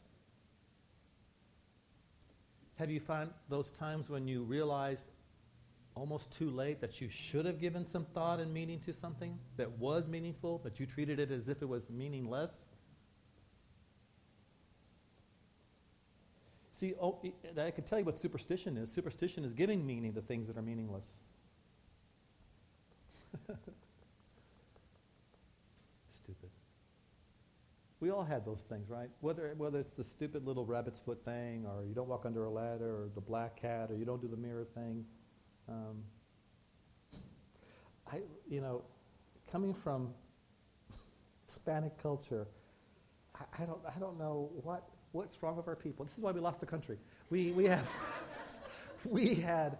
Have 2.75 2.91
you 2.91 2.99
found 2.99 3.31
those 3.49 3.71
times 3.71 4.09
when 4.09 4.27
you 4.27 4.43
realized 4.43 5.07
almost 5.95 6.29
too 6.31 6.49
late 6.49 6.81
that 6.81 6.99
you 6.99 7.09
should 7.09 7.45
have 7.45 7.59
given 7.59 7.85
some 7.85 8.05
thought 8.13 8.39
and 8.39 8.53
meaning 8.53 8.81
to 8.81 8.91
something 8.91 9.39
that 9.55 9.71
was 9.79 10.07
meaningful, 10.07 10.59
but 10.61 10.79
you 10.79 10.85
treated 10.85 11.19
it 11.19 11.31
as 11.31 11.47
if 11.47 11.61
it 11.61 11.69
was 11.69 11.89
meaningless? 11.89 12.67
See, 16.77 16.93
oh, 17.01 17.21
I 17.57 17.71
can 17.71 17.85
tell 17.85 17.99
you 17.99 18.05
what 18.05 18.19
superstition 18.19 18.75
is. 18.75 18.91
Superstition 18.91 19.45
is 19.45 19.53
giving 19.53 19.85
meaning 19.85 20.13
to 20.13 20.21
things 20.21 20.47
that 20.47 20.57
are 20.57 20.61
meaningless. 20.61 21.07
Stupid. 26.17 26.49
We 28.01 28.09
all 28.11 28.25
had 28.25 28.45
those 28.45 28.65
things, 28.67 28.89
right? 28.89 29.09
Whether, 29.21 29.53
whether 29.57 29.79
it's 29.79 29.91
the 29.91 30.03
stupid 30.03 30.45
little 30.45 30.65
rabbit's 30.65 30.99
foot 30.99 31.23
thing, 31.23 31.65
or 31.65 31.85
you 31.85 31.95
don't 31.95 32.09
walk 32.09 32.25
under 32.25 32.43
a 32.43 32.49
ladder, 32.49 33.03
or 33.03 33.09
the 33.15 33.21
black 33.21 33.55
cat, 33.61 33.89
or 33.89 33.95
you 33.95 34.03
don't 34.03 34.21
do 34.21 34.27
the 34.27 34.35
mirror 34.35 34.67
thing. 34.75 35.05
Um, 35.69 36.03
I, 38.11 38.19
you 38.49 38.59
know, 38.59 38.81
coming 39.49 39.73
from 39.73 40.09
Hispanic 41.47 41.97
culture, 41.97 42.47
I, 43.33 43.63
I, 43.63 43.65
don't, 43.65 43.79
I 43.95 43.97
don't 43.97 44.19
know 44.19 44.49
what, 44.61 44.89
what's 45.15 45.41
wrong 45.41 45.55
with 45.55 45.67
our 45.67 45.75
people. 45.75 46.05
This 46.05 46.13
is 46.15 46.21
why 46.21 46.31
we 46.31 46.41
lost 46.41 46.59
the 46.59 46.65
country. 46.65 46.97
We, 47.29 47.51
we 47.51 47.65
have, 47.65 47.89
we 49.05 49.35
had, 49.35 49.77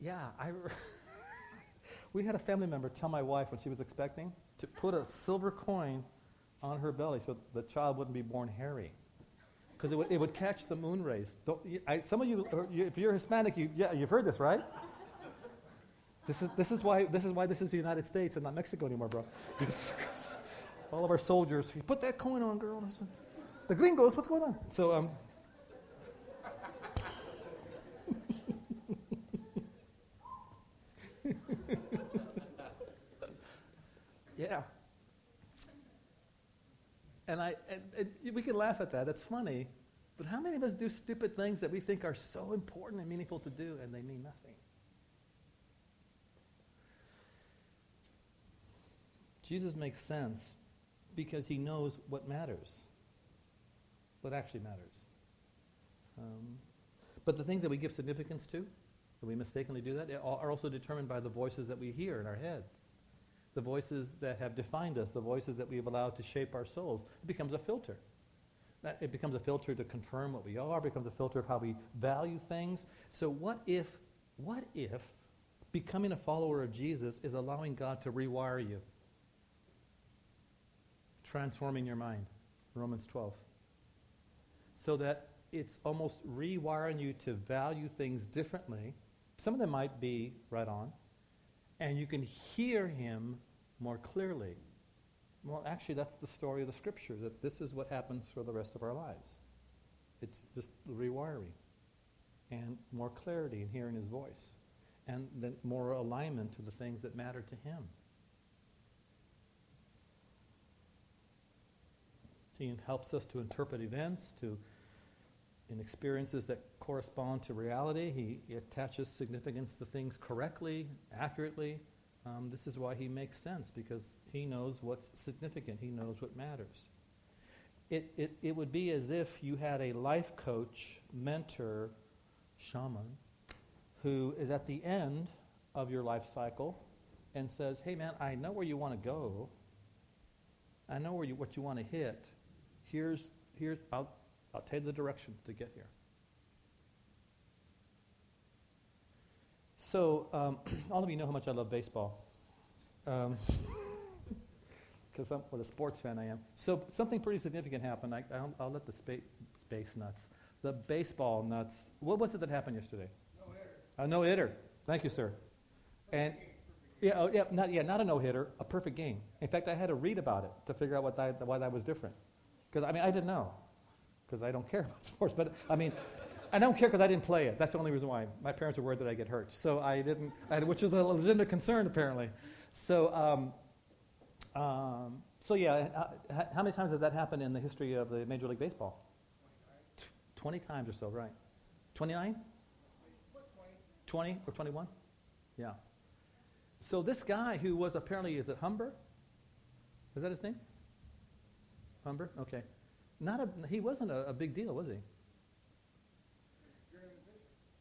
yeah, 0.00 0.26
I, 0.38 0.50
we 2.12 2.24
had 2.24 2.34
a 2.34 2.38
family 2.38 2.66
member 2.66 2.90
tell 2.90 3.08
my 3.08 3.22
wife 3.22 3.48
when 3.50 3.60
she 3.60 3.70
was 3.70 3.80
expecting 3.80 4.32
to 4.58 4.66
put 4.66 4.94
a 4.94 5.04
silver 5.04 5.50
coin 5.50 6.04
on 6.62 6.78
her 6.80 6.92
belly 6.92 7.20
so 7.24 7.36
the 7.54 7.62
child 7.62 7.96
wouldn't 7.96 8.14
be 8.14 8.22
born 8.22 8.48
hairy. 8.48 8.92
Because 9.76 9.92
it 9.92 9.96
would, 9.96 10.10
it 10.10 10.18
would 10.18 10.34
catch 10.34 10.66
the 10.66 10.74
moon 10.76 11.02
rays. 11.02 11.38
I, 11.86 12.00
some 12.00 12.20
of 12.20 12.28
you, 12.28 12.46
if 12.72 12.98
you're 12.98 13.12
Hispanic, 13.12 13.56
you, 13.56 13.70
yeah, 13.76 13.92
you've 13.92 14.10
heard 14.10 14.24
this, 14.24 14.40
right? 14.40 14.60
This 16.26 16.42
is, 16.42 16.50
this, 16.56 16.72
is 16.72 16.82
why, 16.82 17.04
this 17.06 17.24
is 17.24 17.32
why 17.32 17.46
this 17.46 17.62
is 17.62 17.70
the 17.70 17.76
United 17.76 18.06
States 18.06 18.36
and 18.36 18.42
not 18.42 18.54
Mexico 18.54 18.86
anymore, 18.86 19.08
bro. 19.08 19.24
all 20.92 21.04
of 21.04 21.10
our 21.10 21.18
soldiers, 21.18 21.72
put 21.86 22.00
that 22.00 22.18
coin 22.18 22.42
on, 22.42 22.58
girl. 22.58 22.84
The 23.68 23.74
gringos, 23.74 24.16
what's 24.16 24.28
going 24.28 24.42
on? 24.42 24.56
So, 24.70 24.92
um, 24.92 25.10
yeah. 34.38 34.62
And, 37.26 37.42
I, 37.42 37.56
and, 37.68 37.82
and 37.98 38.34
we 38.34 38.40
can 38.40 38.56
laugh 38.56 38.80
at 38.80 38.90
that. 38.92 39.04
That's 39.04 39.20
funny. 39.20 39.66
But 40.16 40.24
how 40.26 40.40
many 40.40 40.56
of 40.56 40.62
us 40.62 40.72
do 40.72 40.88
stupid 40.88 41.36
things 41.36 41.60
that 41.60 41.70
we 41.70 41.80
think 41.80 42.06
are 42.06 42.14
so 42.14 42.54
important 42.54 43.02
and 43.02 43.10
meaningful 43.10 43.38
to 43.40 43.50
do 43.50 43.78
and 43.82 43.94
they 43.94 44.00
mean 44.00 44.22
nothing? 44.22 44.54
Jesus 49.46 49.76
makes 49.76 50.00
sense 50.00 50.54
because 51.14 51.46
he 51.46 51.58
knows 51.58 51.98
what 52.08 52.26
matters, 52.26 52.84
what 54.22 54.32
actually 54.32 54.60
matters. 54.60 55.04
Um, 56.18 56.58
but 57.24 57.36
the 57.36 57.44
things 57.44 57.62
that 57.62 57.68
we 57.68 57.76
give 57.76 57.92
significance 57.92 58.46
to, 58.52 58.66
that 59.20 59.26
we 59.26 59.34
mistakenly 59.34 59.80
do 59.80 59.94
that, 59.94 60.10
are 60.22 60.50
also 60.50 60.68
determined 60.68 61.08
by 61.08 61.20
the 61.20 61.28
voices 61.28 61.68
that 61.68 61.78
we 61.78 61.92
hear 61.92 62.20
in 62.20 62.26
our 62.26 62.36
head. 62.36 62.64
The 63.54 63.60
voices 63.60 64.12
that 64.20 64.38
have 64.38 64.54
defined 64.54 64.98
us, 64.98 65.10
the 65.10 65.20
voices 65.20 65.56
that 65.56 65.68
we've 65.68 65.86
allowed 65.86 66.16
to 66.16 66.22
shape 66.22 66.54
our 66.54 66.64
souls. 66.64 67.02
It 67.22 67.26
becomes 67.26 67.52
a 67.52 67.58
filter. 67.58 67.96
It 69.00 69.10
becomes 69.10 69.34
a 69.34 69.40
filter 69.40 69.74
to 69.74 69.84
confirm 69.84 70.32
what 70.32 70.44
we 70.44 70.56
are, 70.56 70.80
becomes 70.80 71.06
a 71.06 71.10
filter 71.10 71.40
of 71.40 71.46
how 71.46 71.58
we 71.58 71.74
value 72.00 72.38
things. 72.48 72.86
So 73.10 73.28
what 73.28 73.60
if, 73.66 73.86
what 74.36 74.64
if 74.74 75.02
becoming 75.72 76.12
a 76.12 76.16
follower 76.16 76.62
of 76.62 76.72
Jesus 76.72 77.18
is 77.24 77.34
allowing 77.34 77.74
God 77.74 78.00
to 78.02 78.12
rewire 78.12 78.66
you? 78.66 78.80
Transforming 81.24 81.84
your 81.84 81.96
mind, 81.96 82.26
Romans 82.74 83.04
12. 83.10 83.32
So 84.78 84.96
that 84.98 85.28
it's 85.52 85.78
almost 85.84 86.26
rewiring 86.26 87.00
you 87.00 87.12
to 87.24 87.34
value 87.34 87.88
things 87.98 88.22
differently. 88.22 88.94
Some 89.36 89.52
of 89.52 89.60
them 89.60 89.70
might 89.70 90.00
be 90.00 90.32
right 90.50 90.68
on, 90.68 90.92
and 91.80 91.98
you 91.98 92.06
can 92.06 92.22
hear 92.22 92.86
him 92.86 93.38
more 93.80 93.98
clearly. 93.98 94.54
Well, 95.44 95.64
actually, 95.66 95.96
that's 95.96 96.14
the 96.14 96.26
story 96.28 96.62
of 96.62 96.68
the 96.68 96.72
scripture, 96.72 97.16
that 97.22 97.42
this 97.42 97.60
is 97.60 97.74
what 97.74 97.88
happens 97.88 98.30
for 98.32 98.42
the 98.42 98.52
rest 98.52 98.76
of 98.76 98.82
our 98.82 98.92
lives. 98.92 99.32
It's 100.22 100.44
just 100.54 100.70
rewiring 100.88 101.52
and 102.50 102.78
more 102.92 103.10
clarity 103.10 103.62
in 103.62 103.68
hearing 103.68 103.96
his 103.96 104.06
voice, 104.06 104.54
and 105.08 105.28
then 105.40 105.54
more 105.64 105.92
alignment 105.92 106.52
to 106.56 106.62
the 106.62 106.70
things 106.72 107.02
that 107.02 107.16
matter 107.16 107.42
to 107.42 107.68
him. 107.68 107.84
He 112.58 112.74
helps 112.86 113.14
us 113.14 113.24
to 113.26 113.40
interpret 113.40 113.80
events, 113.80 114.34
to 114.40 114.58
in 115.70 115.80
experiences 115.80 116.46
that 116.46 116.60
correspond 116.80 117.42
to 117.42 117.54
reality. 117.54 118.10
He, 118.10 118.40
he 118.48 118.54
attaches 118.54 119.08
significance 119.08 119.74
to 119.74 119.84
things 119.84 120.16
correctly, 120.20 120.86
accurately, 121.18 121.78
um, 122.28 122.48
this 122.50 122.66
is 122.66 122.78
why 122.78 122.94
he 122.94 123.08
makes 123.08 123.38
sense, 123.38 123.70
because 123.70 124.12
he 124.32 124.44
knows 124.44 124.82
what's 124.82 125.10
significant, 125.14 125.78
he 125.80 125.88
knows 125.88 126.20
what 126.20 126.36
matters. 126.36 126.88
It, 127.90 128.12
it, 128.16 128.36
it 128.42 128.54
would 128.54 128.70
be 128.70 128.90
as 128.90 129.10
if 129.10 129.38
you 129.42 129.56
had 129.56 129.80
a 129.80 129.92
life 129.92 130.36
coach, 130.36 131.00
mentor, 131.12 131.90
shaman, 132.58 133.16
who 134.02 134.34
is 134.38 134.50
at 134.50 134.66
the 134.66 134.84
end 134.84 135.28
of 135.74 135.90
your 135.90 136.02
life 136.02 136.24
cycle 136.34 136.78
and 137.34 137.50
says, 137.50 137.80
Hey, 137.82 137.94
man, 137.94 138.12
I 138.20 138.34
know 138.34 138.52
where 138.52 138.66
you 138.66 138.76
want 138.76 139.00
to 139.00 139.08
go. 139.08 139.48
I 140.88 140.98
know 140.98 141.12
where 141.14 141.24
you, 141.24 141.34
what 141.34 141.56
you 141.56 141.62
want 141.62 141.78
to 141.78 141.84
hit. 141.84 142.26
Here's, 142.90 143.30
here's 143.58 143.82
I'll, 143.92 144.10
I'll 144.54 144.62
tell 144.62 144.80
you 144.80 144.86
the 144.86 144.92
directions 144.92 145.38
to 145.46 145.52
get 145.52 145.70
here. 145.74 145.86
So, 149.76 150.26
um, 150.32 150.58
all 150.90 151.02
of 151.02 151.10
you 151.10 151.16
know 151.16 151.26
how 151.26 151.32
much 151.32 151.48
I 151.48 151.52
love 151.52 151.70
baseball. 151.70 152.24
Because 153.04 153.26
um, 155.30 155.36
I'm 155.38 155.40
what 155.50 155.60
a 155.60 155.64
sports 155.64 156.00
fan 156.00 156.18
I 156.18 156.26
am. 156.26 156.40
So, 156.56 156.84
something 156.90 157.20
pretty 157.20 157.38
significant 157.38 157.82
happened. 157.84 158.14
I, 158.14 158.24
will 158.30 158.54
I'll 158.60 158.70
let 158.70 158.86
the 158.86 158.92
space, 158.92 159.22
space 159.62 159.96
nuts, 159.96 160.28
the 160.62 160.72
baseball 160.72 161.42
nuts. 161.42 161.90
What 162.00 162.18
was 162.18 162.34
it 162.34 162.40
that 162.40 162.50
happened 162.50 162.76
yesterday? 162.76 163.08
No 163.38 163.52
hitter. 163.52 163.70
A 163.98 164.06
no 164.06 164.22
hitter. 164.22 164.52
Thank 164.86 165.04
you, 165.04 165.10
sir. 165.10 165.32
And 166.12 166.34
yeah, 167.00 167.12
oh, 167.16 167.30
yeah, 167.32 167.44
not 167.50 167.72
yeah, 167.72 167.82
not 167.82 168.00
a 168.00 168.04
no 168.04 168.18
hitter, 168.18 168.48
a 168.58 168.64
perfect 168.64 168.96
game. 168.96 169.20
In 169.40 169.48
fact, 169.48 169.68
I 169.68 169.74
had 169.74 169.86
to 169.86 169.94
read 169.94 170.18
about 170.18 170.44
it 170.44 170.50
to 170.66 170.74
figure 170.74 170.96
out 170.96 171.02
what 171.02 171.16
that, 171.16 171.46
why 171.46 171.58
that 171.58 171.72
was 171.72 171.82
different. 171.82 172.14
Because 172.70 172.88
I 172.88 172.92
mean, 172.92 173.02
I 173.02 173.10
didn't 173.10 173.26
know, 173.26 173.50
because 174.26 174.42
I 174.42 174.52
don't 174.52 174.68
care 174.68 174.80
about 174.88 175.04
sports. 175.04 175.34
But 175.36 175.54
I 175.70 175.76
mean, 175.76 175.92
I 176.52 176.58
don't 176.58 176.76
care 176.76 176.88
because 176.88 177.02
I 177.02 177.06
didn't 177.06 177.24
play 177.24 177.46
it. 177.46 177.58
That's 177.58 177.72
the 177.72 177.78
only 177.78 177.90
reason 177.90 178.08
why. 178.08 178.26
My 178.42 178.52
parents 178.52 178.78
were 178.78 178.84
worried 178.84 178.98
that 179.00 179.08
I 179.08 179.14
get 179.14 179.28
hurt. 179.28 179.52
So 179.52 179.80
I 179.80 180.02
didn't, 180.02 180.32
I, 180.50 180.60
which 180.60 180.82
is 180.82 180.92
a 180.92 181.02
legitimate 181.02 181.48
concern 181.48 181.86
apparently. 181.86 182.30
So, 182.72 183.12
um, 183.14 183.52
um, 184.60 185.22
so 185.42 185.54
yeah, 185.54 185.88
uh, 185.96 186.44
how 186.54 186.62
many 186.62 186.74
times 186.74 186.90
has 186.92 187.00
that 187.00 187.12
happened 187.12 187.42
in 187.42 187.52
the 187.52 187.60
history 187.60 187.94
of 187.94 188.10
the 188.10 188.24
Major 188.26 188.48
League 188.48 188.58
Baseball? 188.58 189.04
20 190.36 190.60
times 190.60 190.88
or 190.88 190.92
so, 190.92 191.08
right. 191.08 191.32
29? 191.94 192.36
20 194.06 194.38
or 194.46 194.52
21? 194.52 194.86
Yeah. 195.56 195.72
So 196.80 197.02
this 197.02 197.22
guy 197.22 197.58
who 197.58 197.76
was 197.76 197.94
apparently, 197.94 198.36
is 198.36 198.48
it 198.48 198.56
Humber? 198.60 198.92
Is 200.16 200.22
that 200.22 200.30
his 200.30 200.42
name? 200.42 200.56
Humber? 202.08 202.30
Okay. 202.40 202.62
Not 203.20 203.40
a, 203.40 203.48
he 203.68 203.80
wasn't 203.80 204.10
a, 204.10 204.28
a 204.28 204.32
big 204.32 204.54
deal, 204.54 204.74
was 204.74 204.88
he? 204.88 204.94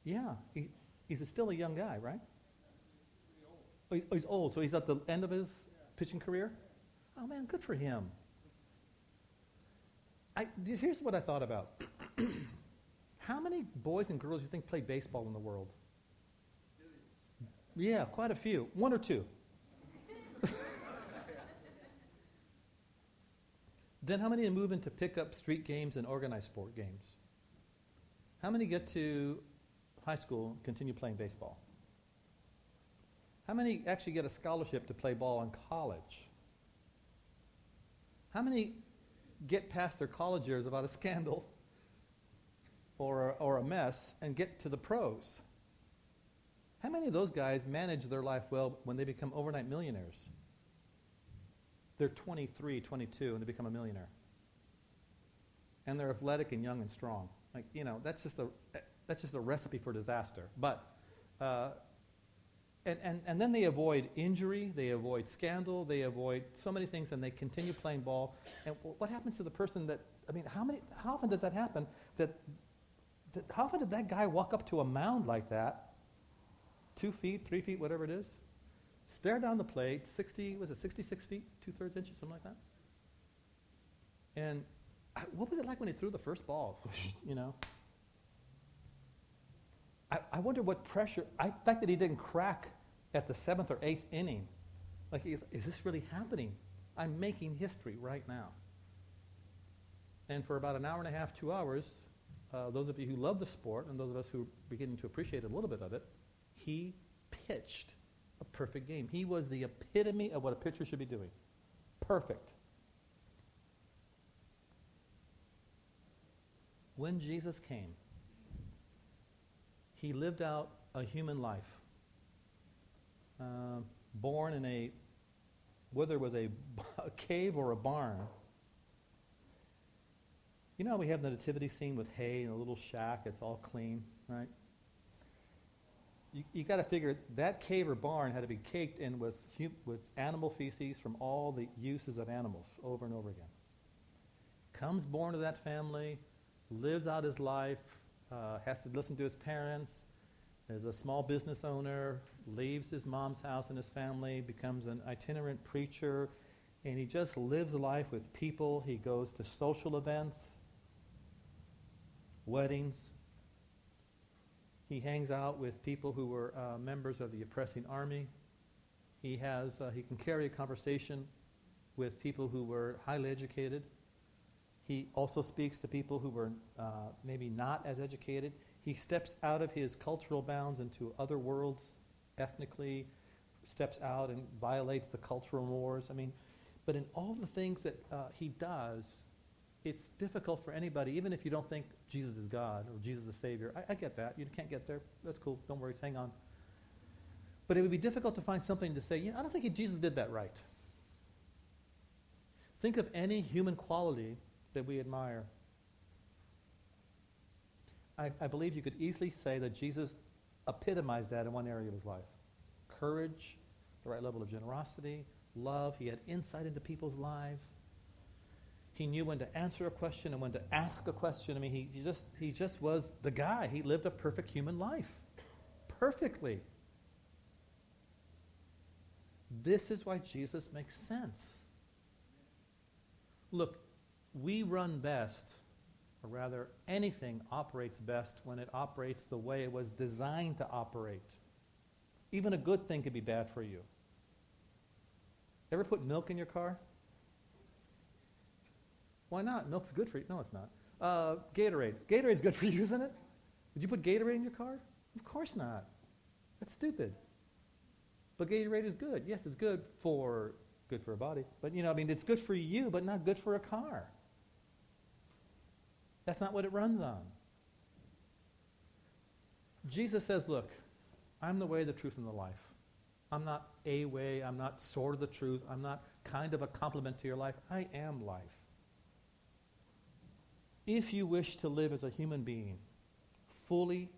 Yeah, 0.03 0.35
he, 0.53 0.69
he's 1.07 1.21
a 1.21 1.25
still 1.25 1.49
a 1.49 1.53
young 1.53 1.75
guy, 1.75 1.97
right? 2.01 2.19
Oh, 3.91 3.95
he's, 3.95 4.03
oh, 4.11 4.15
he's 4.15 4.25
old, 4.25 4.53
so 4.53 4.61
he's 4.61 4.73
at 4.73 4.87
the 4.87 4.97
end 5.07 5.23
of 5.23 5.29
his 5.29 5.49
pitching 5.95 6.19
career? 6.19 6.51
Oh, 7.19 7.27
man, 7.27 7.45
good 7.45 7.61
for 7.61 7.73
him. 7.73 8.09
I, 10.35 10.47
here's 10.65 11.01
what 11.01 11.15
I 11.15 11.19
thought 11.19 11.43
about. 11.43 11.83
How 13.17 13.39
many 13.39 13.65
boys 13.77 14.09
and 14.09 14.19
girls 14.19 14.39
do 14.39 14.43
you 14.43 14.49
think 14.49 14.67
play 14.67 14.81
baseball 14.81 15.25
in 15.27 15.33
the 15.33 15.39
world? 15.39 15.67
Yeah, 17.75 18.05
quite 18.05 18.31
a 18.31 18.35
few. 18.35 18.69
One 18.73 18.93
or 18.93 18.97
two. 18.97 19.25
Then 24.07 24.19
how 24.19 24.29
many 24.29 24.49
move 24.49 24.71
into 24.71 24.89
pick 24.89 25.17
up 25.17 25.35
street 25.35 25.65
games 25.65 25.97
and 25.97 26.07
organized 26.07 26.45
sport 26.45 26.75
games? 26.75 27.15
How 28.41 28.49
many 28.49 28.65
get 28.65 28.87
to 28.89 29.39
high 30.05 30.15
school 30.15 30.51
and 30.51 30.63
continue 30.63 30.93
playing 30.93 31.15
baseball? 31.15 31.59
How 33.47 33.53
many 33.53 33.83
actually 33.85 34.13
get 34.13 34.25
a 34.25 34.29
scholarship 34.29 34.87
to 34.87 34.93
play 34.93 35.13
ball 35.13 35.41
in 35.43 35.51
college? 35.69 36.29
How 38.33 38.41
many 38.41 38.75
get 39.47 39.69
past 39.69 39.99
their 39.99 40.07
college 40.07 40.47
years 40.47 40.63
without 40.63 40.85
a 40.85 40.87
scandal 40.87 41.45
or, 42.97 43.35
or 43.39 43.57
a 43.57 43.63
mess 43.63 44.13
and 44.21 44.35
get 44.35 44.59
to 44.61 44.69
the 44.69 44.77
pros? 44.77 45.39
How 46.81 46.89
many 46.89 47.07
of 47.07 47.13
those 47.13 47.31
guys 47.31 47.65
manage 47.65 48.09
their 48.09 48.21
life 48.21 48.43
well 48.51 48.79
when 48.83 48.95
they 48.95 49.03
become 49.03 49.31
overnight 49.35 49.67
millionaires? 49.67 50.27
They're 51.97 52.09
23, 52.09 52.81
22, 52.81 53.33
and 53.33 53.41
they 53.41 53.45
become 53.45 53.65
a 53.65 53.71
millionaire. 53.71 54.09
and 55.87 55.99
they're 55.99 56.09
athletic 56.09 56.51
and 56.51 56.63
young 56.63 56.81
and 56.81 56.91
strong. 56.91 57.29
Like, 57.55 57.65
you 57.73 57.83
know, 57.83 57.99
that's 58.03 58.23
just 58.23 58.39
a, 58.39 58.47
that's 59.07 59.21
just 59.21 59.33
a 59.33 59.39
recipe 59.39 59.77
for 59.77 59.93
disaster. 59.93 60.43
But, 60.57 60.85
uh, 61.41 61.69
and, 62.85 62.99
and, 63.03 63.21
and 63.25 63.41
then 63.41 63.51
they 63.51 63.63
avoid 63.65 64.09
injury, 64.15 64.71
they 64.75 64.89
avoid 64.89 65.29
scandal, 65.29 65.85
they 65.85 66.01
avoid 66.01 66.43
so 66.53 66.71
many 66.71 66.85
things, 66.85 67.11
and 67.11 67.23
they 67.23 67.31
continue 67.31 67.73
playing 67.73 68.01
ball. 68.01 68.35
And 68.65 68.75
what 68.97 69.09
happens 69.09 69.37
to 69.37 69.43
the 69.43 69.49
person 69.49 69.87
that, 69.87 70.01
I 70.29 70.33
mean, 70.33 70.45
how, 70.45 70.63
many, 70.63 70.79
how 71.03 71.15
often 71.15 71.29
does 71.29 71.41
that 71.41 71.53
happen? 71.53 71.87
That, 72.17 72.33
that, 73.33 73.45
how 73.51 73.65
often 73.65 73.79
did 73.79 73.91
that 73.91 74.09
guy 74.09 74.27
walk 74.27 74.53
up 74.53 74.69
to 74.69 74.81
a 74.81 74.85
mound 74.85 75.25
like 75.25 75.49
that, 75.49 75.93
two 76.95 77.11
feet, 77.11 77.45
three 77.47 77.61
feet, 77.61 77.79
whatever 77.79 78.03
it 78.03 78.09
is, 78.09 78.31
stare 79.07 79.39
down 79.39 79.57
the 79.57 79.63
plate, 79.63 80.03
60, 80.15 80.55
was 80.57 80.69
it 80.69 80.81
66 80.81 81.25
feet, 81.25 81.43
two 81.65 81.71
thirds 81.71 81.97
inches, 81.97 82.13
something 82.19 82.33
like 82.33 82.43
that? 82.43 82.55
And 84.35 84.63
I, 85.15 85.21
what 85.31 85.49
was 85.49 85.59
it 85.59 85.65
like 85.65 85.79
when 85.79 85.87
he 85.87 85.93
threw 85.93 86.11
the 86.11 86.19
first 86.19 86.45
ball? 86.45 86.83
you 87.27 87.35
know? 87.35 87.55
I, 90.11 90.19
I 90.31 90.39
wonder 90.39 90.61
what 90.61 90.85
pressure, 90.85 91.25
I 91.39 91.51
fact 91.65 91.81
that 91.81 91.89
he 91.89 91.95
didn't 91.95 92.17
crack 92.17 92.69
at 93.13 93.27
the 93.27 93.33
seventh 93.33 93.71
or 93.71 93.79
eighth 93.81 94.03
inning. 94.11 94.47
Like, 95.11 95.25
is, 95.25 95.39
is 95.51 95.65
this 95.65 95.85
really 95.85 96.03
happening? 96.11 96.53
I'm 96.97 97.19
making 97.19 97.55
history 97.55 97.97
right 97.99 98.27
now. 98.27 98.49
And 100.29 100.45
for 100.45 100.57
about 100.57 100.75
an 100.75 100.85
hour 100.85 100.99
and 100.99 101.07
a 101.07 101.17
half, 101.17 101.33
two 101.39 101.53
hours, 101.53 101.85
uh, 102.53 102.69
those 102.69 102.89
of 102.89 102.99
you 102.99 103.07
who 103.07 103.15
love 103.15 103.39
the 103.39 103.45
sport 103.45 103.87
and 103.87 103.99
those 103.99 104.09
of 104.09 104.17
us 104.17 104.27
who 104.27 104.43
are 104.43 104.47
beginning 104.69 104.97
to 104.97 105.07
appreciate 105.07 105.43
a 105.43 105.47
little 105.47 105.69
bit 105.69 105.81
of 105.81 105.93
it, 105.93 106.03
he 106.55 106.93
pitched 107.47 107.93
a 108.41 108.45
perfect 108.45 108.87
game. 108.87 109.07
He 109.11 109.25
was 109.25 109.47
the 109.47 109.63
epitome 109.63 110.31
of 110.31 110.43
what 110.43 110.53
a 110.53 110.55
pitcher 110.55 110.85
should 110.85 110.99
be 110.99 111.05
doing. 111.05 111.29
Perfect. 111.99 112.51
When 116.95 117.19
Jesus 117.19 117.59
came, 117.59 117.93
he 119.93 120.13
lived 120.13 120.41
out 120.41 120.69
a 120.95 121.03
human 121.03 121.41
life. 121.41 121.81
Uh, 123.39 123.81
born 124.15 124.53
in 124.53 124.65
a, 124.65 124.91
whether 125.93 126.15
it 126.15 126.19
was 126.19 126.33
a, 126.33 126.49
a 126.97 127.11
cave 127.11 127.57
or 127.57 127.71
a 127.71 127.75
barn. 127.75 128.17
You 130.77 130.85
know 130.85 130.95
we 130.95 131.07
have 131.07 131.21
the 131.21 131.31
nativity 131.31 131.69
scene 131.69 131.95
with 131.95 132.07
hay 132.15 132.43
and 132.43 132.51
a 132.51 132.55
little 132.55 132.75
shack, 132.75 133.23
it's 133.25 133.41
all 133.41 133.59
clean, 133.63 134.03
right? 134.27 134.47
You, 136.37 136.43
you 136.53 136.63
got 136.63 136.75
to 136.75 136.83
figure 136.83 137.17
that 137.35 137.61
cave 137.61 137.89
or 137.89 137.95
barn 137.95 138.31
had 138.31 138.41
to 138.41 138.47
be 138.47 138.57
caked 138.57 138.99
in 138.99 139.17
with, 139.17 139.43
with 139.85 140.01
animal 140.17 140.51
feces 140.51 140.99
from 140.99 141.17
all 141.19 141.51
the 141.51 141.67
uses 141.75 142.19
of 142.19 142.29
animals 142.29 142.67
over 142.83 143.05
and 143.05 143.15
over 143.15 143.31
again. 143.31 143.49
Comes 144.71 145.07
born 145.07 145.33
to 145.33 145.39
that 145.39 145.63
family, 145.63 146.19
lives 146.69 147.07
out 147.07 147.23
his 147.23 147.39
life, 147.39 147.79
uh, 148.31 148.59
has 148.65 148.83
to 148.83 148.89
listen 148.89 149.15
to 149.15 149.23
his 149.23 149.35
parents, 149.35 150.01
is 150.69 150.85
a 150.85 150.93
small 150.93 151.23
business 151.23 151.63
owner, 151.63 152.21
leaves 152.45 152.91
his 152.91 153.07
mom's 153.07 153.41
house 153.41 153.69
and 153.69 153.77
his 153.77 153.89
family, 153.89 154.39
becomes 154.41 154.85
an 154.85 155.01
itinerant 155.07 155.63
preacher, 155.63 156.29
and 156.85 156.99
he 156.99 157.05
just 157.05 157.35
lives 157.35 157.73
life 157.73 158.11
with 158.11 158.31
people. 158.33 158.83
He 158.85 158.97
goes 158.97 159.33
to 159.33 159.43
social 159.43 159.97
events, 159.97 160.59
weddings. 162.45 163.07
He 164.87 164.99
hangs 164.99 165.31
out 165.31 165.59
with 165.59 165.83
people 165.83 166.13
who 166.13 166.27
were 166.27 166.53
uh, 166.55 166.77
members 166.77 167.19
of 167.19 167.31
the 167.31 167.41
oppressing 167.41 167.85
army. 167.89 168.27
He 169.21 169.35
has 169.37 169.81
uh, 169.81 169.91
he 169.93 170.01
can 170.01 170.17
carry 170.17 170.45
a 170.45 170.49
conversation 170.49 171.25
with 171.97 172.19
people 172.19 172.47
who 172.47 172.63
were 172.63 172.99
highly 173.05 173.29
educated. 173.29 173.83
He 174.87 175.09
also 175.15 175.41
speaks 175.41 175.79
to 175.79 175.87
people 175.87 176.19
who 176.19 176.29
were 176.29 176.51
uh, 176.79 177.11
maybe 177.25 177.49
not 177.49 177.85
as 177.85 177.99
educated. 177.99 178.53
He 178.85 178.93
steps 178.93 179.35
out 179.43 179.61
of 179.61 179.71
his 179.71 179.95
cultural 179.95 180.41
bounds 180.41 180.79
into 180.79 181.13
other 181.19 181.37
worlds 181.37 181.97
ethnically, 182.37 183.07
steps 183.65 183.99
out 184.01 184.29
and 184.29 184.43
violates 184.61 185.09
the 185.09 185.17
cultural 185.17 185.65
wars. 185.65 186.07
I 186.09 186.13
mean, 186.13 186.31
but 186.85 186.95
in 186.95 187.03
all 187.13 187.35
the 187.39 187.47
things 187.47 187.83
that 187.83 187.99
uh, 188.11 188.27
he 188.31 188.49
does, 188.59 189.17
it's 189.87 190.07
difficult 190.19 190.63
for 190.63 190.71
anybody, 190.71 191.13
even 191.13 191.33
if 191.33 191.45
you 191.45 191.51
don't 191.51 191.67
think 191.69 191.85
Jesus 192.09 192.37
is 192.37 192.47
God 192.47 192.85
or 192.89 192.97
Jesus 193.03 193.21
is 193.21 193.27
the 193.27 193.39
Savior. 193.41 193.73
I, 193.75 193.91
I 193.91 193.95
get 193.95 194.15
that. 194.17 194.33
You 194.37 194.45
can't 194.55 194.69
get 194.69 194.87
there. 194.87 195.01
That's 195.23 195.37
cool. 195.37 195.59
Don't 195.67 195.79
worry. 195.79 195.93
Hang 196.01 196.17
on. 196.17 196.31
But 197.67 197.77
it 197.77 197.81
would 197.81 197.91
be 197.91 197.97
difficult 197.97 198.35
to 198.35 198.41
find 198.41 198.63
something 198.63 198.95
to 198.95 199.01
say, 199.01 199.17
yeah, 199.17 199.31
I 199.37 199.41
don't 199.41 199.51
think 199.51 199.71
Jesus 199.73 199.97
did 199.97 200.15
that 200.15 200.31
right. 200.31 200.55
Think 202.81 202.97
of 202.97 203.07
any 203.13 203.41
human 203.41 203.75
quality 203.75 204.37
that 204.73 204.85
we 204.85 204.99
admire. 204.99 205.43
I, 208.17 208.31
I 208.39 208.47
believe 208.47 208.75
you 208.75 208.81
could 208.81 208.99
easily 208.99 209.33
say 209.43 209.59
that 209.59 209.73
Jesus 209.73 210.13
epitomized 210.67 211.31
that 211.31 211.45
in 211.45 211.53
one 211.53 211.67
area 211.67 211.87
of 211.87 211.93
his 211.93 212.05
life 212.05 212.25
courage, 212.99 213.57
the 214.03 214.09
right 214.09 214.23
level 214.23 214.41
of 214.41 214.49
generosity, 214.49 215.25
love. 215.55 215.95
He 215.99 216.07
had 216.07 216.19
insight 216.27 216.65
into 216.65 216.79
people's 216.79 217.15
lives. 217.15 217.65
He 218.97 219.05
knew 219.05 219.25
when 219.25 219.37
to 219.37 219.57
answer 219.57 219.85
a 219.85 219.91
question 219.91 220.33
and 220.33 220.41
when 220.41 220.53
to 220.53 220.61
ask 220.71 221.07
a 221.07 221.13
question. 221.13 221.55
I 221.55 221.59
mean, 221.59 221.71
he, 221.71 221.87
he, 221.93 222.01
just, 222.01 222.25
he 222.39 222.49
just 222.49 222.81
was 222.81 223.13
the 223.21 223.29
guy. 223.29 223.69
He 223.71 223.83
lived 223.83 224.07
a 224.07 224.09
perfect 224.09 224.49
human 224.49 224.79
life. 224.79 225.05
Perfectly. 225.99 226.61
This 229.63 229.91
is 229.91 230.03
why 230.03 230.17
Jesus 230.17 230.71
makes 230.73 230.97
sense. 230.97 231.59
Look, 233.51 233.77
we 234.33 234.63
run 234.63 234.97
best, 234.97 235.45
or 236.23 236.31
rather, 236.31 236.67
anything 236.87 237.41
operates 237.51 237.99
best 237.99 238.37
when 238.45 238.57
it 238.57 238.67
operates 238.73 239.25
the 239.25 239.37
way 239.37 239.61
it 239.61 239.71
was 239.71 239.91
designed 239.91 240.57
to 240.57 240.67
operate. 240.71 241.21
Even 242.31 242.53
a 242.53 242.57
good 242.57 242.87
thing 242.87 243.03
could 243.03 243.13
be 243.13 243.21
bad 243.21 243.47
for 243.53 243.61
you. 243.61 243.81
Ever 245.71 245.83
put 245.83 246.03
milk 246.03 246.31
in 246.31 246.37
your 246.37 246.47
car? 246.47 246.79
Why 249.29 249.41
not? 249.41 249.69
Milk's 249.69 249.91
good 249.91 250.09
for 250.09 250.17
you. 250.17 250.25
No, 250.29 250.39
it's 250.39 250.53
not. 250.53 250.69
Uh, 250.99 251.35
Gatorade. 251.53 251.95
Gatorade's 252.09 252.41
good 252.41 252.55
for 252.55 252.65
you, 252.65 252.81
isn't 252.81 253.01
it? 253.01 253.11
Would 253.73 253.81
you 253.81 253.87
put 253.87 254.01
Gatorade 254.01 254.35
in 254.35 254.43
your 254.43 254.51
car? 254.51 254.79
Of 255.15 255.25
course 255.25 255.55
not. 255.55 255.85
That's 256.59 256.73
stupid. 256.73 257.13
But 258.37 258.49
Gatorade 258.49 258.85
is 258.85 258.93
good. 258.93 259.23
Yes, 259.27 259.41
it's 259.45 259.55
good 259.55 259.81
for 260.01 260.53
good 260.89 261.03
for 261.03 261.13
a 261.13 261.17
body. 261.17 261.43
But 261.61 261.73
you 261.73 261.83
know, 261.83 261.91
I 261.91 261.93
mean, 261.93 262.09
it's 262.09 262.23
good 262.23 262.39
for 262.39 262.55
you, 262.55 262.89
but 262.89 263.03
not 263.03 263.25
good 263.25 263.37
for 263.37 263.55
a 263.55 263.59
car. 263.59 264.05
That's 266.25 266.41
not 266.41 266.53
what 266.53 266.65
it 266.65 266.71
runs 266.71 267.01
on. 267.01 267.21
Jesus 269.87 270.25
says, 270.25 270.47
Look, 270.47 270.69
I'm 271.41 271.59
the 271.59 271.65
way, 271.65 271.83
the 271.83 271.93
truth, 271.93 272.17
and 272.17 272.27
the 272.27 272.31
life. 272.31 272.61
I'm 273.31 273.43
not 273.43 273.67
a 273.85 274.05
way. 274.05 274.41
I'm 274.41 274.57
not 274.57 274.81
sort 274.81 275.13
of 275.13 275.19
the 275.19 275.27
truth. 275.27 275.61
I'm 275.69 275.81
not 275.81 276.03
kind 276.23 276.53
of 276.53 276.61
a 276.61 276.67
complement 276.67 277.17
to 277.19 277.27
your 277.27 277.35
life. 277.35 277.55
I 277.69 277.87
am 277.93 278.25
life. 278.25 278.41
If 280.87 281.13
you 281.13 281.27
wish 281.27 281.57
to 281.57 281.67
live 281.67 281.91
as 281.91 282.05
a 282.05 282.09
human 282.09 282.43
being, 282.43 282.77
fully 283.67 284.09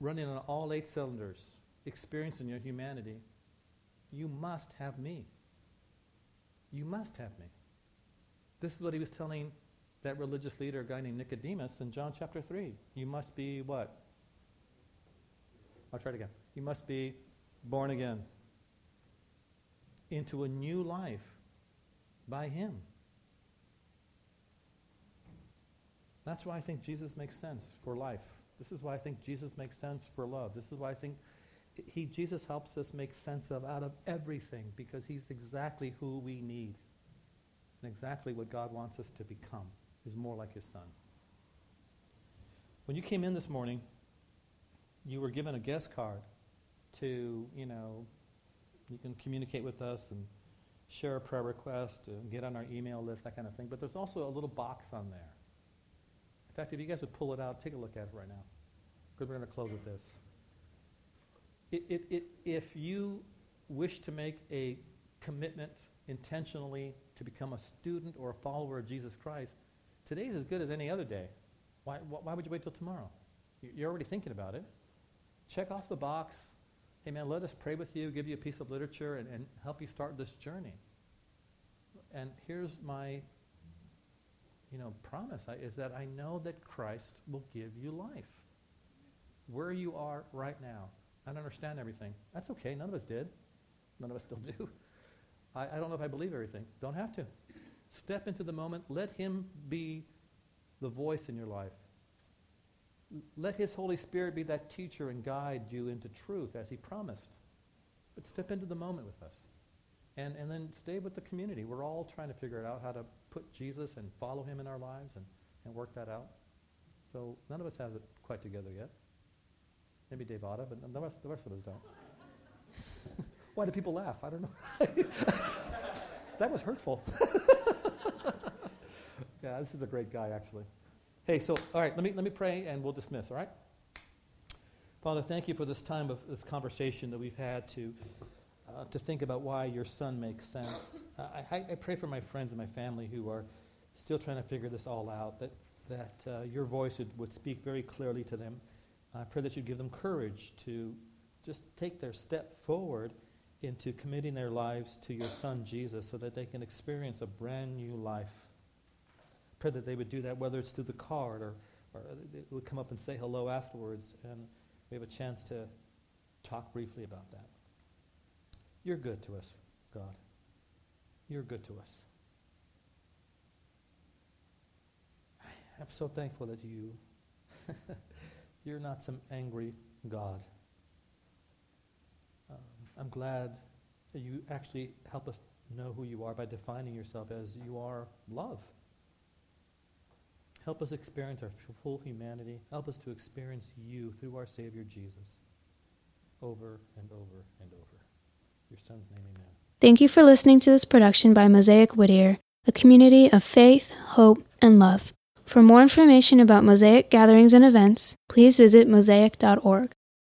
running 0.00 0.26
on 0.26 0.38
all 0.48 0.72
eight 0.72 0.88
cylinders, 0.88 1.52
experiencing 1.86 2.48
your 2.48 2.58
humanity, 2.58 3.20
you 4.12 4.26
must 4.26 4.70
have 4.80 4.98
me. 4.98 5.26
You 6.72 6.84
must 6.84 7.16
have 7.18 7.30
me. 7.38 7.46
This 8.60 8.74
is 8.74 8.80
what 8.80 8.92
he 8.92 8.98
was 8.98 9.10
telling 9.10 9.52
that 10.02 10.18
religious 10.18 10.58
leader, 10.58 10.80
a 10.80 10.84
guy 10.84 11.00
named 11.00 11.18
Nicodemus, 11.18 11.80
in 11.80 11.92
John 11.92 12.12
chapter 12.18 12.42
3. 12.42 12.74
You 12.94 13.06
must 13.06 13.36
be 13.36 13.62
what? 13.62 13.96
I'll 15.92 16.00
try 16.00 16.10
it 16.10 16.16
again. 16.16 16.28
You 16.54 16.62
must 16.62 16.86
be 16.86 17.14
born 17.64 17.90
again 17.90 18.22
into 20.10 20.42
a 20.42 20.48
new 20.48 20.82
life 20.82 21.24
by 22.26 22.48
him. 22.48 22.80
That's 26.24 26.44
why 26.44 26.56
I 26.56 26.60
think 26.60 26.82
Jesus 26.82 27.16
makes 27.16 27.36
sense 27.36 27.72
for 27.82 27.94
life. 27.94 28.20
This 28.58 28.72
is 28.72 28.82
why 28.82 28.94
I 28.94 28.98
think 28.98 29.22
Jesus 29.22 29.56
makes 29.56 29.78
sense 29.78 30.06
for 30.14 30.26
love. 30.26 30.52
This 30.54 30.66
is 30.66 30.74
why 30.74 30.90
I 30.90 30.94
think 30.94 31.16
he, 31.86 32.04
Jesus 32.04 32.44
helps 32.44 32.76
us 32.76 32.92
make 32.92 33.14
sense 33.14 33.50
of 33.50 33.64
out 33.64 33.82
of 33.82 33.92
everything 34.06 34.64
because 34.76 35.04
he's 35.04 35.22
exactly 35.30 35.94
who 35.98 36.18
we 36.18 36.40
need 36.40 36.76
and 37.82 37.90
exactly 37.90 38.32
what 38.32 38.50
God 38.50 38.72
wants 38.72 38.98
us 38.98 39.10
to 39.12 39.24
become 39.24 39.66
is 40.06 40.16
more 40.16 40.36
like 40.36 40.52
his 40.52 40.64
son. 40.64 40.82
When 42.84 42.96
you 42.96 43.02
came 43.02 43.24
in 43.24 43.34
this 43.34 43.48
morning, 43.48 43.80
you 45.06 45.20
were 45.20 45.30
given 45.30 45.54
a 45.54 45.58
guest 45.58 45.94
card 45.94 46.20
to, 46.98 47.46
you 47.54 47.66
know, 47.66 48.04
you 48.88 48.98
can 48.98 49.14
communicate 49.14 49.64
with 49.64 49.80
us 49.80 50.10
and 50.10 50.26
share 50.88 51.16
a 51.16 51.20
prayer 51.20 51.42
request 51.42 52.02
and 52.08 52.30
get 52.30 52.42
on 52.42 52.56
our 52.56 52.66
email 52.70 53.02
list, 53.02 53.24
that 53.24 53.36
kind 53.36 53.46
of 53.46 53.54
thing. 53.54 53.68
But 53.70 53.80
there's 53.80 53.96
also 53.96 54.26
a 54.26 54.28
little 54.28 54.48
box 54.48 54.86
on 54.92 55.08
there. 55.08 55.28
In 56.50 56.54
fact, 56.56 56.72
if 56.72 56.80
you 56.80 56.86
guys 56.86 57.00
would 57.00 57.12
pull 57.12 57.32
it 57.32 57.40
out, 57.40 57.62
take 57.62 57.74
a 57.74 57.76
look 57.76 57.96
at 57.96 58.02
it 58.02 58.10
right 58.12 58.28
now, 58.28 58.42
because 59.14 59.28
we're 59.28 59.36
going 59.36 59.46
to 59.46 59.54
close 59.54 59.70
with 59.70 59.84
this. 59.84 60.02
It, 61.70 61.84
it, 61.88 62.02
it, 62.10 62.24
if 62.44 62.74
you 62.74 63.22
wish 63.68 64.00
to 64.00 64.10
make 64.10 64.40
a 64.50 64.76
commitment 65.20 65.70
intentionally 66.08 66.92
to 67.16 67.22
become 67.22 67.52
a 67.52 67.58
student 67.58 68.16
or 68.18 68.30
a 68.30 68.34
follower 68.34 68.78
of 68.80 68.88
Jesus 68.88 69.14
Christ, 69.22 69.52
today's 70.08 70.34
as 70.34 70.44
good 70.44 70.60
as 70.60 70.70
any 70.70 70.90
other 70.90 71.04
day. 71.04 71.26
Why, 71.84 71.98
wh- 71.98 72.26
why 72.26 72.34
would 72.34 72.44
you 72.44 72.50
wait 72.50 72.64
till 72.64 72.72
tomorrow? 72.72 73.08
You- 73.62 73.70
You're 73.76 73.88
already 73.90 74.04
thinking 74.04 74.32
about 74.32 74.56
it. 74.56 74.64
Check 75.48 75.70
off 75.70 75.88
the 75.88 75.96
box. 75.96 76.50
Hey, 77.04 77.12
man, 77.12 77.28
let 77.28 77.44
us 77.44 77.54
pray 77.62 77.76
with 77.76 77.94
you, 77.94 78.10
give 78.10 78.26
you 78.26 78.34
a 78.34 78.38
piece 78.38 78.58
of 78.58 78.70
literature, 78.70 79.16
and, 79.18 79.28
and 79.28 79.46
help 79.62 79.80
you 79.80 79.86
start 79.86 80.18
this 80.18 80.32
journey. 80.32 80.74
And 82.12 82.30
here's 82.48 82.76
my, 82.84 83.20
you 84.72 84.78
know, 84.78 84.92
promise 85.02 85.42
is 85.60 85.74
that 85.76 85.92
I 85.96 86.04
know 86.04 86.40
that 86.44 86.62
Christ 86.64 87.18
will 87.28 87.44
give 87.52 87.70
you 87.80 87.90
life. 87.90 88.28
Where 89.48 89.72
you 89.72 89.94
are 89.96 90.24
right 90.32 90.60
now. 90.62 90.88
I 91.26 91.30
don't 91.30 91.38
understand 91.38 91.78
everything. 91.78 92.14
That's 92.32 92.50
okay. 92.50 92.74
None 92.74 92.88
of 92.88 92.94
us 92.94 93.02
did. 93.02 93.28
None 93.98 94.10
of 94.10 94.16
us 94.16 94.22
still 94.22 94.38
do. 94.58 94.68
I, 95.54 95.66
I 95.66 95.76
don't 95.76 95.88
know 95.88 95.96
if 95.96 96.00
I 96.00 96.08
believe 96.08 96.32
everything. 96.32 96.64
Don't 96.80 96.94
have 96.94 97.14
to. 97.16 97.26
Step 97.90 98.28
into 98.28 98.44
the 98.44 98.52
moment. 98.52 98.84
Let 98.88 99.12
Him 99.16 99.46
be 99.68 100.04
the 100.80 100.88
voice 100.88 101.28
in 101.28 101.36
your 101.36 101.46
life. 101.46 101.72
Let 103.36 103.56
His 103.56 103.74
Holy 103.74 103.96
Spirit 103.96 104.36
be 104.36 104.44
that 104.44 104.70
teacher 104.70 105.10
and 105.10 105.24
guide 105.24 105.62
you 105.70 105.88
into 105.88 106.08
truth 106.08 106.54
as 106.54 106.70
He 106.70 106.76
promised. 106.76 107.34
But 108.14 108.26
step 108.26 108.52
into 108.52 108.66
the 108.66 108.76
moment 108.76 109.06
with 109.06 109.20
us. 109.26 109.36
And, 110.16 110.36
and 110.36 110.50
then 110.50 110.68
stay 110.78 111.00
with 111.00 111.16
the 111.16 111.20
community. 111.22 111.64
We're 111.64 111.84
all 111.84 112.08
trying 112.14 112.28
to 112.28 112.34
figure 112.34 112.60
it 112.60 112.66
out 112.66 112.80
how 112.84 112.92
to 112.92 113.04
put 113.30 113.52
Jesus 113.52 113.96
and 113.96 114.10
follow 114.18 114.42
Him 114.42 114.60
in 114.60 114.66
our 114.66 114.78
lives 114.78 115.16
and, 115.16 115.24
and 115.64 115.74
work 115.74 115.94
that 115.94 116.08
out. 116.08 116.26
So 117.12 117.36
none 117.48 117.60
of 117.60 117.66
us 117.66 117.76
has 117.78 117.94
it 117.94 118.02
quite 118.22 118.42
together 118.42 118.70
yet. 118.76 118.90
Maybe 120.10 120.24
Otta, 120.42 120.64
but 120.68 120.92
the 120.92 121.00
rest, 121.00 121.22
the 121.22 121.28
rest 121.28 121.46
of 121.46 121.52
us 121.52 121.60
don't. 121.60 121.80
Why 123.54 123.64
do 123.64 123.70
people 123.70 123.92
laugh? 123.92 124.16
I 124.24 124.30
don't 124.30 124.42
know. 124.42 124.50
that 126.38 126.50
was 126.50 126.60
hurtful. 126.60 127.02
yeah, 129.42 129.60
this 129.60 129.72
is 129.74 129.82
a 129.82 129.86
great 129.86 130.12
guy, 130.12 130.30
actually. 130.30 130.64
Hey, 131.26 131.38
so, 131.38 131.56
all 131.74 131.80
right, 131.80 131.94
let 131.94 132.02
me, 132.02 132.12
let 132.12 132.24
me 132.24 132.30
pray 132.30 132.66
and 132.66 132.82
we'll 132.82 132.92
dismiss, 132.92 133.30
all 133.30 133.36
right? 133.36 133.48
Father, 135.02 135.22
thank 135.22 135.46
you 135.46 135.54
for 135.54 135.64
this 135.64 135.80
time 135.80 136.10
of 136.10 136.18
this 136.28 136.42
conversation 136.42 137.10
that 137.10 137.18
we've 137.18 137.36
had 137.36 137.68
to, 137.68 137.94
uh, 138.80 138.84
to 138.90 138.98
think 138.98 139.22
about 139.22 139.42
why 139.42 139.66
your 139.66 139.84
son 139.84 140.18
makes 140.20 140.46
sense. 140.46 141.02
Uh, 141.18 141.26
I, 141.50 141.56
I 141.70 141.74
pray 141.74 141.96
for 141.96 142.06
my 142.06 142.20
friends 142.20 142.50
and 142.50 142.58
my 142.58 142.66
family 142.66 143.08
who 143.12 143.28
are 143.28 143.44
still 143.94 144.18
trying 144.18 144.36
to 144.36 144.42
figure 144.42 144.68
this 144.68 144.86
all 144.86 145.10
out, 145.10 145.38
that, 145.40 145.52
that 145.88 146.14
uh, 146.26 146.42
your 146.44 146.64
voice 146.64 146.98
would, 146.98 147.10
would 147.18 147.32
speak 147.32 147.62
very 147.62 147.82
clearly 147.82 148.24
to 148.24 148.36
them. 148.36 148.60
I 149.14 149.24
pray 149.24 149.42
that 149.42 149.56
you'd 149.56 149.66
give 149.66 149.78
them 149.78 149.90
courage 149.90 150.52
to 150.64 150.94
just 151.44 151.62
take 151.76 152.00
their 152.00 152.12
step 152.12 152.64
forward 152.64 153.12
into 153.62 153.92
committing 153.92 154.34
their 154.34 154.50
lives 154.50 154.96
to 155.06 155.12
your 155.12 155.28
son 155.28 155.64
Jesus 155.64 156.08
so 156.08 156.16
that 156.18 156.34
they 156.34 156.46
can 156.46 156.62
experience 156.62 157.20
a 157.20 157.26
brand 157.26 157.76
new 157.76 157.94
life. 157.94 158.32
Pray 159.58 159.70
that 159.72 159.84
they 159.84 159.96
would 159.96 160.08
do 160.08 160.22
that 160.22 160.38
whether 160.38 160.58
it's 160.58 160.70
through 160.70 160.84
the 160.84 160.92
card 160.94 161.42
or, 161.42 161.54
or 161.92 162.00
they 162.32 162.40
would 162.50 162.64
come 162.64 162.78
up 162.78 162.90
and 162.90 163.00
say 163.00 163.16
hello 163.18 163.50
afterwards 163.50 164.14
and 164.24 164.46
we 164.90 164.94
have 164.94 165.02
a 165.02 165.10
chance 165.10 165.44
to 165.44 165.66
talk 166.42 166.72
briefly 166.72 167.04
about 167.04 167.30
that. 167.32 167.46
You're 168.84 168.96
good 168.96 169.22
to 169.24 169.36
us, 169.36 169.54
God. 169.94 170.14
You're 171.28 171.42
good 171.42 171.64
to 171.64 171.72
us. 171.80 172.02
I'm 175.80 175.86
so 175.88 176.08
thankful 176.08 176.46
that 176.46 176.62
you 176.62 176.92
you're 178.64 178.80
not 178.80 179.02
some 179.02 179.20
angry 179.30 179.72
God. 180.08 180.40
Um, 182.50 182.56
I'm 182.98 183.08
glad 183.08 183.52
that 184.12 184.20
you 184.20 184.42
actually 184.50 184.90
help 185.10 185.28
us 185.28 185.40
know 185.76 185.94
who 185.96 186.04
you 186.04 186.24
are 186.24 186.34
by 186.34 186.46
defining 186.46 186.94
yourself 186.94 187.28
as 187.30 187.56
you 187.56 187.78
are 187.78 188.08
love. 188.28 188.62
Help 190.64 190.82
us 190.82 190.92
experience 190.92 191.42
our 191.42 191.50
full 191.82 192.00
humanity. 192.04 192.60
Help 192.70 192.88
us 192.88 192.98
to 192.98 193.10
experience 193.10 193.72
you 193.76 194.12
through 194.20 194.36
our 194.36 194.46
Savior 194.46 194.84
Jesus 194.84 195.38
over 196.42 196.80
and 196.98 197.10
over 197.12 197.44
and 197.62 197.72
over. 197.72 197.99
Your 198.70 198.78
Son's 198.78 199.10
name, 199.10 199.20
amen. 199.28 199.48
Thank 199.80 200.00
you 200.00 200.08
for 200.08 200.22
listening 200.22 200.60
to 200.60 200.70
this 200.70 200.84
production 200.84 201.34
by 201.34 201.48
Mosaic 201.48 201.96
Whittier, 201.96 202.38
a 202.68 202.72
community 202.72 203.28
of 203.32 203.42
faith, 203.42 203.90
hope, 203.90 204.44
and 204.62 204.78
love. 204.78 205.12
For 205.44 205.60
more 205.60 205.82
information 205.82 206.38
about 206.38 206.62
Mosaic 206.62 207.10
gatherings 207.10 207.52
and 207.52 207.64
events, 207.64 208.14
please 208.28 208.56
visit 208.56 208.86
mosaic.org. 208.86 209.90